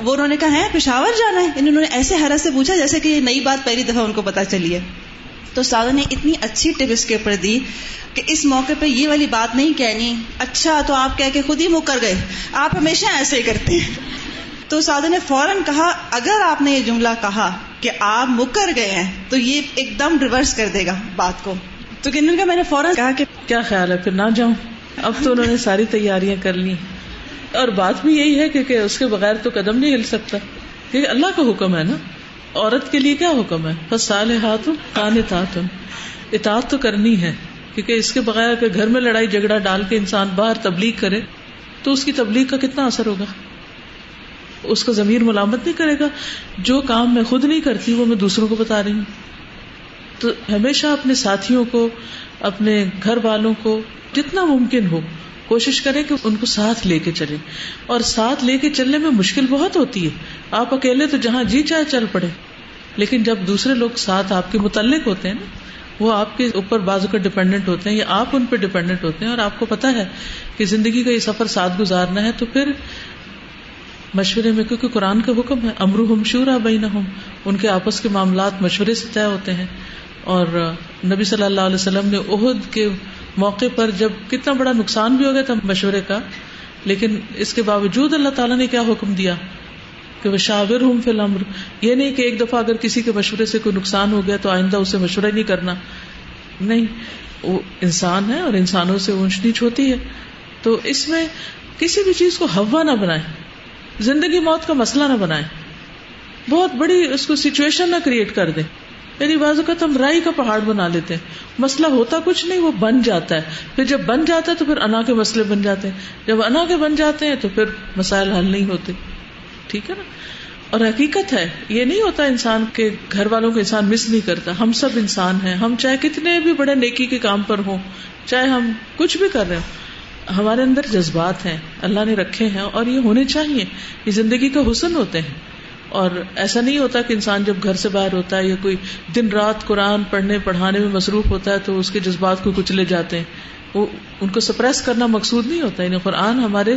وہ 0.04 0.12
انہوں 0.12 0.26
نے 0.28 0.36
کہا 0.40 0.58
ہے 0.60 0.68
پشاور 0.72 1.12
جانا 1.18 1.40
ہے 1.40 1.48
یعنی 1.56 1.68
انہوں 1.70 1.82
نے 1.82 1.88
ایسے 1.96 2.14
حیرت 2.20 2.40
سے 2.40 2.50
پوچھا 2.50 2.74
جیسے 2.76 3.00
کہ 3.06 3.08
یہ 3.08 3.20
نئی 3.24 3.40
بات 3.48 3.64
پہلی 3.64 3.82
دفعہ 3.88 4.02
ان 4.04 4.12
کو 4.18 4.22
پتا 4.28 4.44
چلی 4.44 4.72
ہے 4.74 4.78
تو 5.54 5.62
سادہ 5.70 5.90
نے 5.96 6.02
اتنی 6.14 6.32
اچھی 6.46 6.72
ٹپ 6.78 6.92
اس 6.94 7.04
کے 7.10 7.14
اوپر 7.14 7.34
دی 7.42 7.58
کہ 8.14 8.22
اس 8.34 8.44
موقع 8.52 8.72
پہ 8.80 8.86
یہ 8.86 9.08
والی 9.08 9.26
بات 9.34 9.54
نہیں 9.56 9.76
کہنی 9.78 10.14
اچھا 10.46 10.80
تو 10.86 10.94
آپ 11.00 11.18
کہہ 11.18 11.28
کے 11.32 11.42
خود 11.46 11.60
ہی 11.60 11.66
گئے 12.02 12.14
آپ 12.62 12.74
ہمیشہ 12.78 13.12
ایسے 13.18 13.36
ہی 13.36 13.42
کرتے 13.50 13.76
ہیں 13.82 13.92
تو 14.68 14.80
سادہ 14.88 15.08
نے 15.16 15.18
فوراً 15.26 15.62
کہا 15.66 15.90
اگر 16.20 16.44
آپ 16.46 16.62
نے 16.68 16.72
یہ 16.76 16.82
جملہ 16.86 17.12
کہا 17.26 17.50
کہ 17.80 17.90
آپ 18.08 18.30
مکر 18.40 18.70
گئے 18.80 18.90
ہیں 18.90 19.06
تو 19.28 19.36
یہ 19.44 19.76
ایک 19.82 19.92
دم 19.98 20.16
ریورس 20.22 20.54
کر 20.62 20.68
دے 20.78 20.86
گا 20.86 20.96
بات 21.20 21.44
کو 21.44 21.54
تو 22.02 22.10
کا 22.14 22.44
میں 22.52 22.56
نے 22.62 22.62
فوراً 22.72 22.94
کہا 23.02 23.10
کہ 23.20 23.24
کیا 23.46 23.60
خیال 23.70 23.92
ہے 23.92 23.96
پھر 24.08 24.12
نہ 24.22 24.30
جاؤں 24.36 24.54
اب 25.10 25.22
تو 25.24 25.32
انہوں 25.32 25.46
نے 25.54 25.56
ساری 25.68 25.84
تیاریاں 25.96 26.42
کر 26.42 26.62
لی 26.64 26.74
اور 27.60 27.68
بات 27.74 28.02
بھی 28.04 28.16
یہی 28.16 28.38
ہے 28.38 28.48
کہ 28.68 28.76
اس 28.78 28.98
کے 28.98 29.06
بغیر 29.14 29.34
تو 29.42 29.50
قدم 29.54 29.76
نہیں 29.78 29.94
ہل 29.94 30.02
سکتا 30.14 30.38
کیونکہ 30.90 31.08
اللہ 31.08 31.34
کا 31.36 31.42
حکم 31.50 31.76
ہے 31.76 31.82
نا 31.90 31.96
عورت 32.60 32.90
کے 32.92 32.98
لیے 32.98 33.14
کیا 33.22 33.30
حکم 33.40 33.66
ہے 33.68 33.72
بس 33.88 34.02
سال 34.12 34.30
ہاتھوں 34.42 34.74
اطاعت 36.36 36.70
تو 36.70 36.78
کرنی 36.84 37.14
ہے 37.22 37.32
کیونکہ 37.74 37.92
اس 38.02 38.12
کے 38.12 38.20
بغیر 38.28 38.50
اگر 38.50 38.74
گھر 38.80 38.86
میں 38.94 39.00
لڑائی 39.00 39.26
جھگڑا 39.36 39.58
ڈال 39.66 39.82
کے 39.88 39.96
انسان 39.96 40.28
باہر 40.34 40.58
تبلیغ 40.62 40.92
کرے 41.00 41.20
تو 41.82 41.92
اس 41.92 42.04
کی 42.04 42.12
تبلیغ 42.20 42.44
کا 42.52 42.56
کتنا 42.66 42.86
اثر 42.92 43.06
ہوگا 43.06 43.24
اس 44.74 44.84
کا 44.84 44.92
ضمیر 44.98 45.24
ملامت 45.24 45.64
نہیں 45.64 45.76
کرے 45.78 45.94
گا 46.00 46.08
جو 46.70 46.80
کام 46.92 47.14
میں 47.14 47.22
خود 47.32 47.44
نہیں 47.44 47.60
کرتی 47.68 47.92
وہ 47.98 48.06
میں 48.12 48.16
دوسروں 48.24 48.48
کو 48.52 48.58
بتا 48.60 48.82
رہی 48.82 48.92
ہوں 48.92 50.22
تو 50.22 50.30
ہمیشہ 50.52 50.86
اپنے 50.98 51.14
ساتھیوں 51.22 51.64
کو 51.72 51.88
اپنے 52.52 52.76
گھر 53.04 53.24
والوں 53.24 53.54
کو 53.62 53.80
جتنا 54.18 54.44
ممکن 54.52 54.86
ہو 54.92 55.00
کوشش 55.48 55.80
کریں 55.82 56.02
کہ 56.08 56.14
ان 56.24 56.36
کو 56.40 56.46
ساتھ 56.52 56.86
لے 56.86 56.98
کے 57.06 57.12
چلیں 57.20 57.36
اور 57.94 58.00
ساتھ 58.14 58.44
لے 58.50 58.56
کے 58.58 58.70
چلنے 58.78 58.98
میں 58.98 59.10
مشکل 59.20 59.46
بہت 59.50 59.76
ہوتی 59.76 60.04
ہے 60.04 60.10
آپ 60.62 60.74
اکیلے 60.74 61.06
تو 61.12 61.16
جہاں 61.26 61.42
جی 61.54 61.62
چاہے 61.72 61.84
چل 61.90 62.04
پڑے 62.12 62.28
لیکن 63.02 63.22
جب 63.30 63.46
دوسرے 63.46 63.74
لوگ 63.74 63.96
ساتھ 64.04 64.32
آپ 64.32 64.52
کے 64.52 64.58
متعلق 64.68 65.06
ہوتے 65.06 65.28
ہیں 65.28 65.34
نا 65.34 65.62
وہ 66.04 66.12
آپ 66.12 66.36
کے 66.36 66.46
اوپر 66.60 66.78
بازو 66.86 67.08
کا 67.10 67.18
ڈپینڈنٹ 67.24 67.68
ہوتے 67.68 67.88
ہیں 67.90 67.96
یا 67.96 68.04
آپ 68.20 68.34
ان 68.36 68.46
پہ 68.52 68.56
ڈپینڈنٹ 68.66 69.02
ہوتے 69.04 69.24
ہیں 69.24 69.30
اور 69.32 69.38
آپ 69.42 69.58
کو 69.58 69.66
پتا 69.72 69.92
ہے 69.96 70.04
کہ 70.56 70.64
زندگی 70.70 71.02
کا 71.08 71.10
یہ 71.10 71.18
سفر 71.26 71.46
ساتھ 71.56 71.80
گزارنا 71.80 72.24
ہے 72.24 72.30
تو 72.38 72.46
پھر 72.54 72.70
مشورے 74.20 74.52
میں 74.56 74.64
کیونکہ 74.70 74.88
قرآن 74.96 75.20
کا 75.28 75.32
حکم 75.38 75.68
ہے 75.68 75.72
امرو 75.84 76.04
ہم 76.12 76.22
شور 76.32 76.46
بین 76.64 76.84
ہوں 76.94 77.02
ان 77.50 77.56
کے 77.64 77.68
آپس 77.74 78.00
کے 78.00 78.08
معاملات 78.16 78.62
مشورے 78.66 78.94
سے 79.00 79.08
طے 79.12 79.24
ہوتے 79.24 79.54
ہیں 79.60 79.66
اور 80.34 80.58
نبی 81.12 81.24
صلی 81.30 81.42
اللہ 81.42 81.70
علیہ 81.70 81.80
وسلم 81.82 82.08
نے 82.16 82.20
عہد 82.34 82.72
کے 82.74 82.88
موقع 83.42 83.66
پر 83.76 83.90
جب 83.98 84.12
کتنا 84.30 84.52
بڑا 84.58 84.72
نقصان 84.80 85.16
بھی 85.16 85.24
ہو 85.26 85.32
گیا 85.34 85.42
تھا 85.48 85.54
مشورے 85.72 86.00
کا 86.06 86.18
لیکن 86.90 87.18
اس 87.44 87.54
کے 87.54 87.62
باوجود 87.68 88.14
اللہ 88.14 88.28
تعالیٰ 88.36 88.56
نے 88.56 88.66
کیا 88.74 88.80
حکم 88.88 89.12
دیا 89.20 89.34
کہ 90.22 90.28
وہ 90.28 90.36
شاور 90.44 90.80
ہوں 90.82 91.00
فی 91.04 91.10
الحمر 91.10 91.42
یہ 91.86 91.94
نہیں 91.94 92.12
کہ 92.16 92.22
ایک 92.22 92.38
دفعہ 92.40 92.58
اگر 92.60 92.76
کسی 92.82 93.02
کے 93.02 93.12
مشورے 93.14 93.46
سے 93.54 93.58
کوئی 93.64 93.76
نقصان 93.76 94.12
ہو 94.12 94.20
گیا 94.26 94.36
تو 94.42 94.50
آئندہ 94.50 94.76
اسے 94.84 94.98
مشورہ 94.98 95.30
نہیں 95.34 95.44
کرنا 95.48 95.74
نہیں 96.70 96.84
وہ 97.42 97.58
انسان 97.88 98.30
ہے 98.32 98.40
اور 98.40 98.52
انسانوں 98.62 98.98
سے 99.06 99.12
اونچ 99.12 99.40
نیچ 99.44 99.62
ہوتی 99.62 99.90
ہے 99.90 99.96
تو 100.62 100.76
اس 100.92 101.08
میں 101.08 101.26
کسی 101.78 102.02
بھی 102.04 102.12
چیز 102.20 102.38
کو 102.38 102.46
ہوا 102.56 102.82
نہ 102.82 102.90
بنائیں 103.00 103.22
زندگی 104.10 104.38
موت 104.50 104.66
کا 104.66 104.72
مسئلہ 104.84 105.04
نہ 105.12 105.16
بنائیں 105.26 105.44
بہت 106.50 106.74
بڑی 106.78 107.02
اس 107.14 107.26
کو 107.26 107.36
سچویشن 107.42 107.90
نہ 107.90 107.96
کریٹ 108.04 108.34
کر 108.34 108.50
دیں 108.56 108.62
یعنی 109.18 109.36
بعض 109.42 109.58
اوقات 109.58 109.82
ہم 109.82 109.96
رائی 110.00 110.20
کا 110.24 110.30
پہاڑ 110.36 110.58
بنا 110.66 110.86
لیتے 110.94 111.14
ہیں 111.14 111.60
مسئلہ 111.64 111.86
ہوتا 111.90 112.18
کچھ 112.24 112.44
نہیں 112.46 112.58
وہ 112.60 112.70
بن 112.78 113.00
جاتا 113.08 113.34
ہے 113.42 113.74
پھر 113.74 113.84
جب 113.90 114.00
بن 114.06 114.24
جاتا 114.30 114.52
ہے 114.52 114.56
تو 114.56 114.64
پھر 114.70 114.76
انا 114.86 115.02
کے 115.06 115.14
مسئلے 115.20 115.42
بن 115.50 115.62
جاتے 115.62 115.88
ہیں 115.90 116.26
جب 116.26 116.42
انا 116.44 116.64
کے 116.68 116.76
بن 116.76 116.94
جاتے 117.02 117.26
ہیں 117.26 117.36
تو 117.40 117.48
پھر 117.54 117.74
مسائل 117.96 118.32
حل 118.32 118.50
نہیں 118.50 118.64
ہوتے 118.70 118.92
ٹھیک 119.70 119.90
ہے 119.90 119.94
نا 119.98 120.02
اور 120.76 120.80
حقیقت 120.80 121.32
ہے 121.32 121.46
یہ 121.76 121.84
نہیں 121.84 122.00
ہوتا 122.00 122.24
انسان 122.32 122.64
کے 122.74 122.88
گھر 123.12 123.26
والوں 123.32 123.50
کو 123.52 123.58
انسان 123.58 123.88
مس 123.88 124.08
نہیں 124.08 124.26
کرتا 124.26 124.52
ہم 124.60 124.72
سب 124.82 124.98
انسان 125.02 125.38
ہیں 125.44 125.54
ہم 125.64 125.74
چاہے 125.84 125.96
کتنے 126.08 126.38
بھی 126.46 126.52
بڑے 126.60 126.74
نیکی 126.84 127.06
کے 127.12 127.18
کام 127.26 127.42
پر 127.52 127.60
ہوں 127.66 127.78
چاہے 128.26 128.46
ہم 128.56 128.70
کچھ 128.96 129.16
بھی 129.18 129.28
کر 129.32 129.48
رہے 129.48 129.56
ہوں 129.56 130.32
ہمارے 130.38 130.62
اندر 130.62 130.86
جذبات 130.90 131.44
ہیں 131.46 131.56
اللہ 131.90 132.04
نے 132.10 132.14
رکھے 132.22 132.46
ہیں 132.56 132.60
اور 132.80 132.86
یہ 132.92 132.98
ہونے 133.06 133.24
چاہیے 133.36 133.64
یہ 134.06 134.12
زندگی 134.20 134.48
کا 134.58 134.60
حسن 134.70 134.94
ہوتے 134.96 135.20
ہیں 135.26 135.38
اور 135.98 136.10
ایسا 136.42 136.60
نہیں 136.60 136.78
ہوتا 136.78 137.00
کہ 137.08 137.12
انسان 137.14 137.44
جب 137.46 137.56
گھر 137.70 137.74
سے 137.80 137.88
باہر 137.96 138.12
ہوتا 138.14 138.36
ہے 138.36 138.44
یا 138.46 138.54
کوئی 138.62 138.76
دن 139.14 139.26
رات 139.32 139.64
قرآن 139.66 140.02
پڑھنے 140.10 140.36
پڑھانے 140.44 140.78
میں 140.78 140.86
مصروف 140.94 141.26
ہوتا 141.30 141.50
ہے 141.52 141.58
تو 141.64 141.74
اس 141.78 141.90
کے 141.96 142.00
جذبات 142.06 142.40
کو 142.44 142.52
کچلے 142.56 142.84
جاتے 142.92 143.18
ہیں 143.18 143.26
وہ 143.74 143.82
ان 144.24 144.28
کو 144.36 144.40
سپریس 144.46 144.80
کرنا 144.86 145.06
مقصود 145.12 145.46
نہیں 145.50 145.60
ہوتا 145.62 145.82
یعنی 145.84 145.98
قرآن 146.06 146.40
ہمارے 146.44 146.72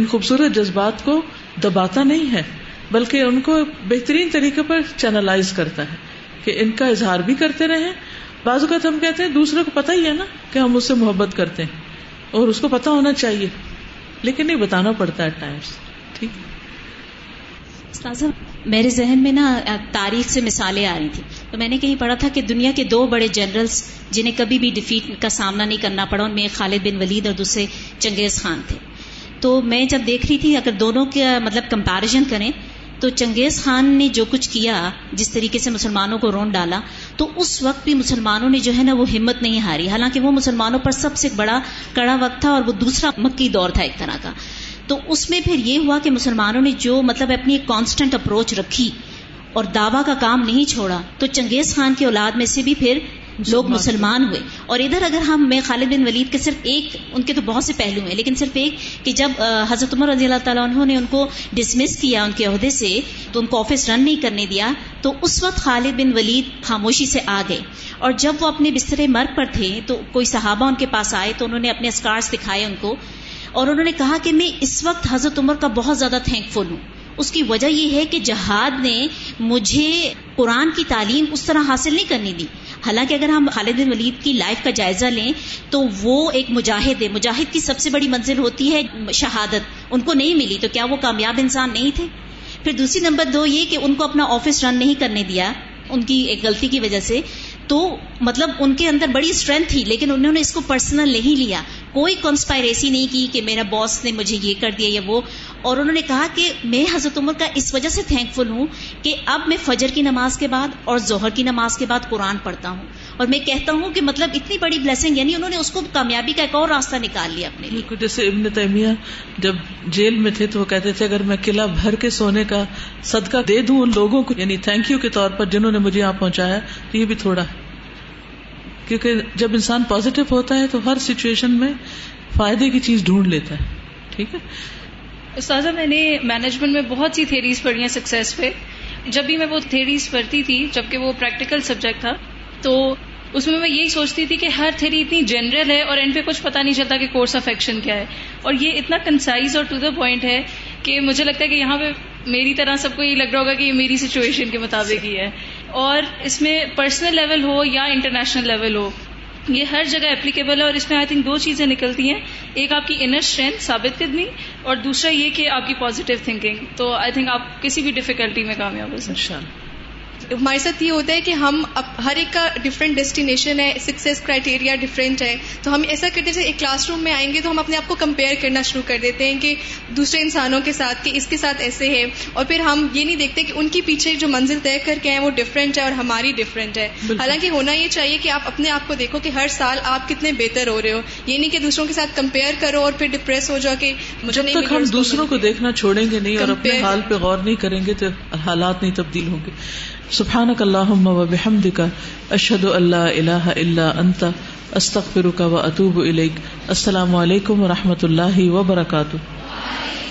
ان 0.00 0.06
خوبصورت 0.14 0.54
جذبات 0.56 1.04
کو 1.04 1.14
دباتا 1.62 2.02
نہیں 2.10 2.26
ہے 2.32 2.42
بلکہ 2.90 3.22
ان 3.28 3.40
کو 3.48 3.54
بہترین 3.94 4.28
طریقے 4.32 4.62
پر 4.72 4.80
چینلائز 5.04 5.52
کرتا 5.60 5.82
ہے 5.92 5.96
کہ 6.44 6.56
ان 6.64 6.72
کا 6.82 6.86
اظہار 6.96 7.24
بھی 7.30 7.34
کرتے 7.44 7.68
رہے 7.74 7.90
بعض 8.44 8.62
اوقات 8.66 8.86
ہم 8.90 8.98
کہتے 9.06 9.22
ہیں 9.22 9.30
دوسرے 9.38 9.62
کو 9.70 9.72
پتہ 9.80 9.92
ہی 10.00 10.02
ہے 10.08 10.12
نا 10.20 10.26
کہ 10.52 10.58
ہم 10.66 10.76
اس 10.82 10.88
سے 10.92 10.98
محبت 11.06 11.36
کرتے 11.40 11.64
ہیں 11.70 11.80
اور 12.40 12.52
اس 12.54 12.60
کو 12.66 12.70
پتا 12.76 12.90
ہونا 12.98 13.12
چاہیے 13.24 13.48
لیکن 14.30 14.46
نہیں 14.52 14.60
بتانا 14.66 14.92
پڑتا 15.02 15.24
ہے 15.30 15.30
ٹائمس 15.40 15.72
ٹھیک 16.18 16.36
میرے 18.72 18.88
ذہن 18.90 19.22
میں 19.22 19.32
نا 19.32 19.58
تاریخ 19.92 20.30
سے 20.30 20.40
مثالیں 20.40 20.84
آ 20.86 20.96
رہی 20.98 21.08
تھیں 21.14 21.50
تو 21.50 21.58
میں 21.58 21.68
نے 21.68 21.78
کہیں 21.78 21.94
پڑھا 21.98 22.14
تھا 22.22 22.28
کہ 22.34 22.40
دنیا 22.42 22.70
کے 22.76 22.84
دو 22.94 23.04
بڑے 23.10 23.28
جنرلز 23.38 23.82
جنہیں 24.12 24.32
کبھی 24.38 24.58
بھی 24.58 24.70
ڈیفیٹ 24.74 25.10
کا 25.22 25.28
سامنا 25.28 25.64
نہیں 25.64 25.82
کرنا 25.82 26.04
پڑا 26.10 26.24
ان 26.24 26.34
میں 26.34 26.42
ایک 26.42 26.54
خالد 26.56 26.86
بن 26.86 26.96
ولید 27.02 27.26
اور 27.26 27.34
دوسرے 27.38 27.66
چنگیز 27.98 28.40
خان 28.42 28.60
تھے 28.68 28.76
تو 29.40 29.60
میں 29.70 29.84
جب 29.94 30.02
دیکھ 30.06 30.26
رہی 30.28 30.38
تھی 30.46 30.56
اگر 30.56 30.72
دونوں 30.80 31.04
کا 31.14 31.38
مطلب 31.44 31.70
کمپیرزن 31.70 32.22
کریں 32.30 32.50
تو 33.00 33.08
چنگیز 33.08 33.62
خان 33.64 33.86
نے 33.98 34.08
جو 34.14 34.24
کچھ 34.30 34.48
کیا 34.50 34.78
جس 35.18 35.28
طریقے 35.32 35.58
سے 35.64 35.70
مسلمانوں 35.70 36.18
کو 36.18 36.30
رون 36.32 36.48
ڈالا 36.50 36.80
تو 37.16 37.28
اس 37.42 37.60
وقت 37.62 37.84
بھی 37.84 37.94
مسلمانوں 37.94 38.48
نے 38.50 38.58
جو 38.60 38.72
ہے 38.78 38.82
نا 38.84 38.94
وہ 38.98 39.04
ہمت 39.14 39.42
نہیں 39.42 39.60
ہاری 39.66 39.88
حالانکہ 39.88 40.20
وہ 40.20 40.30
مسلمانوں 40.40 40.78
پر 40.84 40.90
سب 40.92 41.16
سے 41.16 41.28
بڑا 41.36 41.60
کڑا 41.94 42.16
وقت 42.20 42.40
تھا 42.40 42.50
اور 42.50 42.62
وہ 42.66 42.72
دوسرا 42.80 43.10
مکی 43.28 43.48
دور 43.58 43.70
تھا 43.74 43.82
ایک 43.82 43.98
طرح 43.98 44.16
کا 44.22 44.32
تو 44.88 44.98
اس 45.14 45.28
میں 45.30 45.40
پھر 45.44 45.64
یہ 45.68 45.78
ہوا 45.86 45.98
کہ 46.02 46.10
مسلمانوں 46.10 46.60
نے 46.66 46.70
جو 46.86 47.00
مطلب 47.12 47.30
اپنی 47.32 47.52
ایک 47.54 47.66
کانسٹنٹ 47.68 48.14
اپروچ 48.14 48.54
رکھی 48.58 48.90
اور 49.58 49.64
دعوی 49.74 50.00
کا 50.06 50.14
کام 50.20 50.42
نہیں 50.46 50.64
چھوڑا 50.70 51.00
تو 51.18 51.26
چنگیز 51.38 51.74
خان 51.74 51.94
کی 51.98 52.04
اولاد 52.04 52.36
میں 52.42 52.46
سے 52.56 52.62
بھی 52.62 52.74
پھر 52.82 52.98
لوگ 53.48 53.66
مسلمان 53.70 54.24
ہوئے 54.28 54.38
اور 54.74 54.78
ادھر 54.84 55.02
اگر 55.08 55.20
ہم 55.26 55.44
میں 55.48 55.60
خالد 55.64 55.92
بن 55.92 56.06
ولید 56.06 56.30
کے 56.30 56.38
صرف 56.46 56.64
ایک 56.70 56.96
ان 57.14 57.22
کے 57.26 57.32
تو 57.34 57.40
بہت 57.44 57.64
سے 57.64 57.72
پہلو 57.76 58.00
ہیں 58.06 58.14
لیکن 58.20 58.34
صرف 58.40 58.56
ایک 58.62 58.80
کہ 59.04 59.12
جب 59.20 59.36
حضرت 59.70 59.94
عمر 59.94 60.08
رضی 60.08 60.24
اللہ 60.24 60.42
تعالیٰ 60.44 60.62
انہوں 60.68 60.86
نے 60.92 60.96
ان 60.96 61.04
کو 61.10 61.20
ڈسمس 61.60 61.96
کیا 62.00 62.24
ان 62.24 62.30
کے 62.36 62.44
عہدے 62.46 62.70
سے 62.78 62.90
تو 63.32 63.40
ان 63.40 63.46
کو 63.52 63.58
آفس 63.60 63.88
رن 63.90 64.04
نہیں 64.04 64.20
کرنے 64.22 64.46
دیا 64.54 64.72
تو 65.02 65.12
اس 65.28 65.42
وقت 65.44 65.60
خالد 65.68 66.00
بن 66.00 66.12
ولید 66.16 66.48
خاموشی 66.70 67.06
سے 67.12 67.20
آ 67.36 67.40
گئے 67.48 67.60
اور 68.06 68.12
جب 68.24 68.42
وہ 68.42 68.48
اپنے 68.48 68.70
بسترے 68.80 69.06
مرگ 69.18 69.34
پر 69.36 69.52
تھے 69.58 69.70
تو 69.92 70.00
کوئی 70.12 70.26
صحابہ 70.34 70.66
ان 70.68 70.74
کے 70.78 70.86
پاس 70.96 71.14
آئے 71.22 71.32
تو 71.38 71.44
انہوں 71.44 71.64
نے 71.64 71.70
اپنے 71.70 71.88
اسکارس 71.96 72.32
دکھائے 72.32 72.64
ان 72.64 72.74
کو 72.80 72.94
اور 73.56 73.66
انہوں 73.66 73.84
نے 73.84 73.92
کہا 73.98 74.16
کہ 74.22 74.32
میں 74.32 74.48
اس 74.62 74.82
وقت 74.84 75.06
حضرت 75.10 75.38
عمر 75.38 75.54
کا 75.60 75.66
بہت 75.74 75.98
زیادہ 75.98 76.18
تھینک 76.24 76.50
فل 76.52 76.70
ہوں 76.70 76.76
اس 77.22 77.30
کی 77.32 77.42
وجہ 77.42 77.66
یہ 77.66 77.94
ہے 77.96 78.04
کہ 78.10 78.18
جہاد 78.24 78.78
نے 78.82 78.92
مجھے 79.52 79.86
قرآن 80.34 80.68
کی 80.76 80.82
تعلیم 80.88 81.24
اس 81.36 81.42
طرح 81.44 81.62
حاصل 81.68 81.94
نہیں 81.94 82.08
کرنی 82.08 82.32
دی 82.38 82.44
حالانکہ 82.86 83.14
اگر 83.14 83.28
ہم 83.36 83.48
خالد 83.54 83.80
ولید 83.88 84.22
کی 84.24 84.32
لائف 84.32 84.62
کا 84.64 84.70
جائزہ 84.80 85.06
لیں 85.14 85.32
تو 85.70 85.80
وہ 86.02 86.18
ایک 86.40 86.50
مجاہد 86.58 87.02
ہے 87.02 87.08
مجاہد 87.14 87.52
کی 87.52 87.60
سب 87.60 87.78
سے 87.84 87.90
بڑی 87.90 88.08
منزل 88.08 88.38
ہوتی 88.38 88.72
ہے 88.74 88.82
شہادت 89.22 89.72
ان 89.90 90.00
کو 90.00 90.12
نہیں 90.20 90.34
ملی 90.44 90.58
تو 90.60 90.68
کیا 90.72 90.84
وہ 90.90 90.96
کامیاب 91.02 91.40
انسان 91.42 91.70
نہیں 91.74 91.90
تھے 91.96 92.06
پھر 92.62 92.72
دوسری 92.82 93.00
نمبر 93.08 93.24
دو 93.32 93.44
یہ 93.46 93.64
کہ 93.70 93.76
ان 93.82 93.94
کو 93.94 94.04
اپنا 94.04 94.24
آفس 94.34 94.62
رن 94.64 94.78
نہیں 94.78 94.94
کرنے 95.00 95.22
دیا 95.28 95.52
ان 95.96 96.02
کی 96.08 96.14
ایک 96.30 96.44
غلطی 96.44 96.68
کی 96.68 96.80
وجہ 96.80 97.00
سے 97.00 97.20
تو 97.66 97.76
مطلب 98.28 98.50
ان 98.64 98.74
کے 98.74 98.88
اندر 98.88 99.06
بڑی 99.12 99.30
اسٹرینتھ 99.30 99.68
تھی 99.70 99.82
لیکن 99.84 100.10
انہوں 100.10 100.32
نے 100.32 100.40
اس 100.40 100.52
کو 100.52 100.60
پرسنل 100.68 101.08
نہیں 101.12 101.36
لیا 101.38 101.60
کوئی 101.92 102.14
کنسپائریسی 102.22 102.88
نہیں 102.90 103.12
کی 103.12 103.26
کہ 103.32 103.40
میرا 103.42 103.62
باس 103.70 104.02
نے 104.04 104.12
مجھے 104.12 104.36
یہ 104.42 104.54
کر 104.60 104.70
دیا 104.78 104.88
یا 104.92 105.00
وہ 105.06 105.20
اور 105.68 105.76
انہوں 105.76 105.94
نے 105.94 106.00
کہا 106.08 106.26
کہ 106.34 106.48
میں 106.74 106.84
حضرت 106.94 107.18
عمر 107.18 107.32
کا 107.38 107.46
اس 107.60 107.72
وجہ 107.74 107.88
سے 107.94 108.02
تھینک 108.08 108.34
فل 108.34 108.50
ہوں 108.56 108.66
کہ 109.02 109.14
اب 109.34 109.46
میں 109.48 109.56
فجر 109.64 109.94
کی 109.94 110.02
نماز 110.08 110.36
کے 110.38 110.48
بعد 110.54 110.76
اور 110.92 110.98
زہر 111.12 111.30
کی 111.38 111.42
نماز 111.48 111.76
کے 111.78 111.86
بعد 111.92 112.08
قرآن 112.10 112.36
پڑھتا 112.42 112.70
ہوں 112.70 112.82
اور 113.16 113.26
میں 113.34 113.38
کہتا 113.46 113.72
ہوں 113.80 113.92
کہ 113.94 114.00
مطلب 114.10 114.30
اتنی 114.40 114.58
بڑی 114.66 114.78
بلیسنگ 114.78 115.16
یعنی 115.18 115.34
انہوں 115.34 115.50
نے 115.50 115.56
اس 115.64 115.70
کو 115.76 115.80
کامیابی 115.92 116.32
کا 116.36 116.42
ایک 116.42 116.54
اور 116.60 116.68
راستہ 116.74 116.96
نکال 117.06 117.34
لیا 117.34 117.48
اپنے 117.48 117.70
لیے 117.70 117.96
جیسے 118.00 118.26
ابن 118.28 118.48
تیمیہ 118.60 118.88
جب 119.46 119.54
جیل 119.98 120.18
میں 120.26 120.30
تھے 120.36 120.46
تو 120.54 120.60
وہ 120.60 120.64
کہتے 120.74 120.92
تھے 121.00 121.04
اگر 121.06 121.22
میں 121.32 121.36
قلعہ 121.44 121.66
بھر 121.82 121.94
کے 122.04 122.10
سونے 122.20 122.44
کا 122.54 122.62
صدقہ 123.12 123.42
دے 123.48 123.60
دوں 123.70 123.80
ان 123.82 123.90
لوگوں 123.94 124.22
کو 124.30 124.34
یعنی 124.44 124.56
تھینک 124.68 124.90
یو 124.90 124.98
کے 125.04 125.08
طور 125.20 125.30
پر 125.40 125.46
جنہوں 125.56 125.72
نے 125.72 125.78
مجھے 125.88 125.98
یہاں 126.00 126.12
پہنچایا 126.24 126.58
تو 126.90 126.96
یہ 126.98 127.04
بھی 127.06 127.14
تھوڑا 127.24 127.42
ہے 127.50 127.57
کیونکہ 128.88 129.20
جب 129.40 129.54
انسان 129.58 129.82
پازیٹو 129.88 130.22
ہوتا 130.30 130.58
ہے 130.58 130.66
تو 130.74 130.78
ہر 130.84 130.98
سچویشن 131.06 131.56
میں 131.62 131.72
فائدے 132.36 132.68
کی 132.74 132.78
چیز 132.86 133.04
ڈھونڈ 133.04 133.26
لیتا 133.34 133.58
ہے 133.58 133.66
ٹھیک 134.16 134.34
ہے 134.34 134.38
استاذہ 135.42 135.68
میں 135.80 135.86
نے 135.86 135.98
مینجمنٹ 136.30 136.72
میں 136.72 136.82
بہت 136.94 137.16
سی 137.16 137.24
تھیریز 137.32 137.62
پڑھی 137.62 137.80
ہیں 137.80 137.88
سکسیز 137.96 138.34
پہ 138.36 138.50
جب 139.16 139.24
بھی 139.30 139.36
میں 139.42 139.46
وہ 139.50 139.58
تھیریز 139.74 140.10
پڑھتی 140.10 140.42
تھی 140.48 140.56
جبکہ 140.78 141.04
وہ 141.06 141.12
پریکٹیکل 141.18 141.60
سبجیکٹ 141.68 142.00
تھا 142.00 142.12
تو 142.62 142.72
اس 143.38 143.46
میں 143.46 143.58
میں 143.60 143.68
یہی 143.68 143.88
سوچتی 143.92 144.24
تھی 144.26 144.36
کہ 144.42 144.46
ہر 144.58 144.70
تھیری 144.78 145.00
اتنی 145.00 145.20
جنرل 145.32 145.70
ہے 145.70 145.80
اور 145.92 145.98
ان 146.02 146.12
پہ 146.12 146.20
کچھ 146.26 146.42
پتا 146.42 146.62
نہیں 146.62 146.74
چلتا 146.74 146.96
کہ 147.02 147.06
کورس 147.12 147.36
آف 147.36 147.48
ایکشن 147.48 147.80
کیا 147.84 147.94
ہے 147.96 148.04
اور 148.42 148.54
یہ 148.60 148.78
اتنا 148.78 148.98
کنسائز 149.04 149.56
اور 149.56 149.64
ٹو 149.70 149.78
دا 149.82 149.90
پوائنٹ 149.96 150.24
ہے 150.24 150.40
کہ 150.82 151.00
مجھے 151.10 151.24
لگتا 151.24 151.44
ہے 151.44 151.48
کہ 151.48 151.54
یہاں 151.64 151.76
پہ 151.78 151.90
میری 152.36 152.54
طرح 152.62 152.76
سب 152.86 152.96
کو 152.96 153.02
یہ 153.02 153.14
لگ 153.16 153.30
رہا 153.32 153.40
ہوگا 153.40 153.54
کہ 153.60 153.64
یہ 153.64 153.72
میری 153.82 153.96
سچویشن 154.06 154.50
کے 154.50 154.58
مطابق 154.58 155.04
ہی 155.04 155.16
ہے 155.18 155.30
اور 155.82 156.02
اس 156.24 156.40
میں 156.42 156.64
پرسنل 156.76 157.14
لیول 157.16 157.42
ہو 157.44 157.62
یا 157.64 157.82
انٹرنیشنل 157.96 158.46
لیول 158.48 158.76
ہو 158.76 158.88
یہ 159.56 159.64
ہر 159.72 159.82
جگہ 159.90 160.08
اپلیکیبل 160.12 160.60
ہے 160.60 160.64
اور 160.64 160.74
اس 160.80 160.88
میں 160.90 160.96
آئی 160.98 161.06
تھنک 161.06 161.24
دو 161.26 161.36
چیزیں 161.44 161.64
نکلتی 161.66 162.08
ہیں 162.08 162.18
ایک 162.62 162.72
آپ 162.72 162.86
کی 162.86 162.96
انر 163.04 163.16
اسٹرینتھ 163.26 163.62
ثابت 163.62 163.98
کرنی 163.98 164.24
اور 164.62 164.76
دوسرا 164.84 165.10
یہ 165.10 165.30
کہ 165.34 165.48
آپ 165.56 165.66
کی 165.68 165.74
پازیٹیو 165.80 166.16
تھنکنگ 166.24 166.64
تو 166.76 166.92
آئی 166.94 167.12
تھنک 167.12 167.28
آپ 167.32 167.62
کسی 167.62 167.82
بھی 167.82 167.92
ڈفیکلٹی 168.00 168.44
میں 168.44 168.54
کامیاب 168.58 168.92
ہو 168.92 168.96
سکتے 169.08 169.34
ہیں 169.34 169.67
ہمارے 170.30 170.58
ساتھ 170.58 170.82
یہ 170.82 170.90
ہوتا 170.90 171.12
ہے 171.12 171.20
کہ 171.24 171.30
ہم 171.42 171.62
ہر 172.04 172.16
ایک 172.16 172.32
کا 172.32 172.46
ڈفرینٹ 172.62 172.96
ڈیسٹینیشن 172.96 173.60
ہے 173.60 173.72
سکسیس 173.80 174.20
کرائٹیریا 174.26 174.74
ڈفرینٹ 174.80 175.22
ہے 175.22 175.34
تو 175.62 175.74
ہم 175.74 175.82
ایسا 175.88 176.06
کرتے 176.14 176.24
جیسے 176.30 176.42
ایک 176.46 176.58
کلاس 176.58 176.88
روم 176.90 177.02
میں 177.04 177.12
آئیں 177.12 177.32
گے 177.34 177.40
تو 177.44 177.50
ہم 177.50 177.58
اپنے 177.58 177.76
آپ 177.76 177.88
کو 177.88 177.94
کمپیئر 177.98 178.34
کرنا 178.42 178.62
شروع 178.70 178.82
کر 178.86 178.96
دیتے 179.02 179.30
ہیں 179.32 179.38
کہ 179.40 179.54
دوسرے 179.96 180.20
انسانوں 180.22 180.60
کے 180.64 180.72
ساتھ 180.72 181.04
کہ 181.04 181.10
اس 181.16 181.26
کے 181.26 181.36
ساتھ 181.44 181.60
ایسے 181.66 181.88
ہے 181.94 182.04
اور 182.32 182.44
پھر 182.48 182.60
ہم 182.68 182.86
یہ 182.92 183.04
نہیں 183.04 183.16
دیکھتے 183.22 183.42
کہ 183.48 183.52
ان 183.56 183.68
کے 183.72 183.80
پیچھے 183.86 184.14
جو 184.24 184.28
منزل 184.28 184.58
طے 184.62 184.78
کر 184.84 184.98
کے 185.02 185.10
ہیں 185.10 185.18
وہ 185.26 185.30
ڈفرینٹ 185.36 185.78
ہے 185.78 185.82
اور 185.82 185.92
ہماری 186.02 186.32
ڈفرینٹ 186.36 186.78
ہے 186.78 186.86
حالانکہ 187.20 187.50
ہونا 187.56 187.72
یہ 187.72 187.88
چاہیے 187.98 188.18
کہ 188.22 188.28
آپ 188.38 188.46
اپنے 188.52 188.70
آپ 188.70 188.88
کو 188.88 188.94
دیکھو 189.02 189.18
کہ 189.22 189.28
ہر 189.38 189.48
سال 189.56 189.78
آپ 189.94 190.08
کتنے 190.08 190.32
بہتر 190.38 190.68
ہو 190.68 190.80
رہے 190.82 190.92
ہو 190.92 191.00
یہ 191.26 191.38
نہیں 191.38 191.50
کہ 191.50 191.58
دوسروں 191.66 191.86
کے 191.86 191.92
ساتھ 191.92 192.16
کمپیئر 192.16 192.54
کرو 192.60 192.80
اور 192.82 192.92
پھر 192.98 193.06
ڈپریس 193.12 193.50
ہو 193.50 193.58
جاؤ 193.66 193.74
کہ 193.80 193.92
مجھے 194.22 194.42
نہیں 194.42 194.72
ہم 194.74 194.84
دوسروں 194.92 195.26
کو 195.26 195.36
دیکھنا 195.48 195.72
چھوڑیں 195.82 196.04
گے 196.10 196.20
نہیں 196.20 196.36
اور 196.44 196.48
اپنے 196.56 196.80
حال 196.82 197.00
پہ 197.08 197.14
غور 197.20 197.38
نہیں 197.44 197.56
کریں 197.66 197.80
گے 197.86 197.94
تو 197.98 198.06
حالات 198.46 198.82
نہیں 198.82 198.92
تبدیل 198.96 199.28
ہوں 199.28 199.38
گے 199.46 199.50
سفحانک 200.16 200.60
اللہ 200.62 200.92
کا 201.74 201.86
اشد 202.36 202.64
اللہ 202.74 203.08
الہ 203.16 203.42
اللہ 203.56 203.98
انت 204.00 204.24
استخر 204.80 205.26
و 205.44 205.56
اطوب 205.58 205.98
السلام 206.06 207.14
علیکم 207.16 207.62
و 207.62 207.68
رحمۃ 207.68 208.04
اللہ 208.08 208.40
وبرکاتہ 208.58 210.06